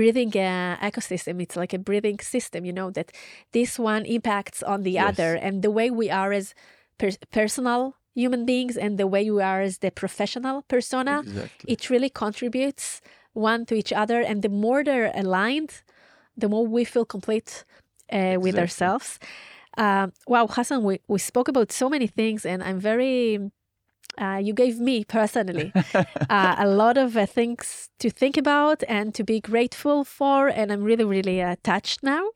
breathing 0.00 0.32
uh, 0.36 0.76
ecosystem. 0.90 1.34
It's 1.44 1.56
like 1.62 1.72
a 1.74 1.78
breathing 1.88 2.18
system 2.34 2.60
you 2.68 2.74
know 2.78 2.90
that 2.98 3.08
this 3.56 3.72
one 3.78 4.04
impacts 4.16 4.60
on 4.72 4.78
the 4.88 4.94
Yes. 4.98 5.08
other. 5.08 5.30
And 5.46 5.54
the 5.66 5.70
way 5.78 5.88
we 5.90 6.06
are 6.20 6.32
as 6.40 6.46
per- 7.00 7.20
personal 7.40 7.80
human 8.14 8.42
beings 8.50 8.74
and 8.84 8.92
the 9.02 9.06
way 9.14 9.24
we 9.30 9.42
are 9.52 9.60
as 9.68 9.78
the 9.84 9.90
professional 10.02 10.56
persona 10.74 11.14
exactly. 11.26 11.72
it 11.74 11.80
really 11.92 12.10
contributes 12.24 13.00
one 13.50 13.60
to 13.68 13.74
each 13.80 13.92
other. 14.02 14.20
And 14.30 14.42
the 14.42 14.48
more 14.64 14.80
they're 14.84 15.12
aligned 15.24 15.72
the 16.42 16.48
more 16.54 16.66
we 16.76 16.84
feel 16.84 17.04
complete 17.16 17.50
uh, 18.18 18.36
with 18.44 18.56
ourselves. 18.58 19.18
Um, 19.84 20.12
wow 20.26 20.46
hasan 20.56 20.82
we, 20.88 20.94
we 21.12 21.18
spoke 21.30 21.48
about 21.54 21.68
so 21.80 21.86
many 21.94 22.08
things 22.18 22.40
and 22.50 22.60
i'm 22.68 22.80
very 22.92 23.38
uh, 24.18 24.40
you 24.42 24.52
gave 24.52 24.78
me 24.80 25.04
personally 25.04 25.72
uh, 25.94 26.56
a 26.58 26.66
lot 26.66 26.96
of 26.96 27.16
uh, 27.16 27.26
things 27.26 27.88
to 27.98 28.10
think 28.10 28.36
about 28.36 28.82
and 28.88 29.14
to 29.14 29.24
be 29.24 29.40
grateful 29.40 30.04
for 30.04 30.48
and 30.48 30.72
i'm 30.72 30.82
really 30.82 31.04
really 31.04 31.42
uh, 31.42 31.56
touched 31.62 32.02
now. 32.02 32.30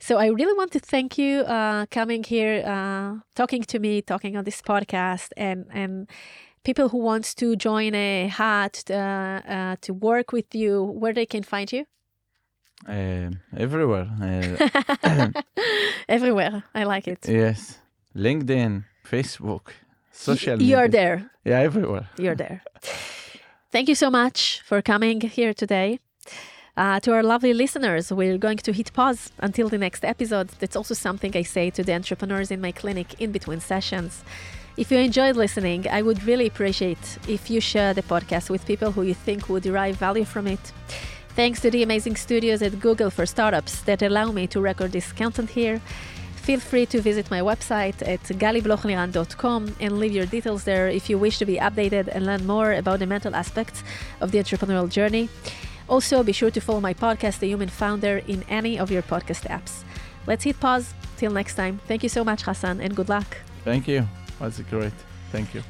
So 0.00 0.16
i 0.18 0.26
really 0.26 0.54
want 0.54 0.72
to 0.72 0.80
thank 0.80 1.18
you 1.18 1.40
uh, 1.40 1.86
coming 1.90 2.24
here 2.24 2.62
uh, 2.66 3.20
talking 3.34 3.62
to 3.64 3.78
me 3.78 4.02
talking 4.02 4.36
on 4.36 4.44
this 4.44 4.62
podcast 4.62 5.28
and 5.36 5.66
and 5.72 6.08
people 6.64 6.88
who 6.88 6.98
wants 6.98 7.34
to 7.34 7.56
join 7.56 7.94
a 7.94 8.28
HAAT 8.28 8.90
uh, 8.90 8.94
uh, 8.94 9.76
to 9.80 9.92
work 9.92 10.32
with 10.32 10.54
you 10.54 10.82
where 10.82 11.12
they 11.12 11.26
can 11.26 11.42
find 11.42 11.72
you? 11.72 11.86
Um, 12.86 13.40
everywhere. 13.56 14.08
Uh, 14.20 15.28
everywhere. 16.08 16.64
I 16.74 16.84
like 16.84 17.08
it. 17.08 17.28
Yes. 17.28 17.78
LinkedIn, 18.16 18.84
Facebook, 19.04 19.68
social 20.12 20.60
you're 20.62 20.88
there 20.88 21.30
Yeah, 21.44 21.60
everywhere. 21.60 22.08
you're 22.18 22.36
there. 22.36 22.62
Thank 23.70 23.88
you 23.88 23.94
so 23.94 24.10
much 24.10 24.60
for 24.64 24.82
coming 24.82 25.20
here 25.22 25.54
today. 25.54 25.98
Uh, 26.76 27.00
to 27.00 27.12
our 27.12 27.22
lovely 27.22 27.52
listeners, 27.52 28.10
we're 28.12 28.38
going 28.38 28.56
to 28.58 28.72
hit 28.72 28.92
pause 28.92 29.30
until 29.38 29.68
the 29.68 29.78
next 29.78 30.04
episode. 30.04 30.48
That's 30.58 30.76
also 30.76 30.94
something 30.94 31.36
I 31.36 31.42
say 31.42 31.70
to 31.70 31.82
the 31.82 31.94
entrepreneurs 31.94 32.50
in 32.50 32.60
my 32.60 32.72
clinic 32.72 33.20
in 33.20 33.30
between 33.32 33.60
sessions. 33.60 34.22
If 34.78 34.90
you 34.90 34.98
enjoyed 34.98 35.36
listening, 35.36 35.86
I 35.90 36.00
would 36.00 36.22
really 36.24 36.46
appreciate 36.46 37.18
if 37.28 37.50
you 37.50 37.60
share 37.60 37.92
the 37.92 38.02
podcast 38.02 38.48
with 38.48 38.64
people 38.66 38.90
who 38.92 39.02
you 39.02 39.12
think 39.14 39.48
would 39.50 39.62
derive 39.62 39.96
value 39.96 40.24
from 40.24 40.46
it. 40.46 40.72
Thanks 41.36 41.60
to 41.60 41.70
the 41.70 41.82
amazing 41.82 42.16
studios 42.16 42.62
at 42.62 42.80
Google 42.80 43.10
for 43.10 43.26
Startups 43.26 43.82
that 43.82 44.00
allow 44.02 44.32
me 44.32 44.46
to 44.48 44.60
record 44.60 44.92
this 44.92 45.12
content 45.12 45.50
here. 45.50 45.80
Feel 46.42 46.58
free 46.58 46.86
to 46.86 47.00
visit 47.00 47.30
my 47.30 47.40
website 47.40 48.02
at 48.06 48.20
galiblochliran.com 48.24 49.76
and 49.80 49.98
leave 49.98 50.12
your 50.12 50.26
details 50.26 50.64
there 50.64 50.88
if 50.88 51.08
you 51.08 51.16
wish 51.16 51.38
to 51.38 51.46
be 51.46 51.56
updated 51.56 52.08
and 52.08 52.26
learn 52.26 52.44
more 52.46 52.72
about 52.72 52.98
the 52.98 53.06
mental 53.06 53.34
aspects 53.34 53.84
of 54.20 54.32
the 54.32 54.38
entrepreneurial 54.38 54.90
journey. 54.90 55.28
Also, 55.88 56.22
be 56.22 56.32
sure 56.32 56.50
to 56.50 56.60
follow 56.60 56.80
my 56.80 56.94
podcast, 56.94 57.38
The 57.38 57.46
Human 57.46 57.68
Founder, 57.68 58.22
in 58.26 58.42
any 58.48 58.78
of 58.78 58.90
your 58.90 59.02
podcast 59.02 59.46
apps. 59.48 59.84
Let's 60.26 60.44
hit 60.44 60.58
pause. 60.58 60.94
Till 61.22 61.30
next 61.30 61.54
time. 61.54 61.78
Thank 61.86 62.02
you 62.02 62.08
so 62.08 62.24
much, 62.24 62.42
Hasan, 62.42 62.80
and 62.80 62.96
good 62.96 63.08
luck. 63.08 63.36
Thank 63.64 63.86
you. 63.86 64.08
That's 64.40 64.58
great. 64.62 64.92
Thank 65.30 65.54
you. 65.54 65.62